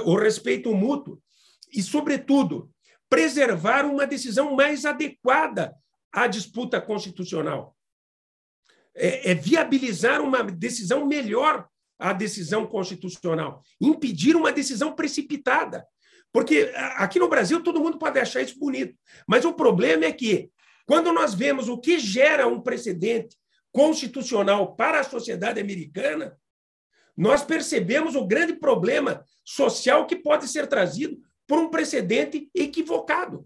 o 0.05 0.17
respeito 0.17 0.75
mútuo 0.75 1.21
e, 1.73 1.83
sobretudo, 1.83 2.71
preservar 3.09 3.85
uma 3.85 4.07
decisão 4.07 4.55
mais 4.55 4.85
adequada 4.85 5.75
à 6.13 6.27
disputa 6.27 6.81
constitucional. 6.81 7.77
É, 8.95 9.31
é 9.31 9.35
viabilizar 9.35 10.21
uma 10.21 10.43
decisão 10.43 11.07
melhor 11.07 11.69
à 11.99 12.13
decisão 12.13 12.67
constitucional, 12.67 13.63
impedir 13.81 14.37
uma 14.37 14.53
decisão 14.53 14.95
precipitada. 14.95 15.87
Porque 16.33 16.71
aqui 16.97 17.19
no 17.19 17.29
Brasil 17.29 17.63
todo 17.63 17.81
mundo 17.81 17.99
pode 17.99 18.19
achar 18.19 18.43
isso 18.43 18.59
bonito, 18.59 18.95
mas 19.27 19.45
o 19.45 19.53
problema 19.53 20.05
é 20.05 20.13
que, 20.13 20.51
quando 20.87 21.13
nós 21.13 21.35
vemos 21.35 21.69
o 21.69 21.79
que 21.79 21.99
gera 21.99 22.47
um 22.47 22.61
precedente 22.61 23.37
constitucional 23.73 24.75
para 24.77 25.01
a 25.01 25.05
sociedade 25.05 25.61
americana, 25.61 26.37
nós 27.19 27.43
percebemos 27.43 28.15
o 28.15 28.25
grande 28.25 28.53
problema 28.53 29.25
social 29.45 30.07
que 30.07 30.15
pode 30.15 30.47
ser 30.47 30.69
trazido 30.69 31.19
por 31.49 31.59
um 31.59 31.69
precedente 31.69 32.49
equivocado, 32.55 33.45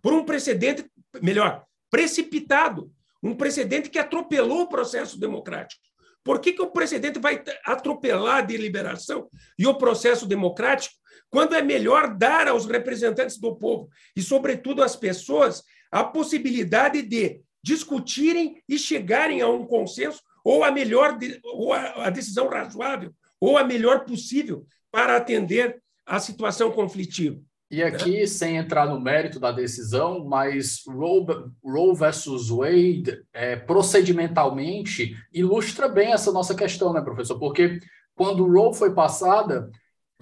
por 0.00 0.12
um 0.12 0.24
precedente, 0.24 0.88
melhor, 1.20 1.64
precipitado, 1.90 2.92
um 3.20 3.34
precedente 3.34 3.90
que 3.90 3.98
atropelou 3.98 4.62
o 4.62 4.68
processo 4.68 5.18
democrático. 5.18 5.82
Por 6.22 6.38
que, 6.38 6.52
que 6.52 6.62
o 6.62 6.70
precedente 6.70 7.18
vai 7.18 7.42
atropelar 7.66 8.36
a 8.36 8.42
deliberação 8.42 9.28
e 9.58 9.66
o 9.66 9.74
processo 9.74 10.24
democrático 10.24 10.94
quando 11.28 11.56
é 11.56 11.62
melhor 11.62 12.16
dar 12.16 12.46
aos 12.46 12.64
representantes 12.64 13.38
do 13.38 13.56
povo 13.56 13.88
e, 14.14 14.22
sobretudo, 14.22 14.84
às 14.84 14.94
pessoas 14.94 15.64
a 15.90 16.04
possibilidade 16.04 17.02
de 17.02 17.40
discutirem 17.60 18.62
e 18.68 18.78
chegarem 18.78 19.40
a 19.40 19.48
um 19.48 19.66
consenso 19.66 20.22
ou 20.44 20.62
a 20.62 20.70
melhor 20.70 21.18
ou 21.42 21.72
a, 21.72 22.10
decisão 22.10 22.48
razoável, 22.48 23.12
ou 23.40 23.56
a 23.56 23.64
melhor 23.64 24.04
possível 24.04 24.66
para 24.92 25.16
atender 25.16 25.82
a 26.06 26.20
situação 26.20 26.70
conflitiva. 26.70 27.40
E 27.70 27.82
aqui, 27.82 28.20
né? 28.20 28.26
sem 28.26 28.56
entrar 28.56 28.86
no 28.86 29.00
mérito 29.00 29.40
da 29.40 29.50
decisão, 29.50 30.24
mas 30.24 30.82
Roe, 30.86 31.24
Roe 31.64 31.96
versus 31.96 32.50
Wade, 32.50 33.22
é, 33.32 33.56
procedimentalmente, 33.56 35.16
ilustra 35.32 35.88
bem 35.88 36.12
essa 36.12 36.30
nossa 36.30 36.54
questão, 36.54 36.92
né, 36.92 37.00
professor? 37.00 37.38
Porque 37.38 37.80
quando 38.14 38.46
Roe 38.46 38.74
foi 38.74 38.94
passada, 38.94 39.70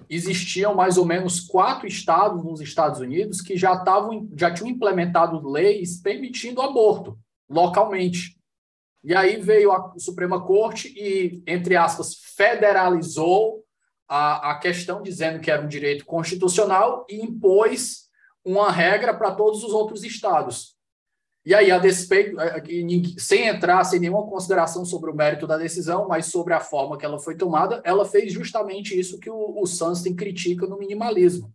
existiam 0.09 0.73
mais 0.73 0.97
ou 0.97 1.05
menos 1.05 1.41
quatro 1.41 1.85
estados 1.85 2.43
nos 2.43 2.61
Estados 2.61 2.99
Unidos 2.99 3.41
que 3.41 3.57
já, 3.57 3.77
tavam, 3.77 4.27
já 4.35 4.51
tinham 4.51 4.69
implementado 4.69 5.47
leis 5.47 6.01
permitindo 6.01 6.61
aborto 6.61 7.17
localmente. 7.49 8.35
E 9.03 9.13
aí 9.13 9.35
veio 9.35 9.71
a 9.71 9.93
Suprema 9.97 10.41
Corte 10.41 10.87
e, 10.95 11.43
entre 11.45 11.75
aspas, 11.75 12.15
federalizou 12.15 13.63
a, 14.07 14.51
a 14.51 14.59
questão, 14.59 15.01
dizendo 15.01 15.41
que 15.41 15.51
era 15.51 15.61
um 15.61 15.67
direito 15.67 16.05
constitucional 16.05 17.05
e 17.09 17.21
impôs 17.21 18.09
uma 18.45 18.71
regra 18.71 19.13
para 19.13 19.35
todos 19.35 19.63
os 19.63 19.73
outros 19.73 20.03
estados. 20.03 20.77
E 21.45 21.53
aí, 21.53 21.69
a 21.69 21.77
despeito, 21.77 22.37
sem 23.17 23.47
entrar, 23.47 23.83
sem 23.83 23.99
nenhuma 23.99 24.25
consideração 24.25 24.85
sobre 24.85 25.11
o 25.11 25.15
mérito 25.15 25.45
da 25.45 25.57
decisão, 25.57 26.07
mas 26.07 26.27
sobre 26.27 26.53
a 26.53 26.61
forma 26.61 26.97
que 26.97 27.05
ela 27.05 27.19
foi 27.19 27.35
tomada, 27.35 27.81
ela 27.83 28.05
fez 28.05 28.31
justamente 28.31 28.97
isso 28.97 29.19
que 29.19 29.29
o, 29.29 29.61
o 29.61 29.65
Sunstein 29.65 30.15
critica 30.15 30.65
no 30.65 30.77
minimalismo. 30.77 31.53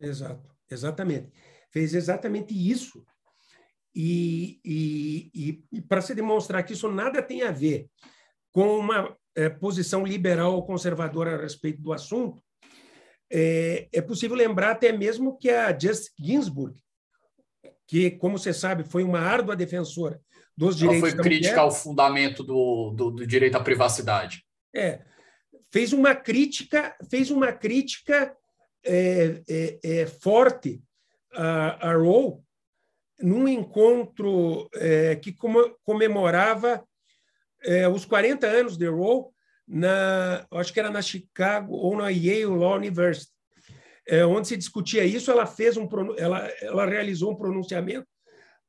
Exato, 0.00 0.50
exatamente. 0.68 1.32
Fez 1.70 1.94
exatamente 1.94 2.52
isso 2.52 3.04
e, 3.96 4.60
e, 4.62 5.30
e, 5.34 5.64
e 5.72 5.80
para 5.80 6.02
se 6.02 6.14
demonstrar 6.14 6.62
que 6.62 6.74
isso 6.74 6.92
nada 6.92 7.22
tem 7.22 7.42
a 7.42 7.50
ver 7.50 7.88
com 8.52 8.78
uma 8.78 9.16
é, 9.34 9.48
posição 9.48 10.04
liberal 10.04 10.54
ou 10.54 10.66
conservadora 10.66 11.34
a 11.34 11.40
respeito 11.40 11.80
do 11.80 11.94
assunto, 11.94 12.42
é, 13.32 13.88
é 13.90 14.02
possível 14.02 14.36
lembrar 14.36 14.72
até 14.72 14.92
mesmo 14.92 15.38
que 15.38 15.48
a 15.48 15.76
Just 15.76 16.10
Ginsburg, 16.20 16.78
que, 17.88 18.10
como 18.10 18.38
você 18.38 18.52
sabe, 18.52 18.84
foi 18.84 19.02
uma 19.02 19.20
árdua 19.20 19.56
defensora 19.56 20.20
dos 20.54 20.76
direitos 20.76 21.02
Ela 21.02 21.12
foi 21.12 21.22
crítica 21.24 21.52
mulher, 21.52 21.62
ao 21.62 21.70
fundamento 21.70 22.42
do, 22.42 22.92
do, 22.94 23.10
do, 23.12 23.26
direito 23.26 23.56
à 23.56 23.60
privacidade. 23.60 24.44
É, 24.74 25.02
fez 25.72 25.94
uma 25.94 26.14
crítica, 26.14 26.94
fez 27.10 27.30
uma 27.30 27.50
crítica 27.50 28.36
é, 28.84 29.42
é, 29.48 29.78
é 29.82 30.06
forte 30.06 30.82
a, 31.32 31.90
a 31.90 31.96
Roe 31.96 32.45
num 33.20 33.48
encontro 33.48 34.68
é, 34.74 35.16
que 35.16 35.34
comemorava 35.84 36.84
é, 37.64 37.88
os 37.88 38.04
40 38.04 38.46
anos 38.46 38.76
de 38.76 38.86
Roe, 38.86 39.24
na, 39.66 40.46
acho 40.52 40.72
que 40.72 40.78
era 40.78 40.90
na 40.90 41.02
Chicago 41.02 41.74
ou 41.74 41.96
na 41.96 42.08
Yale 42.08 42.46
Law 42.46 42.76
University, 42.76 43.32
é, 44.06 44.24
onde 44.24 44.48
se 44.48 44.56
discutia 44.56 45.04
isso. 45.04 45.30
Ela 45.30 45.46
fez 45.46 45.76
um, 45.76 45.88
ela, 46.16 46.46
ela 46.60 46.86
realizou 46.86 47.32
um 47.32 47.36
pronunciamento 47.36 48.06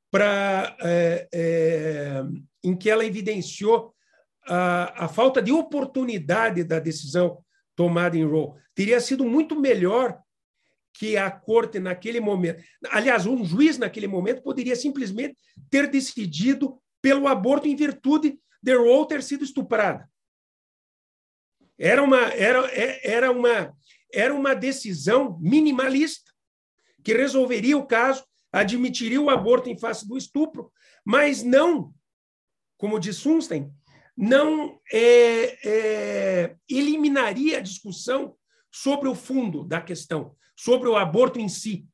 para 0.09 0.75
é, 0.81 1.27
é, 1.33 2.23
em 2.63 2.75
que 2.75 2.89
ela 2.89 3.05
evidenciou 3.05 3.93
a, 4.47 5.05
a 5.05 5.07
falta 5.07 5.41
de 5.41 5.51
oportunidade 5.51 6.63
da 6.63 6.79
decisão 6.79 7.43
tomada 7.75 8.17
em 8.17 8.25
Roe. 8.25 8.53
Teria 8.73 8.99
sido 8.99 9.25
muito 9.25 9.59
melhor 9.59 10.17
que 10.97 11.15
a 11.15 11.29
corte 11.29 11.79
naquele 11.79 12.19
momento, 12.19 12.63
aliás, 12.89 13.27
um 13.27 13.45
juiz 13.45 13.77
naquele 13.77 14.07
momento 14.07 14.41
poderia 14.41 14.75
simplesmente 14.75 15.37
ter 15.69 15.87
decidido 15.87 16.81
pelo 17.01 17.27
aborto 17.27 17.67
em 17.67 17.75
virtude 17.75 18.39
de 18.61 18.75
Roe 18.75 19.07
ter 19.07 19.21
sido 19.21 19.43
estuprada. 19.43 20.09
Era 21.77 22.01
uma 22.01 22.21
era, 22.33 22.65
é, 22.71 23.11
era 23.11 23.31
uma 23.31 23.77
era 24.11 24.33
uma 24.33 24.55
decisão 24.55 25.37
minimalista 25.39 26.31
que 27.03 27.13
resolveria 27.13 27.77
o 27.77 27.85
caso, 27.85 28.25
admitiria 28.51 29.21
o 29.21 29.29
aborto 29.29 29.69
em 29.69 29.77
face 29.77 30.07
do 30.07 30.17
estupro, 30.17 30.71
mas 31.05 31.43
não, 31.43 31.93
como 32.77 32.99
diz 32.99 33.17
Sunstein, 33.17 33.71
não 34.15 34.81
é, 34.91 35.59
é, 35.63 36.55
eliminaria 36.67 37.59
a 37.59 37.61
discussão 37.61 38.35
sobre 38.71 39.07
o 39.07 39.13
fundo 39.13 39.63
da 39.63 39.79
questão, 39.79 40.35
sobre 40.57 40.89
o 40.89 40.97
aborto 40.97 41.39
em 41.39 41.47
si. 41.47 41.87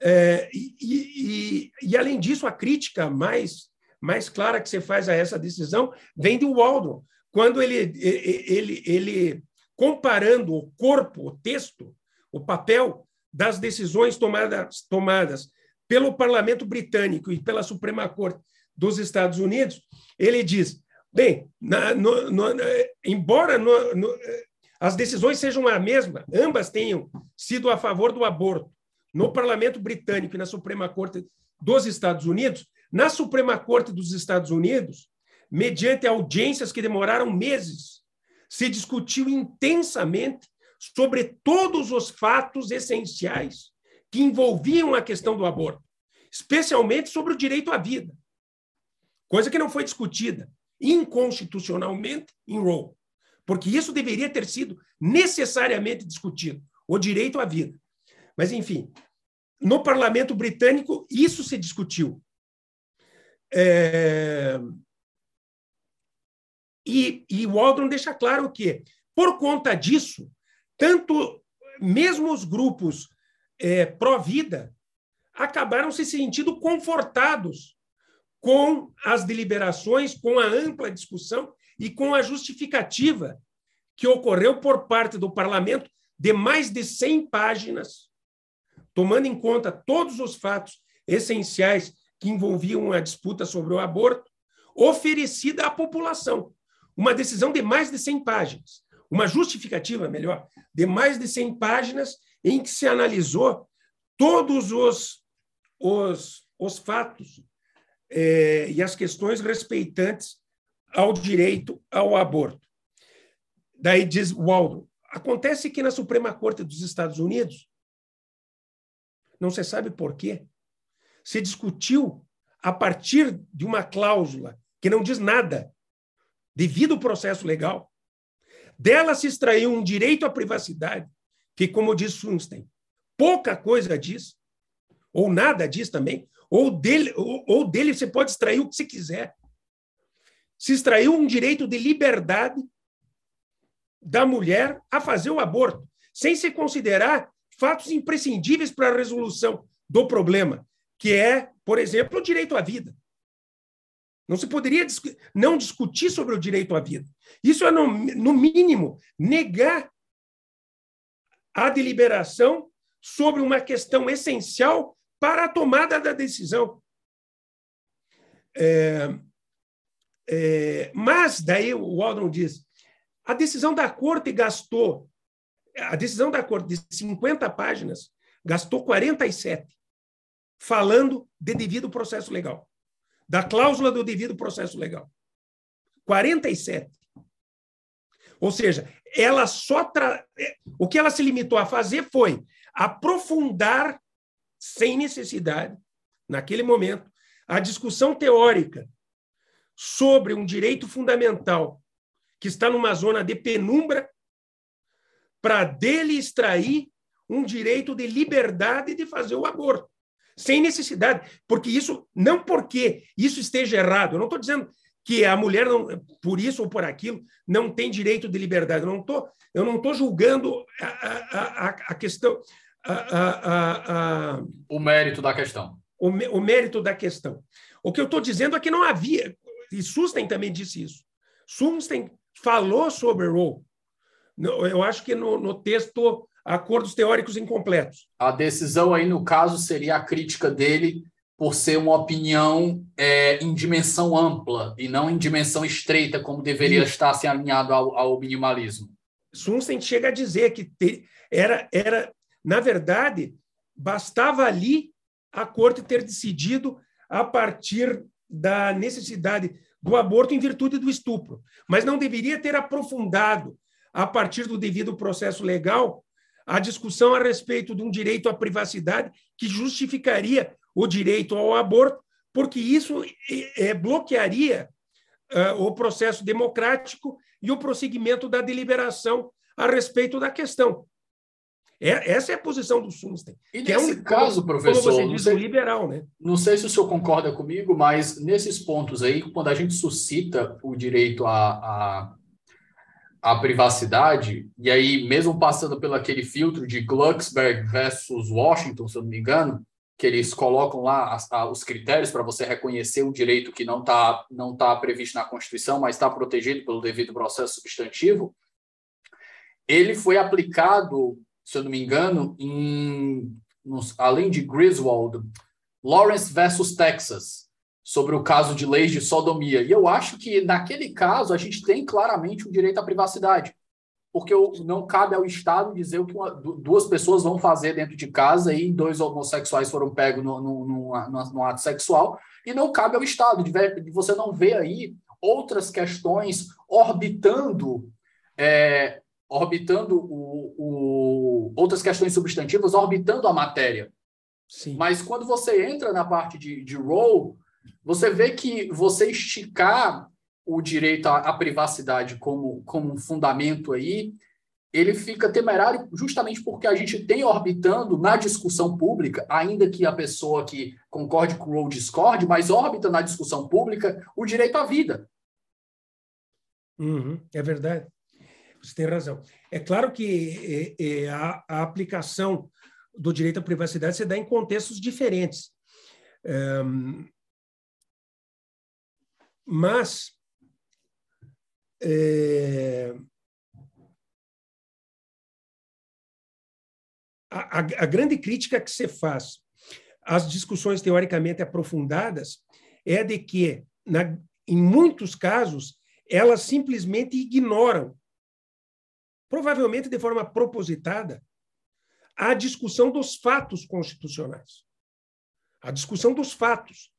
É, 0.00 0.48
e, 0.54 0.76
e, 0.80 1.72
e, 1.82 1.96
além 1.96 2.18
disso, 2.18 2.46
a 2.46 2.52
crítica 2.52 3.10
mais, 3.10 3.68
mais 4.00 4.28
clara 4.28 4.60
que 4.60 4.68
você 4.68 4.80
faz 4.80 5.08
a 5.08 5.14
essa 5.14 5.38
decisão 5.38 5.92
vem 6.16 6.38
de 6.38 6.46
Waldron, 6.46 7.04
quando 7.30 7.60
ele, 7.60 7.92
ele, 8.02 8.82
ele 8.86 9.44
comparando 9.76 10.54
o 10.54 10.70
corpo, 10.72 11.28
o 11.28 11.36
texto, 11.38 11.94
o 12.32 12.40
papel 12.40 13.06
das 13.32 13.58
decisões 13.58 14.16
tomadas, 14.16 14.82
tomadas 14.88 15.50
pelo 15.86 16.14
parlamento 16.14 16.64
britânico 16.64 17.32
e 17.32 17.42
pela 17.42 17.62
Suprema 17.62 18.08
Corte 18.08 18.40
dos 18.76 18.98
Estados 18.98 19.38
Unidos, 19.38 19.82
ele 20.18 20.42
diz: 20.42 20.80
bem, 21.12 21.50
na, 21.60 21.94
no, 21.94 22.30
no, 22.30 22.44
embora 23.04 23.58
no, 23.58 23.94
as 24.80 24.96
decisões 24.96 25.38
sejam 25.38 25.68
a 25.68 25.78
mesma, 25.78 26.24
ambas 26.32 26.70
tenham 26.70 27.10
sido 27.36 27.68
a 27.68 27.76
favor 27.76 28.12
do 28.12 28.24
aborto. 28.24 28.72
No 29.12 29.30
parlamento 29.30 29.78
britânico 29.78 30.36
e 30.36 30.38
na 30.38 30.46
Suprema 30.46 30.88
Corte 30.88 31.26
dos 31.60 31.84
Estados 31.84 32.24
Unidos, 32.24 32.66
na 32.90 33.10
Suprema 33.10 33.58
Corte 33.58 33.92
dos 33.92 34.12
Estados 34.12 34.50
Unidos, 34.50 35.10
mediante 35.50 36.06
audiências 36.06 36.72
que 36.72 36.80
demoraram 36.80 37.30
meses, 37.30 38.00
se 38.48 38.70
discutiu 38.70 39.28
intensamente 39.28 40.48
sobre 40.78 41.36
todos 41.44 41.92
os 41.92 42.08
fatos 42.08 42.70
essenciais 42.70 43.72
que 44.10 44.22
envolviam 44.22 44.94
a 44.94 45.02
questão 45.02 45.36
do 45.36 45.44
aborto, 45.44 45.84
especialmente 46.32 47.10
sobre 47.10 47.34
o 47.34 47.36
direito 47.36 47.70
à 47.70 47.76
vida, 47.76 48.14
coisa 49.28 49.50
que 49.50 49.58
não 49.58 49.68
foi 49.68 49.84
discutida 49.84 50.50
inconstitucionalmente 50.80 52.32
em 52.48 52.58
Roe 52.58 52.94
porque 53.50 53.68
isso 53.68 53.92
deveria 53.92 54.30
ter 54.30 54.46
sido 54.46 54.80
necessariamente 55.00 56.06
discutido, 56.06 56.62
o 56.86 56.96
direito 56.96 57.40
à 57.40 57.44
vida. 57.44 57.76
Mas, 58.38 58.52
enfim, 58.52 58.92
no 59.60 59.82
parlamento 59.82 60.36
britânico, 60.36 61.04
isso 61.10 61.42
se 61.42 61.58
discutiu. 61.58 62.22
É... 63.52 64.56
E, 66.86 67.26
e 67.28 67.44
Waldron 67.44 67.88
deixa 67.88 68.14
claro 68.14 68.52
que, 68.52 68.84
por 69.16 69.36
conta 69.36 69.74
disso, 69.74 70.30
tanto 70.78 71.42
mesmo 71.80 72.32
os 72.32 72.44
grupos 72.44 73.08
é, 73.58 73.84
pró-vida 73.84 74.72
acabaram 75.34 75.90
se 75.90 76.04
sentindo 76.04 76.60
confortados 76.60 77.76
com 78.40 78.94
as 79.04 79.24
deliberações, 79.24 80.14
com 80.14 80.38
a 80.38 80.46
ampla 80.46 80.88
discussão 80.88 81.52
e 81.80 81.88
com 81.88 82.14
a 82.14 82.20
justificativa 82.20 83.40
que 83.96 84.06
ocorreu 84.06 84.60
por 84.60 84.86
parte 84.86 85.16
do 85.16 85.32
parlamento 85.32 85.90
de 86.18 86.30
mais 86.34 86.70
de 86.70 86.84
100 86.84 87.28
páginas, 87.28 88.10
tomando 88.92 89.26
em 89.26 89.40
conta 89.40 89.72
todos 89.72 90.20
os 90.20 90.36
fatos 90.36 90.82
essenciais 91.06 91.94
que 92.20 92.28
envolviam 92.28 92.92
a 92.92 93.00
disputa 93.00 93.46
sobre 93.46 93.72
o 93.72 93.78
aborto, 93.78 94.30
oferecida 94.74 95.66
à 95.66 95.70
população. 95.70 96.54
Uma 96.94 97.14
decisão 97.14 97.50
de 97.50 97.62
mais 97.62 97.90
de 97.90 97.98
100 97.98 98.24
páginas, 98.24 98.82
uma 99.10 99.26
justificativa, 99.26 100.06
melhor, 100.06 100.46
de 100.74 100.84
mais 100.84 101.18
de 101.18 101.26
100 101.26 101.58
páginas, 101.58 102.18
em 102.44 102.62
que 102.62 102.68
se 102.68 102.86
analisou 102.86 103.66
todos 104.18 104.70
os, 104.70 105.24
os, 105.78 106.46
os 106.58 106.78
fatos 106.78 107.42
eh, 108.10 108.70
e 108.70 108.82
as 108.82 108.94
questões 108.94 109.40
respeitantes 109.40 110.39
ao 110.92 111.12
direito 111.12 111.82
ao 111.90 112.16
aborto. 112.16 112.68
Daí 113.74 114.04
diz 114.04 114.32
Waldron, 114.32 114.86
acontece 115.04 115.70
que 115.70 115.82
na 115.82 115.90
Suprema 115.90 116.32
Corte 116.32 116.62
dos 116.62 116.82
Estados 116.82 117.18
Unidos, 117.18 117.68
não 119.40 119.50
se 119.50 119.64
sabe 119.64 119.90
por 119.90 120.16
quê, 120.16 120.44
se 121.24 121.40
discutiu 121.40 122.26
a 122.62 122.72
partir 122.72 123.40
de 123.52 123.64
uma 123.64 123.82
cláusula 123.82 124.58
que 124.80 124.90
não 124.90 125.02
diz 125.02 125.18
nada, 125.18 125.72
devido 126.54 126.94
ao 126.94 127.00
processo 127.00 127.46
legal, 127.46 127.90
dela 128.78 129.14
se 129.14 129.26
extraiu 129.26 129.72
um 129.72 129.82
direito 129.82 130.26
à 130.26 130.30
privacidade, 130.30 131.08
que, 131.56 131.68
como 131.68 131.94
diz 131.94 132.14
Sunstein, 132.14 132.68
pouca 133.16 133.56
coisa 133.56 133.98
diz, 133.98 134.36
ou 135.12 135.32
nada 135.32 135.68
diz 135.68 135.90
também, 135.90 136.28
ou 136.50 136.70
dele, 136.70 137.12
ou, 137.16 137.44
ou 137.46 137.70
dele 137.70 137.94
você 137.94 138.06
pode 138.06 138.30
extrair 138.30 138.60
o 138.60 138.68
que 138.68 138.76
você 138.76 138.84
quiser 138.84 139.34
se 140.60 140.74
extraiu 140.74 141.14
um 141.14 141.26
direito 141.26 141.66
de 141.66 141.78
liberdade 141.78 142.62
da 144.00 144.26
mulher 144.26 144.78
a 144.90 145.00
fazer 145.00 145.30
o 145.30 145.40
aborto, 145.40 145.88
sem 146.12 146.36
se 146.36 146.50
considerar 146.50 147.32
fatos 147.58 147.90
imprescindíveis 147.90 148.70
para 148.70 148.90
a 148.90 148.96
resolução 148.96 149.66
do 149.88 150.06
problema, 150.06 150.68
que 150.98 151.14
é, 151.14 151.50
por 151.64 151.78
exemplo, 151.78 152.18
o 152.18 152.22
direito 152.22 152.58
à 152.58 152.60
vida. 152.60 152.94
Não 154.28 154.36
se 154.36 154.46
poderia 154.46 154.86
não 155.34 155.56
discutir 155.56 156.10
sobre 156.10 156.34
o 156.34 156.38
direito 156.38 156.76
à 156.76 156.80
vida. 156.80 157.08
Isso 157.42 157.64
é, 157.64 157.70
no, 157.70 157.86
no 157.86 158.34
mínimo, 158.34 158.98
negar 159.18 159.90
a 161.54 161.70
deliberação 161.70 162.70
sobre 163.00 163.40
uma 163.40 163.62
questão 163.62 164.10
essencial 164.10 164.96
para 165.18 165.46
a 165.46 165.48
tomada 165.48 165.98
da 165.98 166.12
decisão. 166.12 166.82
É, 168.54 169.18
é, 170.32 170.92
mas, 170.94 171.40
daí 171.40 171.74
o 171.74 171.96
Waldron 171.96 172.30
diz, 172.30 172.64
a 173.24 173.34
decisão 173.34 173.74
da 173.74 173.90
corte 173.90 174.30
gastou, 174.30 175.10
a 175.76 175.96
decisão 175.96 176.30
da 176.30 176.40
corte 176.40 176.68
de 176.68 176.86
50 176.88 177.50
páginas, 177.50 178.12
gastou 178.44 178.84
47, 178.84 179.76
falando 180.56 181.28
de 181.40 181.52
devido 181.54 181.90
processo 181.90 182.32
legal, 182.32 182.70
da 183.28 183.42
cláusula 183.42 183.90
do 183.90 184.04
devido 184.04 184.36
processo 184.36 184.78
legal. 184.78 185.10
47. 186.04 186.90
Ou 188.38 188.52
seja, 188.52 188.88
ela 189.16 189.48
só 189.48 189.84
tra... 189.84 190.24
o 190.78 190.86
que 190.86 190.98
ela 190.98 191.10
se 191.10 191.24
limitou 191.24 191.58
a 191.58 191.66
fazer 191.66 192.08
foi 192.10 192.40
aprofundar 192.72 194.00
sem 194.60 194.96
necessidade, 194.96 195.76
naquele 196.28 196.62
momento, 196.62 197.10
a 197.48 197.58
discussão 197.58 198.14
teórica 198.14 198.88
sobre 199.82 200.34
um 200.34 200.44
direito 200.44 200.86
fundamental 200.86 201.80
que 202.38 202.48
está 202.48 202.68
numa 202.68 202.92
zona 202.92 203.24
de 203.24 203.34
penumbra 203.34 204.10
para 205.40 205.64
dele 205.64 206.18
extrair 206.18 206.88
um 207.26 207.42
direito 207.42 207.94
de 207.94 208.06
liberdade 208.06 208.94
de 208.94 209.06
fazer 209.06 209.36
o 209.36 209.46
aborto, 209.46 209.88
sem 210.36 210.60
necessidade, 210.60 211.40
porque 211.48 211.70
isso 211.70 212.06
não 212.14 212.44
porque 212.44 213.04
isso 213.16 213.40
esteja 213.40 213.78
errado. 213.78 214.16
Eu 214.16 214.18
não 214.18 214.26
estou 214.26 214.38
dizendo 214.38 214.70
que 215.02 215.24
a 215.24 215.34
mulher 215.34 215.64
não, 215.64 215.86
por 216.20 216.38
isso 216.38 216.62
ou 216.62 216.68
por 216.68 216.84
aquilo 216.84 217.22
não 217.48 217.72
tem 217.72 217.90
direito 217.90 218.28
de 218.28 218.38
liberdade. 218.38 218.84
Eu 218.84 218.92
não 218.92 219.00
estou 219.00 219.30
eu 219.54 219.64
não 219.64 219.76
estou 219.76 219.94
julgando 219.94 220.62
a, 220.78 220.86
a, 220.86 221.38
a, 221.38 221.68
a 221.68 221.94
questão 221.94 222.38
o 224.68 224.78
mérito 224.78 225.22
da 225.22 225.32
questão. 225.32 225.78
O, 225.98 226.08
o 226.08 226.40
mérito 226.40 226.82
da 226.82 226.94
questão. 226.94 227.42
O 227.82 227.92
que 227.92 228.00
eu 228.00 228.04
estou 228.04 228.20
dizendo 228.20 228.56
é 228.56 228.60
que 228.60 228.70
não 228.70 228.82
havia, 228.82 229.34
e 229.72 229.82
Susten 229.82 230.26
também 230.26 230.52
disse 230.52 230.82
isso. 230.82 231.04
Susten 231.46 232.10
falou 232.42 232.90
sobre 232.90 233.28
Roe. 233.28 233.60
Eu 234.38 234.82
acho 234.82 235.04
que 235.04 235.14
no, 235.14 235.38
no 235.38 235.54
texto 235.54 236.26
Acordos 236.44 236.94
Teóricos 236.94 237.36
Incompletos. 237.36 238.08
A 238.18 238.30
decisão 238.30 238.94
aí, 238.94 239.06
no 239.06 239.24
caso, 239.24 239.58
seria 239.58 239.96
a 239.96 240.04
crítica 240.04 240.50
dele 240.50 241.04
por 241.36 241.54
ser 241.54 241.78
uma 241.78 241.94
opinião 241.94 242.84
é, 242.96 243.38
em 243.38 243.54
dimensão 243.54 244.16
ampla 244.16 244.74
e 244.76 244.88
não 244.88 245.08
em 245.08 245.16
dimensão 245.16 245.64
estreita, 245.64 246.20
como 246.20 246.42
deveria 246.42 246.82
estar 246.82 247.14
se 247.14 247.26
alinhado 247.26 247.72
ao, 247.72 247.96
ao 247.96 248.20
minimalismo. 248.20 248.90
Sunstein 249.32 249.80
chega 249.80 250.08
a 250.08 250.12
dizer 250.12 250.50
que 250.50 250.64
te, 250.64 251.04
era, 251.30 251.68
era, 251.72 252.12
na 252.44 252.60
verdade, 252.60 253.34
bastava 253.74 254.44
ali 254.44 254.90
a 255.32 255.46
corte 255.46 255.82
ter 255.82 256.02
decidido 256.02 256.78
a 257.08 257.24
partir 257.24 258.04
da 258.30 258.72
necessidade 258.72 259.54
do 259.82 259.96
aborto 259.96 260.34
em 260.34 260.38
virtude 260.38 260.78
do 260.78 260.90
estupro, 260.90 261.42
mas 261.68 261.84
não 261.84 261.98
deveria 261.98 262.38
ter 262.38 262.54
aprofundado, 262.54 263.58
a 263.92 264.06
partir 264.06 264.46
do 264.46 264.56
devido 264.56 264.96
processo 264.96 265.42
legal, 265.42 266.04
a 266.46 266.60
discussão 266.60 267.14
a 267.14 267.22
respeito 267.22 267.74
de 267.74 267.82
um 267.82 267.90
direito 267.90 268.28
à 268.28 268.34
privacidade 268.34 269.10
que 269.36 269.48
justificaria 269.48 270.54
o 270.74 270.86
direito 270.86 271.34
ao 271.34 271.54
aborto, 271.54 272.02
porque 272.32 272.60
isso 272.60 273.02
é, 273.56 273.74
bloquearia 273.74 274.68
uh, 275.32 275.62
o 275.62 275.72
processo 275.72 276.24
democrático 276.24 277.18
e 277.42 277.50
o 277.50 277.56
prosseguimento 277.56 278.28
da 278.28 278.40
deliberação 278.40 279.30
a 279.56 279.66
respeito 279.66 280.20
da 280.20 280.30
questão. 280.30 280.86
É, 281.80 282.12
essa 282.12 282.32
é 282.32 282.34
a 282.34 282.38
posição 282.38 282.82
do 282.82 282.90
Sunstein. 282.90 283.36
E 283.54 283.62
nesse 283.62 283.72
é 283.72 283.78
um, 283.78 284.02
caso, 284.02 284.44
professor, 284.44 284.82
como 284.82 284.96
você 284.96 285.08
diz, 285.08 285.22
sei, 285.22 285.34
liberal, 285.34 285.88
né? 285.88 286.04
Não 286.20 286.36
sei 286.36 286.58
se 286.58 286.66
o 286.66 286.68
senhor 286.68 286.86
concorda 286.86 287.32
comigo, 287.32 287.74
mas 287.74 288.20
nesses 288.22 288.58
pontos 288.58 289.02
aí, 289.02 289.22
quando 289.22 289.48
a 289.48 289.54
gente 289.54 289.72
suscita 289.72 290.58
o 290.62 290.76
direito 290.76 291.24
à, 291.24 291.52
à, 291.52 292.14
à 293.22 293.38
privacidade, 293.38 294.46
e 294.58 294.70
aí 294.70 295.08
mesmo 295.08 295.38
passando 295.38 295.80
pelo 295.80 295.94
aquele 295.94 296.22
filtro 296.22 296.66
de 296.66 296.82
Glucksberg 296.82 297.66
versus 297.66 298.30
Washington, 298.30 298.86
se 298.86 298.98
eu 298.98 299.02
não 299.02 299.08
me 299.08 299.18
engano, 299.18 299.64
que 299.96 300.06
eles 300.06 300.34
colocam 300.34 300.82
lá 300.82 301.14
as, 301.14 301.32
a, 301.32 301.50
os 301.50 301.64
critérios 301.64 302.10
para 302.10 302.22
você 302.22 302.44
reconhecer 302.44 303.02
um 303.02 303.12
direito 303.12 303.52
que 303.52 303.64
não 303.64 303.80
está 303.80 304.26
não 304.30 304.54
tá 304.54 304.76
previsto 304.76 305.14
na 305.14 305.24
Constituição, 305.24 305.80
mas 305.80 305.96
está 305.96 306.10
protegido 306.10 306.62
pelo 306.66 306.82
devido 306.82 307.14
processo 307.14 307.54
substantivo, 307.54 308.34
ele 309.66 309.94
foi 309.94 310.18
aplicado 310.18 311.18
se 311.44 311.58
eu 311.58 311.64
não 311.64 311.70
me 311.70 311.82
engano, 311.82 312.36
em, 312.38 313.36
nos, 313.64 313.94
além 313.98 314.30
de 314.30 314.42
Griswold, 314.42 315.20
Lawrence 315.82 316.32
versus 316.32 316.74
Texas, 316.74 317.48
sobre 317.82 318.14
o 318.14 318.22
caso 318.22 318.54
de 318.54 318.66
leis 318.66 318.90
de 318.90 319.00
sodomia. 319.00 319.62
E 319.62 319.70
eu 319.70 319.88
acho 319.88 320.18
que, 320.18 320.40
naquele 320.42 320.90
caso, 320.90 321.32
a 321.32 321.36
gente 321.36 321.62
tem 321.62 321.84
claramente 321.84 322.46
o 322.46 322.52
direito 322.52 322.78
à 322.78 322.82
privacidade, 322.82 323.54
porque 324.12 324.34
não 324.64 324.86
cabe 324.86 325.14
ao 325.14 325.24
Estado 325.24 325.74
dizer 325.74 325.98
o 325.98 326.06
que 326.06 326.14
uma, 326.14 326.30
duas 326.30 326.86
pessoas 326.86 327.22
vão 327.22 327.38
fazer 327.38 327.74
dentro 327.74 327.96
de 327.96 328.08
casa 328.08 328.52
e 328.52 328.72
dois 328.72 329.00
homossexuais 329.00 329.70
foram 329.70 329.94
pegos 329.94 330.24
no, 330.24 330.40
no, 330.40 330.66
no, 330.66 331.32
no 331.32 331.42
ato 331.42 331.60
sexual, 331.60 332.18
e 332.46 332.52
não 332.52 332.72
cabe 332.72 332.96
ao 332.96 333.02
Estado, 333.02 333.44
você 333.92 334.14
não 334.14 334.32
ver 334.32 334.56
aí 334.56 334.94
outras 335.20 335.70
questões 335.70 336.48
orbitando 336.68 337.90
é, 338.36 339.02
orbitando 339.30 339.96
o, 339.96 340.54
o, 340.58 341.52
outras 341.56 341.80
questões 341.80 342.12
substantivas, 342.12 342.74
orbitando 342.74 343.28
a 343.28 343.32
matéria. 343.32 343.92
Sim. 344.48 344.74
Mas 344.76 345.00
quando 345.00 345.24
você 345.24 345.64
entra 345.64 345.92
na 345.92 346.04
parte 346.04 346.36
de, 346.36 346.64
de 346.64 346.74
role, 346.74 347.36
você 347.84 348.10
vê 348.10 348.32
que 348.32 348.68
você 348.72 349.12
esticar 349.12 350.10
o 350.44 350.60
direito 350.60 351.06
à, 351.06 351.18
à 351.18 351.32
privacidade 351.32 352.16
como, 352.16 352.62
como 352.64 352.92
um 352.92 352.96
fundamento 352.96 353.72
aí, 353.72 354.12
ele 354.72 354.94
fica 354.94 355.32
temerário 355.32 355.88
justamente 355.92 356.42
porque 356.42 356.66
a 356.66 356.74
gente 356.74 357.04
tem 357.04 357.22
orbitando 357.22 357.96
na 357.96 358.16
discussão 358.16 358.76
pública, 358.76 359.24
ainda 359.28 359.70
que 359.70 359.86
a 359.86 359.92
pessoa 359.92 360.44
que 360.44 360.76
concorde 360.88 361.36
com 361.36 361.50
o 361.50 361.54
role 361.54 361.70
discorde, 361.70 362.26
mas 362.26 362.50
orbita 362.50 362.90
na 362.90 363.02
discussão 363.02 363.46
pública 363.48 364.04
o 364.16 364.26
direito 364.26 364.56
à 364.56 364.66
vida. 364.66 365.08
Uhum, 366.78 367.20
é 367.32 367.42
verdade. 367.42 367.86
Você 368.62 368.74
tem 368.74 368.86
razão. 368.86 369.22
É 369.50 369.58
claro 369.58 369.90
que 369.92 370.76
é, 370.78 370.84
é, 370.84 371.08
a, 371.08 371.44
a, 371.48 371.62
aplicação 371.62 372.50
do 372.96 373.12
direito 373.12 373.38
à 373.38 373.42
privacidade 373.42 373.96
se 373.96 374.04
dá 374.04 374.16
em 374.16 374.24
contextos 374.24 374.80
diferentes. 374.80 375.50
Mas 379.46 380.12
é, 381.82 382.94
a, 387.30 387.58
a, 387.58 387.60
a 387.60 387.86
grande 387.86 388.18
crítica 388.18 388.60
que 388.60 388.70
se 388.70 388.86
faz 388.86 389.38
às 390.04 390.30
discussões 390.30 390.82
teoricamente 390.82 391.42
aprofundadas 391.42 392.42
é 392.84 393.02
de 393.04 393.18
que, 393.18 393.64
na, 393.86 394.18
em 394.46 394.56
muitos 394.56 395.14
casos, 395.14 395.78
elas 396.08 396.42
simplesmente 396.42 397.16
ignoram 397.16 397.96
provavelmente 399.30 399.88
de 399.88 399.98
forma 399.98 400.28
propositada, 400.28 401.24
a 402.16 402.34
discussão 402.34 402.90
dos 402.90 403.16
fatos 403.16 403.64
constitucionais. 403.64 404.64
A 405.62 405.70
discussão 405.70 406.12
dos 406.12 406.32
fatos. 406.32 406.92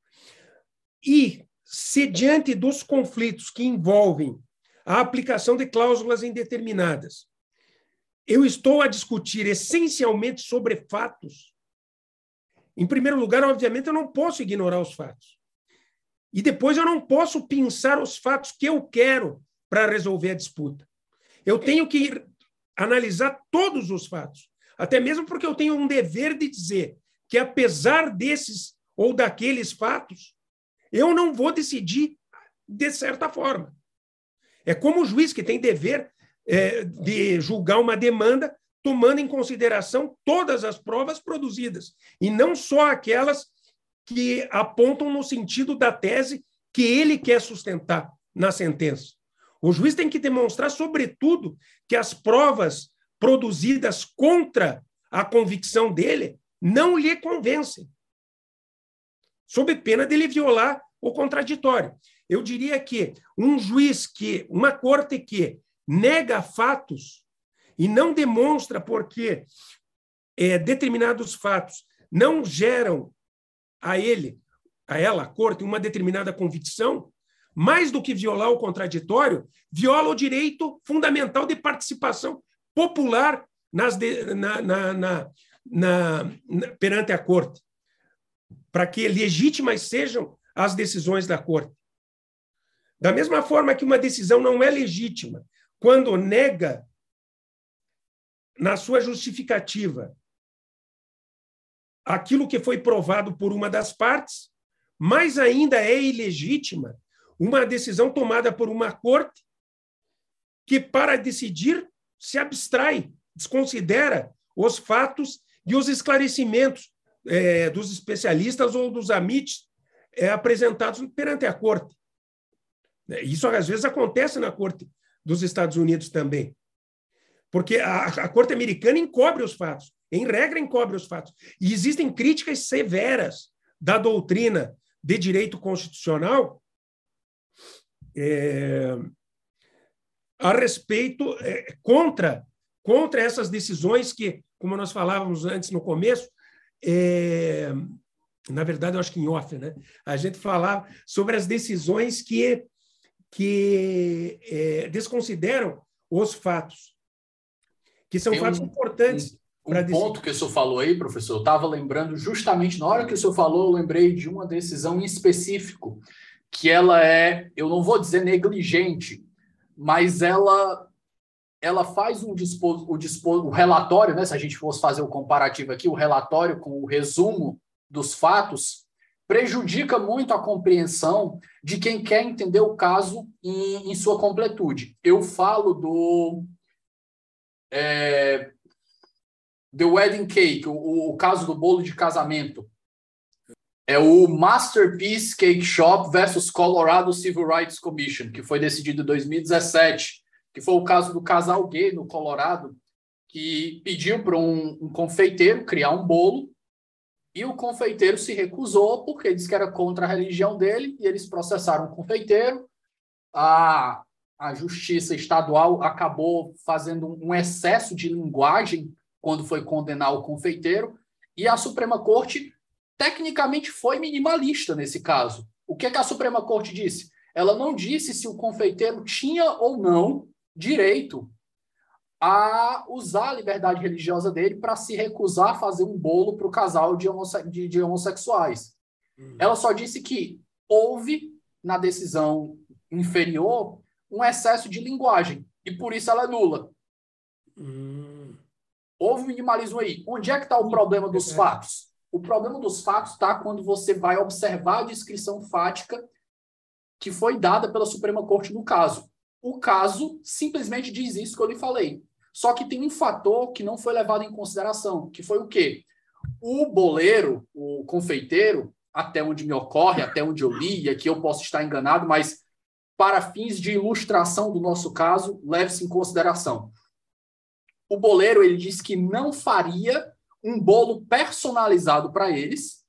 E, 1.06 1.46
se 1.64 2.08
diante 2.08 2.56
dos 2.56 2.82
conflitos 2.82 3.52
que 3.52 3.64
envolvem 3.64 4.42
a 4.86 5.00
aplicação 5.00 5.56
de 5.58 5.68
cláusulas 5.68 6.24
indeterminadas, 6.24 7.28
eu 8.26 8.46
estou 8.46 8.82
a 8.82 8.88
discutir 8.88 9.46
essencialmente 9.46 10.42
sobre 10.42 10.88
fatos, 10.90 11.54
em 12.78 12.88
primeiro 12.88 13.20
lugar, 13.20 13.44
obviamente, 13.44 13.88
eu 13.88 13.94
não 13.94 14.08
posso 14.08 14.42
ignorar 14.42 14.80
os 14.80 14.94
fatos. 14.94 15.38
E 16.34 16.42
depois 16.42 16.78
eu 16.78 16.86
não 16.86 17.02
posso 17.02 17.46
pensar 17.46 18.02
os 18.02 18.18
fatos 18.18 18.54
que 18.54 18.66
eu 18.66 18.82
quero 18.82 19.44
para 19.70 19.88
resolver 19.88 20.32
a 20.32 20.36
disputa. 20.36 20.88
Eu 21.46 21.60
tenho 21.60 21.88
que 21.88 22.24
analisar 22.78 23.40
todos 23.50 23.92
os 23.92 24.08
fatos, 24.08 24.50
até 24.78 25.00
mesmo 25.00 25.26
porque 25.26 25.46
eu 25.46 25.56
tenho 25.56 25.76
um 25.76 25.88
dever 25.88 26.38
de 26.38 26.50
dizer 26.50 26.98
que, 27.28 27.38
apesar 27.38 28.10
desses 28.10 28.76
ou 28.96 29.14
daqueles 29.14 29.72
fatos, 29.72 30.36
eu 30.92 31.14
não 31.14 31.34
vou 31.34 31.52
decidir 31.52 32.18
de 32.68 32.92
certa 32.92 33.30
forma. 33.30 33.76
É 34.66 34.74
como 34.74 35.02
o 35.02 35.06
juiz 35.06 35.34
que 35.34 35.44
tem 35.44 35.60
dever 35.60 36.12
é, 36.46 36.84
de 36.84 37.40
julgar 37.40 37.80
uma 37.80 37.96
demanda 37.96 38.56
tomando 38.84 39.20
em 39.20 39.28
consideração 39.28 40.18
todas 40.26 40.64
as 40.64 40.78
provas 40.78 41.20
produzidas, 41.20 41.94
e 42.20 42.30
não 42.30 42.56
só 42.56 42.92
aquelas 42.92 43.48
que 44.06 44.48
apontam 44.52 45.12
no 45.12 45.24
sentido 45.24 45.76
da 45.76 45.92
tese 45.92 46.44
que 46.74 46.82
ele 46.82 47.18
quer 47.18 47.40
sustentar 47.40 48.12
na 48.34 48.52
sentença. 48.52 49.14
O 49.62 49.72
juiz 49.72 49.94
tem 49.94 50.10
que 50.10 50.18
demonstrar, 50.18 50.72
sobretudo, 50.72 51.58
que 51.88 51.96
as 51.96 52.14
provas 52.14 52.92
produzidas 53.20 54.04
contra 54.04 54.84
a 55.12 55.24
convicção 55.24 55.94
dele 55.94 56.40
não 56.60 56.98
lhe 56.98 57.16
convencem, 57.16 57.90
sob 59.46 59.76
pena 59.76 60.06
dele 60.06 60.28
violar 60.28 60.82
o 61.00 61.12
contraditório. 61.12 61.94
Eu 62.30 62.42
diria 62.42 62.80
que 62.80 63.14
um 63.38 63.60
juiz 63.60 64.08
que, 64.08 64.46
uma 64.50 64.72
corte 64.72 65.20
que 65.20 65.60
nega 65.88 66.42
fatos 66.42 67.24
e 67.78 67.88
não 67.88 68.14
demonstra 68.14 68.80
porque 68.80 69.46
é, 70.38 70.58
determinados 70.58 71.34
fatos 71.34 71.86
não 72.12 72.44
geram 72.46 73.14
a 73.82 73.98
ele, 73.98 74.40
a 74.88 74.98
ela, 74.98 75.24
a 75.24 75.28
corte, 75.28 75.64
uma 75.64 75.80
determinada 75.80 76.32
convicção, 76.32 77.12
mais 77.54 77.92
do 77.92 78.02
que 78.02 78.14
violar 78.14 78.50
o 78.50 78.58
contraditório, 78.58 79.48
viola 79.72 80.10
o 80.10 80.16
direito 80.16 80.82
fundamental 80.86 81.46
de 81.46 81.56
participação 81.56 82.44
popular 82.74 83.46
nas 83.72 83.96
de, 83.96 84.34
na, 84.34 84.62
na, 84.62 84.94
na, 84.94 85.32
na, 85.66 86.32
perante 86.80 87.12
a 87.12 87.18
corte, 87.18 87.62
para 88.72 88.88
que 88.88 89.08
legítimas 89.08 89.84
sejam 89.84 90.38
as 90.56 90.76
decisões 90.76 91.28
da 91.28 91.38
corte. 91.38 91.74
Da 93.00 93.12
mesma 93.12 93.42
forma 93.42 93.74
que 93.74 93.84
uma 93.84 93.98
decisão 93.98 94.40
não 94.40 94.62
é 94.62 94.70
legítima 94.70 95.46
quando 95.80 96.16
nega 96.16 96.86
na 98.58 98.78
sua 98.78 99.02
justificativa 99.02 100.16
aquilo 102.06 102.48
que 102.48 102.60
foi 102.60 102.78
provado 102.78 103.36
por 103.36 103.52
uma 103.54 103.70
das 103.70 103.92
partes, 103.92 104.52
mais 105.00 105.40
ainda 105.40 105.78
é 105.78 106.00
ilegítima 106.02 107.01
uma 107.42 107.66
decisão 107.66 108.12
tomada 108.14 108.52
por 108.52 108.70
uma 108.70 108.92
corte 108.92 109.44
que, 110.68 110.80
para 110.80 111.16
decidir, 111.16 111.90
se 112.20 112.38
abstrai, 112.38 113.12
desconsidera 113.36 114.32
os 114.56 114.78
fatos 114.78 115.42
e 115.66 115.76
os 115.76 115.88
esclarecimentos 115.88 116.94
é, 117.28 117.68
dos 117.72 117.92
especialistas 117.92 118.76
ou 118.76 118.92
dos 118.92 119.10
amites 119.10 119.68
é, 120.16 120.30
apresentados 120.30 121.04
perante 121.16 121.48
a 121.48 121.54
corte. 121.54 121.96
Isso 123.24 123.48
às 123.48 123.68
vezes 123.68 123.86
acontece 123.86 124.38
na 124.38 124.52
corte 124.52 124.88
dos 125.26 125.42
Estados 125.42 125.78
Unidos 125.78 126.10
também. 126.10 126.56
Porque 127.50 127.78
a, 127.78 128.06
a 128.06 128.30
corte 128.30 128.54
americana 128.54 129.00
encobre 129.00 129.42
os 129.42 129.54
fatos, 129.54 129.92
em 130.12 130.28
regra 130.28 130.60
encobre 130.60 130.96
os 130.96 131.08
fatos. 131.08 131.34
E 131.60 131.74
existem 131.74 132.14
críticas 132.14 132.68
severas 132.68 133.50
da 133.80 133.98
doutrina 133.98 134.78
de 135.04 135.18
direito 135.18 135.60
constitucional 135.60 136.61
é, 138.16 138.98
a 140.40 140.54
respeito 140.54 141.36
é, 141.42 141.78
contra 141.82 142.46
contra 142.84 143.22
essas 143.22 143.50
decisões 143.50 144.12
que, 144.12 144.44
como 144.60 144.76
nós 144.76 144.92
falávamos 144.92 145.46
antes 145.46 145.72
no 145.72 145.82
começo, 145.82 146.30
é, 146.84 147.72
na 148.50 148.64
verdade, 148.64 148.96
eu 148.96 149.00
acho 149.00 149.12
que 149.12 149.20
em 149.20 149.28
off, 149.28 149.56
né? 149.58 149.76
A 150.06 150.18
gente 150.18 150.38
falava 150.38 150.88
sobre 151.06 151.36
as 151.36 151.46
decisões 151.46 152.22
que, 152.22 152.66
que 153.30 154.40
é, 154.44 154.90
desconsideram 154.90 155.82
os 156.10 156.34
fatos, 156.34 156.96
que 158.10 158.20
são 158.20 158.34
Tem 158.34 158.42
fatos 158.42 158.60
um, 158.60 158.66
importantes. 158.66 159.38
Um, 159.66 159.78
um 159.78 159.86
ponto 159.86 160.22
que 160.22 160.32
o 160.32 160.34
senhor 160.34 160.50
falou 160.50 160.80
aí, 160.80 160.98
professor, 160.98 161.36
eu 161.36 161.40
estava 161.40 161.68
lembrando 161.68 162.18
justamente 162.18 162.80
na 162.80 162.88
hora 162.88 163.06
que 163.06 163.14
o 163.14 163.18
senhor 163.18 163.34
falou, 163.34 163.68
eu 163.68 163.80
lembrei 163.80 164.14
de 164.14 164.28
uma 164.28 164.46
decisão 164.48 165.00
em 165.00 165.06
específico, 165.06 166.02
que 166.52 166.70
ela 166.70 167.04
é, 167.04 167.50
eu 167.56 167.70
não 167.70 167.82
vou 167.82 167.98
dizer 167.98 168.24
negligente, 168.24 169.26
mas 169.76 170.22
ela 170.22 170.88
ela 171.64 171.86
faz 171.86 172.24
um 172.24 172.34
dispos, 172.34 172.84
o, 172.88 172.98
dispos, 172.98 173.44
o 173.44 173.50
relatório, 173.50 174.16
né, 174.16 174.26
se 174.26 174.34
a 174.34 174.38
gente 174.38 174.58
fosse 174.58 174.82
fazer 174.82 175.04
o 175.04 175.08
comparativo 175.08 175.72
aqui, 175.72 175.88
o 175.88 175.94
relatório 175.94 176.60
com 176.60 176.82
o 176.82 176.88
resumo 176.88 177.62
dos 177.88 178.16
fatos, 178.16 178.88
prejudica 179.28 180.00
muito 180.00 180.34
a 180.34 180.42
compreensão 180.42 181.40
de 181.64 181.78
quem 181.78 182.04
quer 182.04 182.24
entender 182.24 182.60
o 182.60 182.76
caso 182.76 183.30
em, 183.44 183.92
em 183.92 183.96
sua 183.96 184.20
completude. 184.20 184.98
Eu 185.04 185.22
falo 185.22 185.76
do 185.76 186.44
é, 187.72 188.52
The 189.78 189.86
Wedding 189.86 190.26
Cake, 190.26 190.68
o, 190.68 191.12
o 191.12 191.16
caso 191.16 191.46
do 191.46 191.54
bolo 191.54 191.84
de 191.84 191.94
casamento. 191.94 192.68
É 193.92 194.00
o 194.00 194.26
Masterpiece 194.26 195.36
Cake 195.36 195.64
Shop 195.64 196.10
versus 196.14 196.50
Colorado 196.50 197.12
Civil 197.12 197.46
Rights 197.46 197.78
Commission, 197.78 198.32
que 198.32 198.42
foi 198.42 198.58
decidido 198.58 199.02
em 199.02 199.06
2017, 199.06 200.24
que 200.54 200.62
foi 200.62 200.76
o 200.76 200.86
caso 200.86 201.12
do 201.12 201.22
casal 201.22 201.68
gay 201.68 201.92
no 201.92 202.08
Colorado, 202.08 202.74
que 203.28 203.82
pediu 203.84 204.24
para 204.24 204.38
um, 204.38 204.78
um 204.82 204.88
confeiteiro 204.88 205.66
criar 205.66 205.90
um 205.90 206.08
bolo 206.08 206.50
e 207.36 207.44
o 207.44 207.54
confeiteiro 207.54 208.18
se 208.18 208.34
recusou 208.34 209.04
porque 209.04 209.36
disse 209.36 209.50
que 209.50 209.56
era 209.56 209.70
contra 209.70 210.06
a 210.06 210.10
religião 210.10 210.58
dele 210.58 210.96
e 210.98 211.06
eles 211.06 211.28
processaram 211.28 211.88
o 211.88 211.94
confeiteiro. 211.94 212.70
A, 213.36 214.04
a 214.40 214.54
justiça 214.54 215.14
estadual 215.14 215.84
acabou 215.84 216.54
fazendo 216.66 217.20
um 217.22 217.36
excesso 217.36 217.94
de 217.94 218.08
linguagem 218.08 218.96
quando 219.20 219.44
foi 219.44 219.66
condenar 219.66 220.14
o 220.14 220.22
confeiteiro 220.22 220.98
e 221.36 221.46
a 221.46 221.58
Suprema 221.58 222.00
Corte 222.00 222.54
tecnicamente 223.02 223.72
foi 223.72 223.98
minimalista 223.98 224.76
nesse 224.76 225.00
caso. 225.00 225.48
O 225.66 225.76
que, 225.76 225.88
é 225.88 225.90
que 225.90 225.98
a 225.98 226.04
Suprema 226.04 226.40
Corte 226.46 226.72
disse? 226.72 227.10
Ela 227.34 227.56
não 227.56 227.74
disse 227.74 228.14
se 228.14 228.28
o 228.28 228.36
confeiteiro 228.36 229.04
tinha 229.04 229.54
ou 229.54 229.76
não 229.76 230.28
direito 230.56 231.28
a 232.22 232.86
usar 232.88 233.30
a 233.30 233.34
liberdade 233.34 233.82
religiosa 233.82 234.30
dele 234.32 234.58
para 234.58 234.76
se 234.76 234.96
recusar 234.96 235.50
a 235.50 235.60
fazer 235.60 235.84
um 235.84 235.98
bolo 235.98 236.38
para 236.38 236.46
o 236.46 236.52
casal 236.52 236.96
de, 236.96 237.10
homosse 237.10 237.42
de, 237.50 237.68
de 237.68 237.82
homossexuais. 237.82 238.76
Hum. 239.18 239.36
Ela 239.40 239.56
só 239.56 239.72
disse 239.72 240.04
que 240.04 240.40
houve, 240.70 241.32
na 241.64 241.80
decisão 241.80 242.56
inferior, 242.92 243.82
um 244.12 244.24
excesso 244.24 244.70
de 244.70 244.80
linguagem, 244.80 245.44
e 245.66 245.72
por 245.72 245.92
isso 245.92 246.12
ela 246.12 246.26
é 246.26 246.28
nula. 246.28 246.70
Hum. 247.58 248.36
Houve 249.00 249.26
minimalismo 249.26 249.80
aí. 249.80 250.04
Onde 250.08 250.30
é 250.30 250.38
que 250.38 250.44
está 250.44 250.60
o 250.60 250.70
problema 250.70 251.10
dos 251.10 251.32
fatos? 251.32 251.91
O 252.12 252.20
problema 252.20 252.60
dos 252.60 252.84
fatos 252.84 253.14
está 253.14 253.36
quando 253.36 253.64
você 253.64 253.94
vai 253.94 254.18
observar 254.18 254.80
a 254.80 254.84
descrição 254.84 255.42
fática 255.42 256.04
que 257.00 257.12
foi 257.12 257.40
dada 257.40 257.72
pela 257.72 257.86
Suprema 257.86 258.26
Corte 258.26 258.54
no 258.54 258.64
caso. 258.64 259.10
O 259.42 259.60
caso 259.60 260.20
simplesmente 260.24 260.92
diz 260.92 261.16
isso 261.16 261.36
que 261.36 261.42
eu 261.42 261.48
lhe 261.48 261.58
falei. 261.58 262.04
Só 262.34 262.54
que 262.54 262.68
tem 262.68 262.86
um 262.86 262.90
fator 262.90 263.52
que 263.52 263.64
não 263.64 263.78
foi 263.78 263.94
levado 263.94 264.24
em 264.24 264.32
consideração, 264.32 265.10
que 265.10 265.24
foi 265.24 265.40
o 265.40 265.48
quê? 265.48 265.84
O 266.40 266.68
boleiro, 266.68 267.48
o 267.54 267.84
confeiteiro, 267.86 268.74
até 268.94 269.24
onde 269.24 269.46
me 269.46 269.54
ocorre, 269.54 270.02
até 270.02 270.24
onde 270.24 270.44
eu 270.44 270.52
li, 270.52 270.84
e 270.84 270.90
aqui 270.90 271.10
eu 271.10 271.22
posso 271.22 271.42
estar 271.42 271.64
enganado, 271.64 272.08
mas 272.08 272.44
para 272.98 273.32
fins 273.32 273.60
de 273.60 273.72
ilustração 273.72 274.52
do 274.54 274.60
nosso 274.60 274.94
caso, 274.94 275.42
leve-se 275.44 275.84
em 275.84 275.90
consideração. 275.90 276.72
O 277.90 277.98
boleiro 277.98 278.44
ele 278.44 278.56
disse 278.56 278.84
que 278.84 278.96
não 278.96 279.34
faria 279.34 280.14
um 280.44 280.60
bolo 280.60 281.06
personalizado 281.06 282.12
para 282.12 282.32
eles, 282.32 282.84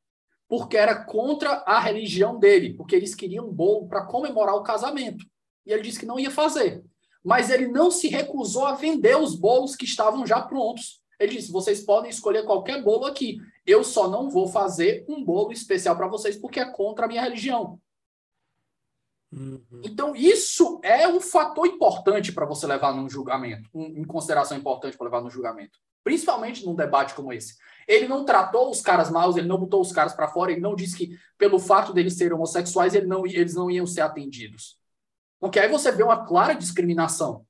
porque 0.49 0.77
era 0.77 1.05
contra 1.05 1.63
a 1.67 1.81
religião 1.81 2.39
dele, 2.39 2.75
porque 2.75 2.97
eles 2.97 3.15
queriam 3.15 3.49
um 3.49 3.53
bolo 3.53 3.89
para 3.89 4.05
comemorar 4.07 4.55
o 4.55 4.63
casamento. 4.63 5.25
E 5.65 5.73
ele 5.73 5.83
disse 5.83 6.01
que 6.01 6.07
não 6.07 6.19
ia 6.19 6.31
fazer 6.31 6.85
mas 7.25 7.51
ele 7.51 7.69
não 7.69 7.91
se 7.91 8.09
recusou 8.09 8.67
a 8.67 8.75
vender 8.75 9.17
os 9.17 9.35
bolos 9.35 9.77
que 9.77 9.85
estavam 9.85 10.27
já 10.27 10.41
prontos. 10.41 11.01
Ele 11.19 11.37
disse: 11.37 11.53
vocês 11.53 11.81
podem 11.81 12.11
escolher 12.11 12.45
qualquer 12.45 12.83
bolo 12.83 13.07
aqui. 13.07 13.39
Eu 13.65 13.85
só 13.85 14.09
não 14.09 14.29
vou 14.29 14.49
fazer 14.49 15.05
um 15.09 15.25
bolo 15.25 15.53
especial 15.53 15.97
para 15.97 16.09
vocês 16.09 16.37
porque 16.37 16.59
é 16.59 16.65
contra 16.65 17.05
a 17.05 17.09
minha 17.09 17.23
religião. 17.23 17.81
Uhum. 19.33 19.81
Então, 19.83 20.15
isso 20.15 20.81
é 20.83 21.09
um 21.09 21.21
fator 21.21 21.67
importante 21.67 22.33
para 22.33 22.45
você 22.45 22.67
levar 22.67 22.95
num 22.95 23.09
julgamento, 23.09 23.71
um, 23.73 23.85
em 23.85 24.05
consideração 24.05 24.59
importante 24.59 24.97
para 24.97 25.05
levar 25.05 25.23
no 25.23 25.31
julgamento. 25.31 25.79
Principalmente 26.05 26.65
num 26.65 26.75
debate 26.75 27.15
como 27.15 27.33
esse. 27.33 27.57
Ele 27.87 28.07
não 28.07 28.25
tratou 28.25 28.71
os 28.71 28.81
caras 28.81 29.11
maus, 29.11 29.37
ele 29.37 29.49
não 29.49 29.59
botou 29.59 29.81
os 29.81 29.93
caras 29.93 30.13
para 30.13 30.29
fora, 30.29 30.53
ele 30.53 30.61
não 30.61 30.75
disse 30.75 30.97
que, 30.97 31.19
pelo 31.37 31.59
fato 31.59 31.93
deles 31.93 32.17
serem 32.17 32.35
homossexuais, 32.35 32.95
ele 32.95 33.07
não, 33.07 33.27
eles 33.27 33.55
não 33.55 33.71
iam 33.71 33.87
ser 33.87 34.01
atendidos. 34.01 34.79
Porque 35.41 35.59
aí 35.59 35.69
você 35.69 35.91
vê 35.91 36.03
uma 36.03 36.25
clara 36.25 36.55
discriminação. 36.55 37.45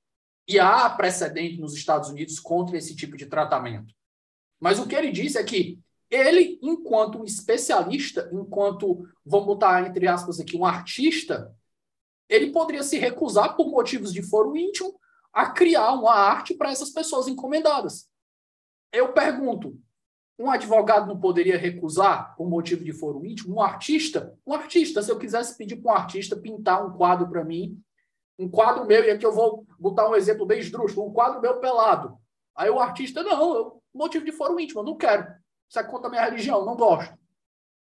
E 0.49 0.59
há 0.59 0.89
precedente 0.91 1.61
nos 1.61 1.75
Estados 1.75 2.09
Unidos 2.09 2.41
contra 2.41 2.77
esse 2.77 2.97
tipo 2.97 3.17
de 3.17 3.27
tratamento. 3.27 3.95
Mas 4.59 4.79
o 4.79 4.87
que 4.87 4.95
ele 4.95 5.13
disse 5.13 5.39
é 5.39 5.45
que 5.45 5.79
ele, 6.11 6.59
enquanto 6.63 7.19
um 7.19 7.25
especialista, 7.25 8.29
enquanto, 8.33 9.09
vamos 9.25 9.47
botar 9.47 9.87
entre 9.87 10.07
aspas 10.07 10.41
aqui, 10.41 10.57
um 10.57 10.65
artista, 10.65 11.55
ele 12.29 12.51
poderia 12.51 12.83
se 12.83 12.99
recusar 12.99 13.57
por 13.57 13.71
motivos 13.71 14.13
de 14.13 14.23
foro 14.23 14.57
íntimo 14.57 14.99
a 15.33 15.51
criar 15.51 15.93
uma 15.93 16.13
arte 16.13 16.55
para 16.55 16.71
essas 16.71 16.91
pessoas 16.91 17.29
encomendadas. 17.29 18.09
Eu 18.93 19.13
pergunto, 19.13 19.79
um 20.39 20.51
advogado 20.51 21.07
não 21.07 21.19
poderia 21.19 21.57
recusar 21.57 22.37
por 22.37 22.49
motivo 22.49 22.85
de 22.85 22.93
foro 22.93 23.25
íntimo? 23.25 23.57
Um 23.57 23.61
artista? 23.61 24.37
Um 24.47 24.53
artista, 24.53 25.03
se 25.03 25.11
eu 25.11 25.19
quisesse 25.19 25.57
pedir 25.57 25.77
para 25.77 25.93
um 25.93 25.97
artista 25.97 26.37
pintar 26.37 26.85
um 26.87 26.97
quadro 26.97 27.29
para 27.29 27.45
mim, 27.45 27.81
um 28.39 28.49
quadro 28.49 28.87
meu, 28.87 29.05
e 29.05 29.11
aqui 29.11 29.25
eu 29.25 29.33
vou 29.33 29.67
botar 29.79 30.09
um 30.09 30.15
exemplo 30.15 30.45
bem 30.45 30.59
esdrúxulo, 30.59 31.09
um 31.09 31.13
quadro 31.13 31.41
meu 31.41 31.59
pelado. 31.59 32.19
Aí 32.57 32.69
o 32.69 32.81
artista, 32.81 33.23
não, 33.23 33.55
eu, 33.55 33.83
motivo 33.95 34.25
de 34.25 34.33
foro 34.33 34.59
íntimo, 34.59 34.81
eu 34.81 34.85
não 34.85 34.97
quero. 34.97 35.27
Isso 35.69 35.79
é 35.79 35.85
contra 35.85 36.09
a 36.09 36.11
minha 36.11 36.25
religião, 36.25 36.67
não 36.67 36.77
gosto. 36.77 37.17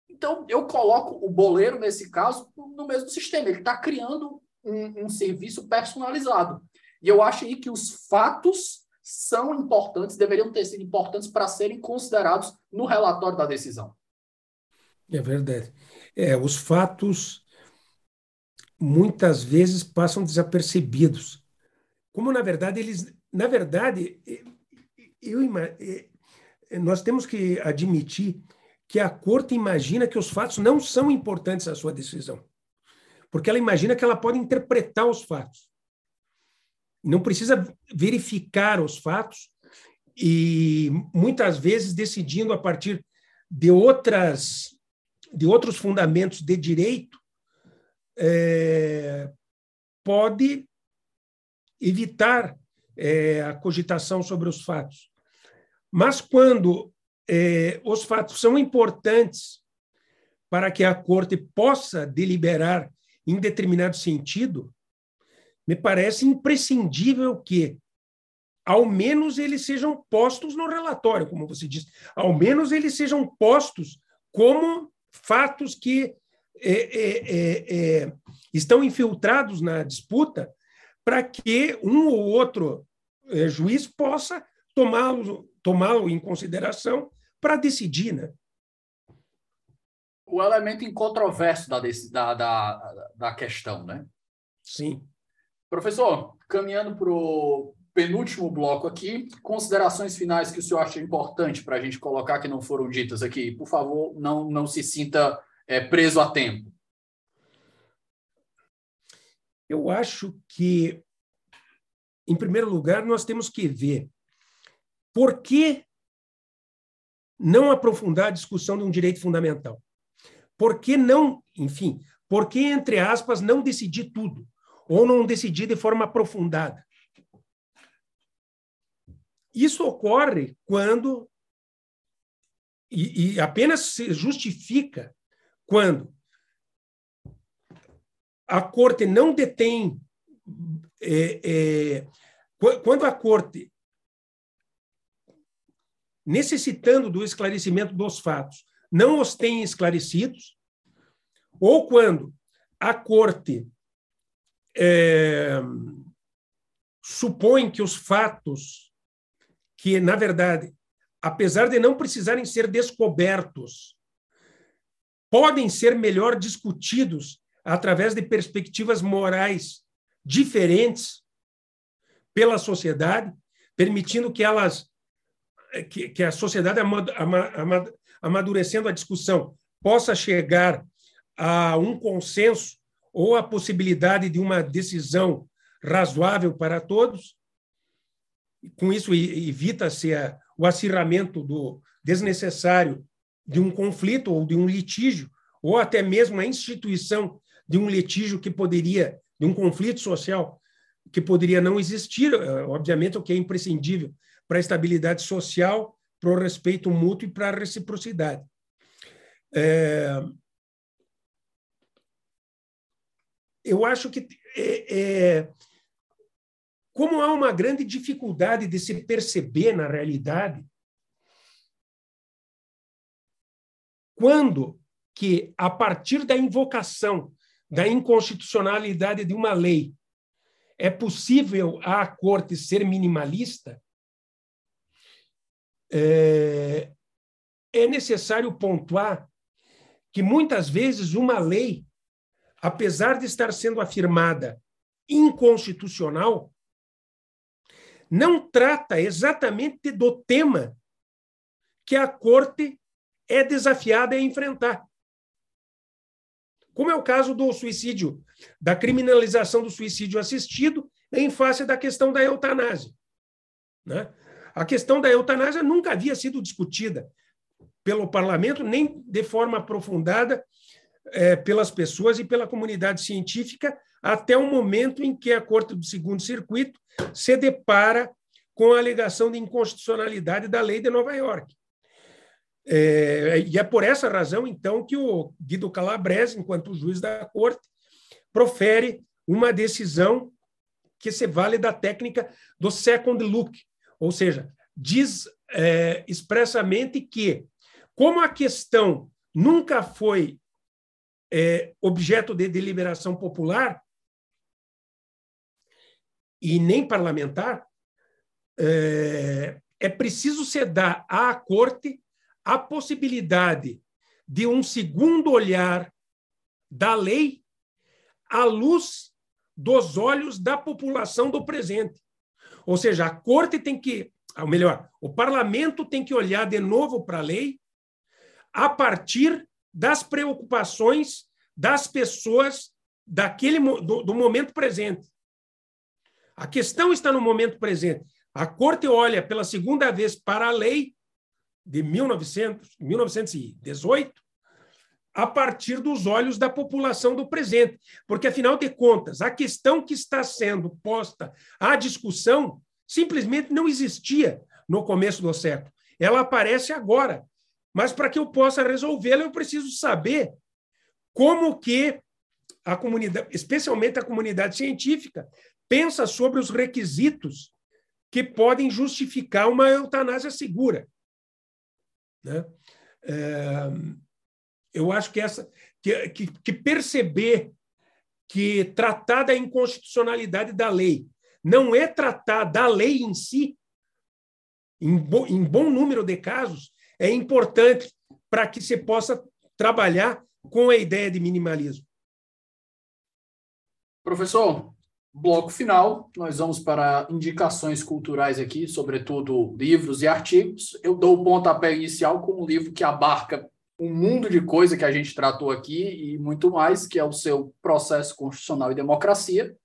Então, 0.09 0.45
eu 0.47 0.67
coloco 0.67 1.25
o 1.25 1.29
boleiro, 1.29 1.79
nesse 1.79 2.11
caso, 2.11 2.51
no 2.55 2.85
mesmo 2.85 3.09
sistema. 3.09 3.49
Ele 3.49 3.59
está 3.59 3.77
criando 3.77 4.41
um, 4.63 5.05
um 5.05 5.09
serviço 5.09 5.67
personalizado. 5.67 6.61
E 7.01 7.07
eu 7.07 7.21
acho 7.21 7.45
aí 7.45 7.55
que 7.55 7.69
os 7.69 8.07
fatos 8.07 8.80
são 9.11 9.53
importantes, 9.53 10.15
deveriam 10.15 10.53
ter 10.53 10.63
sido 10.63 10.81
importantes 10.81 11.27
para 11.27 11.45
serem 11.45 11.81
considerados 11.81 12.57
no 12.71 12.85
relatório 12.85 13.37
da 13.37 13.45
decisão. 13.45 13.93
É 15.11 15.21
verdade. 15.21 15.73
É, 16.15 16.37
os 16.37 16.55
fatos 16.55 17.43
muitas 18.79 19.43
vezes 19.43 19.83
passam 19.83 20.23
desapercebidos. 20.23 21.43
Como 22.13 22.31
na 22.31 22.41
verdade 22.41 22.79
eles, 22.79 23.13
na 23.33 23.47
verdade, 23.47 24.21
eu, 25.21 25.39
nós 26.79 27.01
temos 27.01 27.25
que 27.25 27.59
admitir 27.59 28.41
que 28.87 28.99
a 28.99 29.09
corte 29.09 29.53
imagina 29.53 30.07
que 30.07 30.17
os 30.17 30.29
fatos 30.29 30.57
não 30.57 30.79
são 30.79 31.11
importantes 31.11 31.67
à 31.67 31.75
sua 31.75 31.91
decisão, 31.91 32.41
porque 33.29 33.49
ela 33.49 33.59
imagina 33.59 33.95
que 33.95 34.05
ela 34.05 34.15
pode 34.15 34.37
interpretar 34.37 35.05
os 35.05 35.21
fatos 35.23 35.70
não 37.03 37.21
precisa 37.21 37.73
verificar 37.93 38.79
os 38.79 38.97
fatos 38.97 39.49
e 40.15 40.91
muitas 41.13 41.57
vezes 41.57 41.93
decidindo 41.93 42.53
a 42.53 42.57
partir 42.57 43.03
de 43.49 43.71
outras 43.71 44.77
de 45.33 45.45
outros 45.45 45.77
fundamentos 45.77 46.41
de 46.41 46.57
direito 46.57 47.17
é, 48.17 49.31
pode 50.03 50.67
evitar 51.79 52.57
é, 52.97 53.41
a 53.41 53.53
cogitação 53.53 54.21
sobre 54.21 54.49
os 54.49 54.63
fatos. 54.63 55.09
Mas 55.89 56.19
quando 56.19 56.93
é, 57.29 57.81
os 57.83 58.03
fatos 58.03 58.39
são 58.39 58.57
importantes 58.57 59.61
para 60.49 60.69
que 60.69 60.83
a 60.83 60.93
corte 60.93 61.37
possa 61.37 62.05
deliberar 62.05 62.91
em 63.25 63.39
determinado 63.39 63.95
sentido, 63.95 64.73
me 65.67 65.75
parece 65.75 66.25
imprescindível 66.25 67.37
que, 67.37 67.77
ao 68.65 68.85
menos, 68.85 69.37
eles 69.37 69.65
sejam 69.65 70.03
postos 70.09 70.55
no 70.55 70.67
relatório, 70.67 71.27
como 71.27 71.47
você 71.47 71.67
disse, 71.67 71.91
ao 72.15 72.33
menos 72.33 72.71
eles 72.71 72.95
sejam 72.95 73.27
postos 73.37 73.99
como 74.31 74.91
fatos 75.11 75.75
que 75.75 76.15
é, 76.63 76.71
é, 76.71 77.17
é, 77.17 78.03
é 78.03 78.13
estão 78.53 78.83
infiltrados 78.83 79.61
na 79.61 79.83
disputa 79.83 80.53
para 81.03 81.23
que 81.23 81.79
um 81.81 82.07
ou 82.07 82.27
outro 82.27 82.85
é, 83.25 83.47
juiz 83.47 83.87
possa 83.87 84.45
tomá-lo 84.75 85.49
tomá 85.63 85.95
em 86.09 86.19
consideração 86.19 87.11
para 87.39 87.55
decidir. 87.55 88.13
Né? 88.13 88.33
O 90.25 90.41
elemento 90.41 90.83
incontroverso 90.83 91.69
da, 91.69 91.79
da, 91.79 92.33
da, 92.33 93.11
da 93.15 93.35
questão, 93.35 93.85
né? 93.85 94.05
Sim. 94.63 95.05
Professor, 95.71 96.37
caminhando 96.49 96.97
para 96.97 97.09
o 97.09 97.73
penúltimo 97.93 98.51
bloco 98.51 98.87
aqui, 98.87 99.29
considerações 99.41 100.17
finais 100.17 100.51
que 100.51 100.59
o 100.59 100.61
senhor 100.61 100.81
acha 100.81 100.99
importante 100.99 101.63
para 101.63 101.77
a 101.77 101.81
gente 101.81 101.97
colocar 101.97 102.39
que 102.39 102.47
não 102.49 102.61
foram 102.61 102.89
ditas 102.89 103.23
aqui. 103.23 103.53
Por 103.53 103.69
favor, 103.69 104.13
não, 104.19 104.51
não 104.51 104.67
se 104.67 104.83
sinta 104.83 105.41
é, 105.65 105.79
preso 105.79 106.19
a 106.19 106.29
tempo. 106.29 106.69
Eu 109.69 109.89
acho 109.89 110.37
que, 110.45 111.01
em 112.27 112.35
primeiro 112.35 112.69
lugar, 112.69 113.05
nós 113.05 113.23
temos 113.23 113.47
que 113.47 113.65
ver 113.65 114.09
por 115.13 115.41
que 115.41 115.85
não 117.39 117.71
aprofundar 117.71 118.27
a 118.27 118.31
discussão 118.31 118.77
de 118.77 118.83
um 118.83 118.91
direito 118.91 119.21
fundamental. 119.21 119.81
Por 120.57 120.81
que 120.81 120.97
não, 120.97 121.41
enfim, 121.55 122.01
por 122.27 122.49
que, 122.49 122.59
entre 122.59 122.99
aspas, 122.99 123.39
não 123.39 123.61
decidir 123.61 124.11
tudo? 124.11 124.45
Ou 124.93 125.05
não 125.05 125.25
decidir 125.25 125.67
de 125.67 125.77
forma 125.77 126.03
aprofundada. 126.03 126.85
Isso 129.53 129.85
ocorre 129.85 130.57
quando, 130.65 131.31
e, 132.91 133.35
e 133.35 133.39
apenas 133.39 133.79
se 133.93 134.13
justifica 134.13 135.15
quando 135.65 136.13
a 138.45 138.61
corte 138.61 139.05
não 139.05 139.33
detém, 139.33 139.97
é, 141.01 142.01
é, 142.01 142.07
quando 142.83 143.05
a 143.05 143.13
corte, 143.13 143.71
necessitando 146.25 147.09
do 147.09 147.23
esclarecimento 147.23 147.93
dos 147.93 148.19
fatos, 148.19 148.65
não 148.91 149.21
os 149.21 149.35
tem 149.35 149.63
esclarecidos, 149.63 150.57
ou 151.61 151.87
quando 151.87 152.35
a 152.77 152.93
corte 152.93 153.65
é, 154.75 155.59
supõe 157.03 157.69
que 157.69 157.81
os 157.81 157.95
fatos, 157.95 158.91
que, 159.77 159.99
na 159.99 160.15
verdade, 160.15 160.73
apesar 161.21 161.67
de 161.67 161.79
não 161.79 161.95
precisarem 161.95 162.45
ser 162.45 162.67
descobertos, 162.67 163.95
podem 165.29 165.69
ser 165.69 165.95
melhor 165.95 166.37
discutidos 166.37 167.41
através 167.63 168.13
de 168.13 168.21
perspectivas 168.21 169.01
morais 169.01 169.81
diferentes 170.25 171.23
pela 172.33 172.57
sociedade, 172.57 173.33
permitindo 173.75 174.31
que 174.31 174.43
elas 174.43 174.89
que, 175.89 176.09
que 176.09 176.23
a 176.23 176.31
sociedade 176.31 176.79
amadurecendo 178.21 178.89
a 178.89 178.91
discussão 178.91 179.57
possa 179.81 180.13
chegar 180.13 180.85
a 181.37 181.77
um 181.77 181.97
consenso 181.97 182.77
ou 183.13 183.35
a 183.35 183.43
possibilidade 183.43 184.29
de 184.29 184.39
uma 184.39 184.61
decisão 184.61 185.47
razoável 185.83 186.53
para 186.53 186.79
todos. 186.79 187.35
Com 188.75 188.93
isso, 188.93 189.13
evita-se 189.13 190.11
o 190.57 190.65
acirramento 190.65 191.43
do 191.43 191.81
desnecessário 192.03 193.05
de 193.45 193.59
um 193.59 193.71
conflito 193.71 194.31
ou 194.31 194.45
de 194.45 194.55
um 194.55 194.65
litígio, 194.65 195.29
ou 195.61 195.77
até 195.77 196.01
mesmo 196.01 196.39
a 196.39 196.45
instituição 196.45 197.39
de 197.67 197.77
um 197.77 197.89
litígio 197.89 198.39
que 198.39 198.51
poderia, 198.51 199.19
de 199.39 199.45
um 199.45 199.53
conflito 199.53 199.99
social 199.99 200.61
que 201.11 201.21
poderia 201.21 201.59
não 201.59 201.79
existir, 201.79 202.33
eh, 202.33 202.63
obviamente, 202.63 203.17
o 203.17 203.21
que 203.21 203.33
é 203.33 203.35
imprescindível 203.35 204.13
para 204.47 204.57
a 204.57 204.59
estabilidade 204.59 205.23
social, 205.23 205.97
para 206.19 206.29
o 206.29 206.39
respeito 206.39 206.89
mútuo 206.89 207.27
e 207.27 207.31
para 207.31 207.49
a 207.49 207.59
reciprocidade. 207.59 208.43
É, 209.53 210.23
eu 213.63 213.85
acho 213.85 214.09
que 214.09 214.27
é, 214.55 214.99
é, 214.99 215.53
como 216.93 217.21
há 217.21 217.31
uma 217.31 217.51
grande 217.51 217.83
dificuldade 217.83 218.67
de 218.67 218.79
se 218.79 219.03
perceber 219.03 219.75
na 219.75 219.87
realidade, 219.87 220.65
quando 224.15 224.79
que 225.15 225.53
a 225.57 225.69
partir 225.69 226.25
da 226.25 226.35
invocação 226.35 227.33
da 227.69 227.87
inconstitucionalidade 227.87 229.23
de 229.23 229.33
uma 229.33 229.53
lei 229.53 229.93
é 230.77 230.89
possível 230.89 231.79
a 231.83 232.05
corte 232.07 232.55
ser 232.55 232.83
minimalista, 232.85 233.81
é, 235.91 236.91
é 237.71 237.87
necessário 237.87 238.57
pontuar 238.57 239.29
que 240.11 240.21
muitas 240.21 240.69
vezes 240.69 241.13
uma 241.13 241.39
lei 241.39 241.85
apesar 242.61 243.17
de 243.17 243.25
estar 243.25 243.51
sendo 243.51 243.81
afirmada 243.81 244.61
inconstitucional, 245.09 246.53
não 248.09 248.49
trata 248.49 248.99
exatamente 248.99 249.91
do 249.91 250.21
tema 250.23 250.77
que 251.85 251.95
a 251.95 252.07
corte 252.07 252.79
é 253.27 253.43
desafiada 253.43 254.15
a 254.15 254.19
enfrentar. 254.19 254.85
Como 256.73 256.91
é 256.91 256.95
o 256.95 257.03
caso 257.03 257.33
do 257.33 257.51
suicídio, 257.51 258.23
da 258.59 258.75
criminalização 258.75 259.63
do 259.63 259.69
suicídio 259.69 260.19
assistido 260.19 260.89
em 261.11 261.29
face 261.29 261.65
da 261.65 261.77
questão 261.77 262.13
da 262.13 262.23
eutanásia. 262.23 262.91
Né? 263.85 264.13
A 264.53 264.65
questão 264.65 265.01
da 265.01 265.09
eutanásia 265.09 265.63
nunca 265.63 265.91
havia 265.91 266.15
sido 266.15 266.41
discutida 266.41 267.11
pelo 267.83 268.09
parlamento, 268.09 268.63
nem 268.63 269.01
de 269.07 269.23
forma 269.23 269.57
aprofundada 269.57 270.45
é, 271.11 271.35
pelas 271.35 271.69
pessoas 271.71 272.19
e 272.19 272.23
pela 272.23 272.47
comunidade 272.47 273.01
científica, 273.01 273.77
até 274.01 274.35
o 274.35 274.49
momento 274.49 275.03
em 275.03 275.15
que 275.15 275.31
a 275.31 275.41
Corte 275.41 275.75
do 275.75 275.85
Segundo 275.85 276.21
Circuito 276.21 276.79
se 277.13 277.37
depara 277.37 278.09
com 278.53 278.73
a 278.73 278.79
alegação 278.79 279.31
de 279.31 279.37
inconstitucionalidade 279.37 280.47
da 280.47 280.61
lei 280.61 280.79
de 280.79 280.89
Nova 280.89 281.13
York. 281.13 281.55
É, 282.65 283.39
e 283.47 283.57
é 283.57 283.63
por 283.63 283.83
essa 283.83 284.07
razão, 284.09 284.47
então, 284.47 284.85
que 284.85 284.95
o 284.95 285.33
Guido 285.41 285.69
Calabrese, 285.71 286.39
enquanto 286.39 286.73
juiz 286.73 287.01
da 287.01 287.25
Corte, 287.25 287.67
profere 288.31 289.03
uma 289.27 289.51
decisão 289.51 290.31
que 290.99 291.11
se 291.11 291.25
vale 291.25 291.57
da 291.57 291.73
técnica 291.73 292.31
do 292.59 292.69
second 292.69 293.23
look, 293.23 293.51
ou 293.99 294.11
seja, 294.11 294.51
diz 294.77 295.25
é, 295.51 296.03
expressamente 296.07 297.01
que, 297.01 297.45
como 297.95 298.19
a 298.19 298.29
questão 298.29 299.09
nunca 299.33 299.81
foi 299.81 300.39
é, 301.31 301.73
objeto 301.81 302.35
de 302.35 302.47
deliberação 302.47 303.15
popular 303.15 303.81
e 306.41 306.59
nem 306.59 306.87
parlamentar, 306.87 307.65
é, 308.59 309.61
é 309.79 309.89
preciso 309.89 310.43
se 310.43 310.65
dar 310.65 311.05
à 311.07 311.33
corte 311.33 312.01
a 312.43 312.57
possibilidade 312.57 313.81
de 314.27 314.45
um 314.45 314.61
segundo 314.61 315.31
olhar 315.31 315.93
da 316.69 316.95
lei 316.95 317.43
à 318.29 318.43
luz 318.43 319.11
dos 319.55 319.97
olhos 319.97 320.39
da 320.39 320.57
população 320.57 321.29
do 321.29 321.45
presente. 321.45 322.01
Ou 322.65 322.77
seja, 322.77 323.05
a 323.05 323.15
corte 323.15 323.59
tem 323.59 323.79
que, 323.79 324.11
ou 324.37 324.47
melhor, 324.47 324.89
o 324.99 325.13
parlamento 325.13 325.85
tem 325.85 326.03
que 326.03 326.13
olhar 326.13 326.45
de 326.45 326.59
novo 326.59 327.03
para 327.03 327.19
a 327.19 327.21
lei 327.21 327.59
a 328.53 328.69
partir 328.69 329.47
das 329.73 330.03
preocupações 330.03 331.25
das 331.55 331.87
pessoas 331.87 332.71
daquele 333.05 333.59
do, 333.59 334.03
do 334.03 334.13
momento 334.13 334.53
presente. 334.53 335.07
A 336.35 336.47
questão 336.47 336.91
está 336.91 337.11
no 337.11 337.21
momento 337.21 337.59
presente. 337.59 338.05
A 338.33 338.47
corte 338.47 338.87
olha 338.87 339.21
pela 339.21 339.43
segunda 339.43 339.91
vez 339.91 340.15
para 340.15 340.47
a 340.47 340.51
lei 340.51 340.95
de 341.65 341.83
1900, 341.83 342.77
1918 342.79 344.13
a 345.13 345.27
partir 345.27 345.81
dos 345.81 346.07
olhos 346.07 346.37
da 346.37 346.49
população 346.49 347.15
do 347.15 347.27
presente. 347.27 347.79
Porque, 348.07 348.27
afinal 348.27 348.57
de 348.57 348.69
contas, 348.69 349.21
a 349.21 349.29
questão 349.29 349.85
que 349.85 349.93
está 349.93 350.23
sendo 350.23 350.69
posta 350.81 351.33
à 351.59 351.75
discussão 351.75 352.61
simplesmente 352.87 353.53
não 353.53 353.67
existia 353.67 354.41
no 354.67 354.83
começo 354.83 355.21
do 355.21 355.33
século. 355.33 355.71
Ela 355.99 356.21
aparece 356.21 356.71
agora. 356.73 357.25
Mas 357.73 357.93
para 357.93 358.09
que 358.09 358.19
eu 358.19 358.27
possa 358.27 358.63
resolvê-la, 358.63 359.23
eu 359.23 359.31
preciso 359.31 359.71
saber 359.71 360.33
como 361.13 361.57
que 361.57 362.01
a 362.63 362.75
comunidade, 362.75 363.27
especialmente 363.31 363.99
a 363.99 364.05
comunidade 364.05 364.57
científica, 364.57 365.27
pensa 365.67 366.05
sobre 366.05 366.39
os 366.39 366.49
requisitos 366.49 367.53
que 368.11 368.23
podem 368.23 368.69
justificar 368.69 369.49
uma 369.49 369.69
eutanásia 369.69 370.29
segura. 370.29 370.87
Né? 372.23 372.45
É, 373.03 373.69
eu 374.73 374.91
acho 374.91 375.11
que 375.11 375.19
essa 375.19 375.49
que, 375.81 376.09
que, 376.09 376.27
que, 376.27 376.53
perceber 376.53 377.51
que 378.27 378.65
tratar 378.65 379.23
da 379.23 379.35
inconstitucionalidade 379.35 380.53
da 380.53 380.69
lei 380.69 381.07
não 381.43 381.73
é 381.73 381.87
tratar 381.87 382.43
da 382.43 382.67
lei 382.67 382.97
em 382.97 383.13
si, 383.13 383.57
em, 384.79 384.97
bo, 384.97 385.25
em 385.25 385.43
bom 385.43 385.69
número 385.69 386.03
de 386.03 386.17
casos, 386.17 386.71
é 387.01 387.09
importante 387.09 387.91
para 388.29 388.47
que 388.47 388.61
se 388.61 388.77
possa 388.77 389.23
trabalhar 389.57 390.23
com 390.51 390.69
a 390.69 390.77
ideia 390.77 391.09
de 391.09 391.19
minimalismo. 391.19 391.83
Professor, 394.03 394.71
bloco 395.11 395.49
final, 395.49 396.11
nós 396.15 396.37
vamos 396.37 396.59
para 396.59 397.07
indicações 397.09 397.81
culturais 397.83 398.39
aqui, 398.39 398.67
sobretudo 398.67 399.55
livros 399.57 400.03
e 400.03 400.07
artigos. 400.07 400.79
Eu 400.83 400.93
dou 400.93 401.19
o 401.19 401.23
pontapé 401.23 401.75
inicial 401.75 402.21
com 402.21 402.43
um 402.43 402.45
livro 402.45 402.71
que 402.71 402.83
abarca 402.83 403.49
um 403.79 403.91
mundo 403.91 404.29
de 404.29 404.39
coisa 404.39 404.77
que 404.77 404.85
a 404.85 404.91
gente 404.91 405.15
tratou 405.15 405.49
aqui 405.49 406.13
e 406.13 406.19
muito 406.19 406.51
mais, 406.51 406.85
que 406.85 406.99
é 406.99 407.03
o 407.03 407.11
seu 407.11 407.51
processo 407.63 408.15
constitucional 408.15 408.71
e 408.71 408.75
democracia. 408.75 409.57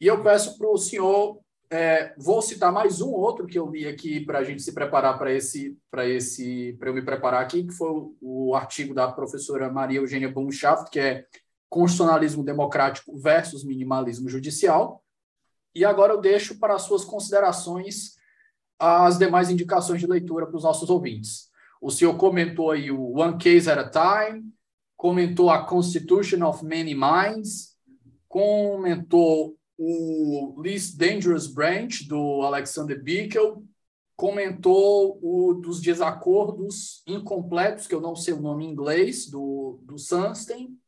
E 0.00 0.06
eu 0.06 0.22
peço 0.22 0.56
para 0.56 0.68
o 0.68 0.78
senhor, 0.78 1.40
é, 1.72 2.14
vou 2.18 2.42
citar 2.42 2.70
mais 2.70 3.00
um 3.00 3.10
outro 3.10 3.46
que 3.46 3.58
eu 3.58 3.70
li 3.70 3.88
aqui 3.88 4.20
para 4.20 4.40
a 4.40 4.44
gente 4.44 4.60
se 4.60 4.74
preparar 4.74 5.16
para 5.16 5.32
esse, 5.32 5.74
para 5.90 6.06
esse, 6.06 6.76
para 6.78 6.90
eu 6.90 6.94
me 6.94 7.00
preparar 7.00 7.40
aqui, 7.42 7.64
que 7.64 7.72
foi 7.72 7.88
o, 7.88 8.14
o 8.20 8.54
artigo 8.54 8.92
da 8.92 9.10
professora 9.10 9.72
Maria 9.72 9.98
Eugênia 9.98 10.30
Bumschaft, 10.30 10.90
que 10.90 11.00
é 11.00 11.24
constitucionalismo 11.70 12.44
democrático 12.44 13.16
versus 13.16 13.64
minimalismo 13.64 14.28
judicial. 14.28 15.02
E 15.74 15.82
agora 15.82 16.12
eu 16.12 16.20
deixo 16.20 16.58
para 16.58 16.74
as 16.74 16.82
suas 16.82 17.06
considerações 17.06 18.16
as 18.78 19.16
demais 19.16 19.48
indicações 19.48 20.00
de 20.00 20.06
leitura 20.06 20.46
para 20.46 20.56
os 20.56 20.64
nossos 20.64 20.90
ouvintes. 20.90 21.48
O 21.80 21.90
senhor 21.90 22.14
comentou 22.18 22.70
aí 22.70 22.90
o 22.90 23.18
One 23.18 23.38
Case 23.38 23.70
at 23.70 23.78
a 23.78 23.88
Time, 24.28 24.44
comentou 24.94 25.48
a 25.48 25.64
Constitution 25.64 26.44
of 26.46 26.62
Many 26.62 26.94
Minds, 26.94 27.78
comentou 28.28 29.56
o 29.84 30.60
Least 30.60 30.96
Dangerous 30.96 31.46
Branch, 31.46 32.06
do 32.06 32.42
Alexander 32.42 33.02
Bickel, 33.02 33.64
comentou 34.16 35.18
o 35.22 35.54
dos 35.54 35.80
desacordos 35.80 37.02
incompletos, 37.06 37.86
que 37.86 37.94
eu 37.94 38.00
não 38.00 38.14
sei 38.14 38.34
o 38.34 38.40
nome 38.40 38.64
em 38.64 38.70
inglês, 38.70 39.28
do, 39.28 39.80
do 39.82 39.98
Sunstein, 39.98 40.78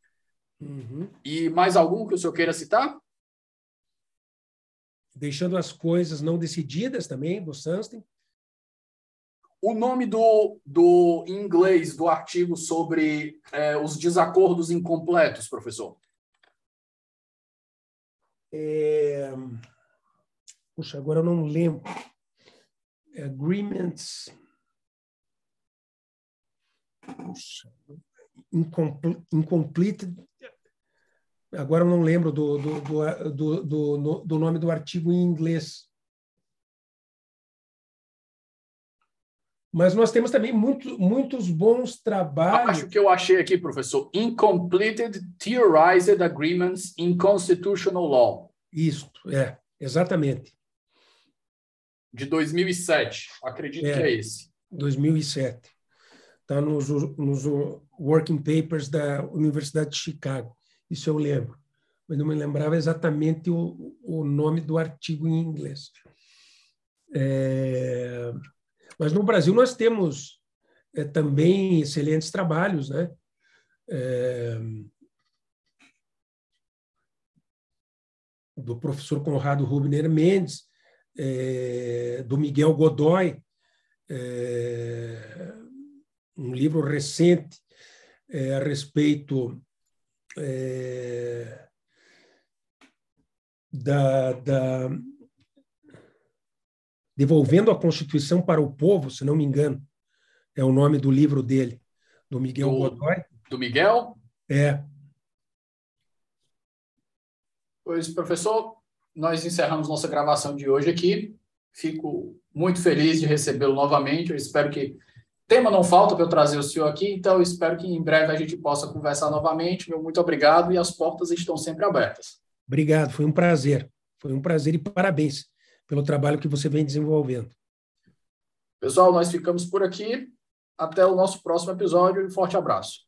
Uhum. 0.65 1.11
E 1.25 1.49
mais 1.49 1.77
algum 1.77 2.07
que 2.07 2.15
o 2.15 2.19
senhor 2.19 2.33
queira 2.33 2.53
citar? 2.53 2.99
Deixando 5.15 5.57
as 5.57 5.71
coisas 5.71 6.21
não 6.21 6.39
decididas 6.39 7.07
também, 7.07 7.43
do 7.43 7.55
Sunstein. 7.55 8.03
O 9.61 9.73
nome 9.75 10.07
do, 10.07 10.59
do 10.65 11.25
inglês 11.27 11.97
do 11.97 12.09
artigo 12.09 12.57
sobre 12.57 13.41
é, 13.53 13.77
os 13.77 13.97
desacordos 13.97 14.71
incompletos, 14.71 15.49
professor? 15.49 15.97
É... 18.57 19.33
Puxa, 20.77 20.99
agora 20.99 21.19
eu 21.19 21.25
não 21.25 21.45
lembro. 21.45 21.83
Agreements. 23.17 24.33
Puxa. 27.17 27.73
Incomplete 29.33 30.15
Agora 31.57 31.85
eu 31.85 31.89
não 31.89 32.03
lembro 32.03 32.33
do, 32.33 32.59
do, 32.59 32.81
do, 33.31 33.63
do, 33.63 34.19
do 34.25 34.39
nome 34.39 34.59
do 34.59 34.71
artigo 34.71 35.13
em 35.13 35.23
inglês. 35.23 35.89
Mas 39.75 39.93
nós 39.93 40.13
temos 40.13 40.31
também 40.31 40.53
muito, 40.53 40.97
muitos 41.01 41.51
bons 41.51 42.01
trabalhos. 42.01 42.71
Acho 42.71 42.89
que 42.89 42.97
eu 42.97 43.09
achei 43.09 43.41
aqui, 43.41 43.59
professor. 43.59 44.09
Incompleted 44.15 45.21
Theorized 45.37 46.23
Agreements 46.23 46.95
in 46.97 47.17
Constitutional 47.17 48.07
Law. 48.07 48.55
Isso, 48.73 49.11
é, 49.33 49.57
exatamente. 49.81 50.55
De 52.13 52.25
2007, 52.25 53.31
acredito 53.43 53.87
é, 53.87 53.93
que 53.95 53.99
é 53.99 54.13
esse. 54.13 54.49
2007. 54.71 55.69
Está 56.43 56.61
nos, 56.61 56.89
nos 57.19 57.45
Working 57.99 58.39
Papers 58.39 58.89
da 58.89 59.25
Universidade 59.25 59.91
de 59.91 59.97
Chicago. 59.97 60.57
Isso 60.89 61.11
eu 61.11 61.19
lembro, 61.19 61.59
mas 62.07 62.17
não 62.17 62.27
me 62.27 62.37
lembrava 62.37 62.77
exatamente 62.77 63.51
o, 63.51 63.99
o 64.05 64.23
nome 64.23 64.61
do 64.61 64.79
artigo 64.79 65.27
em 65.27 65.41
inglês. 65.41 65.91
É, 67.13 68.33
mas 68.99 69.13
no 69.13 69.23
Brasil 69.23 69.55
nós 69.55 69.75
temos 69.75 70.41
é, 70.95 71.05
também 71.05 71.81
excelentes 71.81 72.31
trabalhos, 72.31 72.89
né? 72.91 73.11
É, 73.91 74.59
do 78.57 78.79
professor 78.79 79.23
Conrado 79.23 79.65
Rubner 79.65 80.09
Mendes, 80.09 80.69
é, 81.19 82.23
do 82.23 82.39
Miguel 82.39 82.73
Godoy, 82.75 83.43
é, 84.09 85.53
um 86.37 86.53
livro 86.53 86.81
recente 86.81 87.61
é, 88.29 88.55
a 88.55 88.59
respeito 88.61 89.61
é, 90.39 91.69
da, 93.73 94.33
da, 94.33 94.89
devolvendo 97.17 97.71
a 97.71 97.79
Constituição 97.79 98.43
para 98.43 98.61
o 98.61 98.73
povo, 98.73 99.11
se 99.11 99.25
não 99.25 99.37
me 99.37 99.45
engano, 99.45 99.83
é 100.57 100.65
o 100.65 100.73
nome 100.73 100.99
do 100.99 101.11
livro 101.11 101.43
dele, 101.43 101.81
do 102.31 102.41
Miguel 102.41 102.71
do, 102.71 102.79
Godoy. 102.79 103.17
Do 103.51 103.59
Miguel? 103.59 104.17
É. 104.49 104.83
Pois, 107.85 108.09
professor, 108.09 108.77
nós 109.15 109.45
encerramos 109.45 109.89
nossa 109.89 110.09
gravação 110.09 110.57
de 110.57 110.69
hoje 110.69 110.91
aqui. 110.91 111.37
Fico 111.73 112.37
muito 112.55 112.81
feliz 112.81 113.21
de 113.21 113.27
recebê-lo 113.27 113.75
novamente. 113.75 114.31
Eu 114.31 114.37
espero 114.37 114.71
que 114.71 114.97
Tema 115.47 115.71
não 115.71 115.85
falta 115.85 116.15
para 116.15 116.25
eu 116.25 116.29
trazer 116.29 116.57
o 116.57 116.63
senhor 116.63 116.89
aqui, 116.89 117.13
então 117.13 117.43
espero 117.43 117.77
que 117.77 117.87
em 117.87 118.03
breve 118.03 118.33
a 118.33 118.37
gente 118.37 118.57
possa 118.57 118.91
conversar 118.91 119.31
novamente. 119.31 119.91
Meu 119.91 120.03
muito 120.03 120.19
obrigado 120.19 120.73
e 120.73 120.79
as 120.79 120.91
portas 120.91 121.31
estão 121.31 121.55
sempre 121.57 121.85
abertas. 121.85 122.41
Obrigado, 122.67 123.13
foi 123.13 123.27
um 123.27 123.33
prazer. 123.33 123.91
Foi 124.19 124.33
um 124.33 124.41
prazer 124.41 124.75
e 124.75 124.79
parabéns 124.79 125.47
pelo 125.87 126.03
trabalho 126.03 126.39
que 126.39 126.49
você 126.49 126.69
vem 126.69 126.85
desenvolvendo. 126.85 127.51
Pessoal, 128.81 129.13
nós 129.13 129.31
ficamos 129.31 129.65
por 129.65 129.83
aqui. 129.83 130.29
Até 130.77 131.07
o 131.07 131.15
nosso 131.15 131.43
próximo 131.43 131.73
episódio 131.73 132.23
e 132.23 132.27
um 132.27 132.31
forte 132.31 132.57
abraço. 132.57 133.01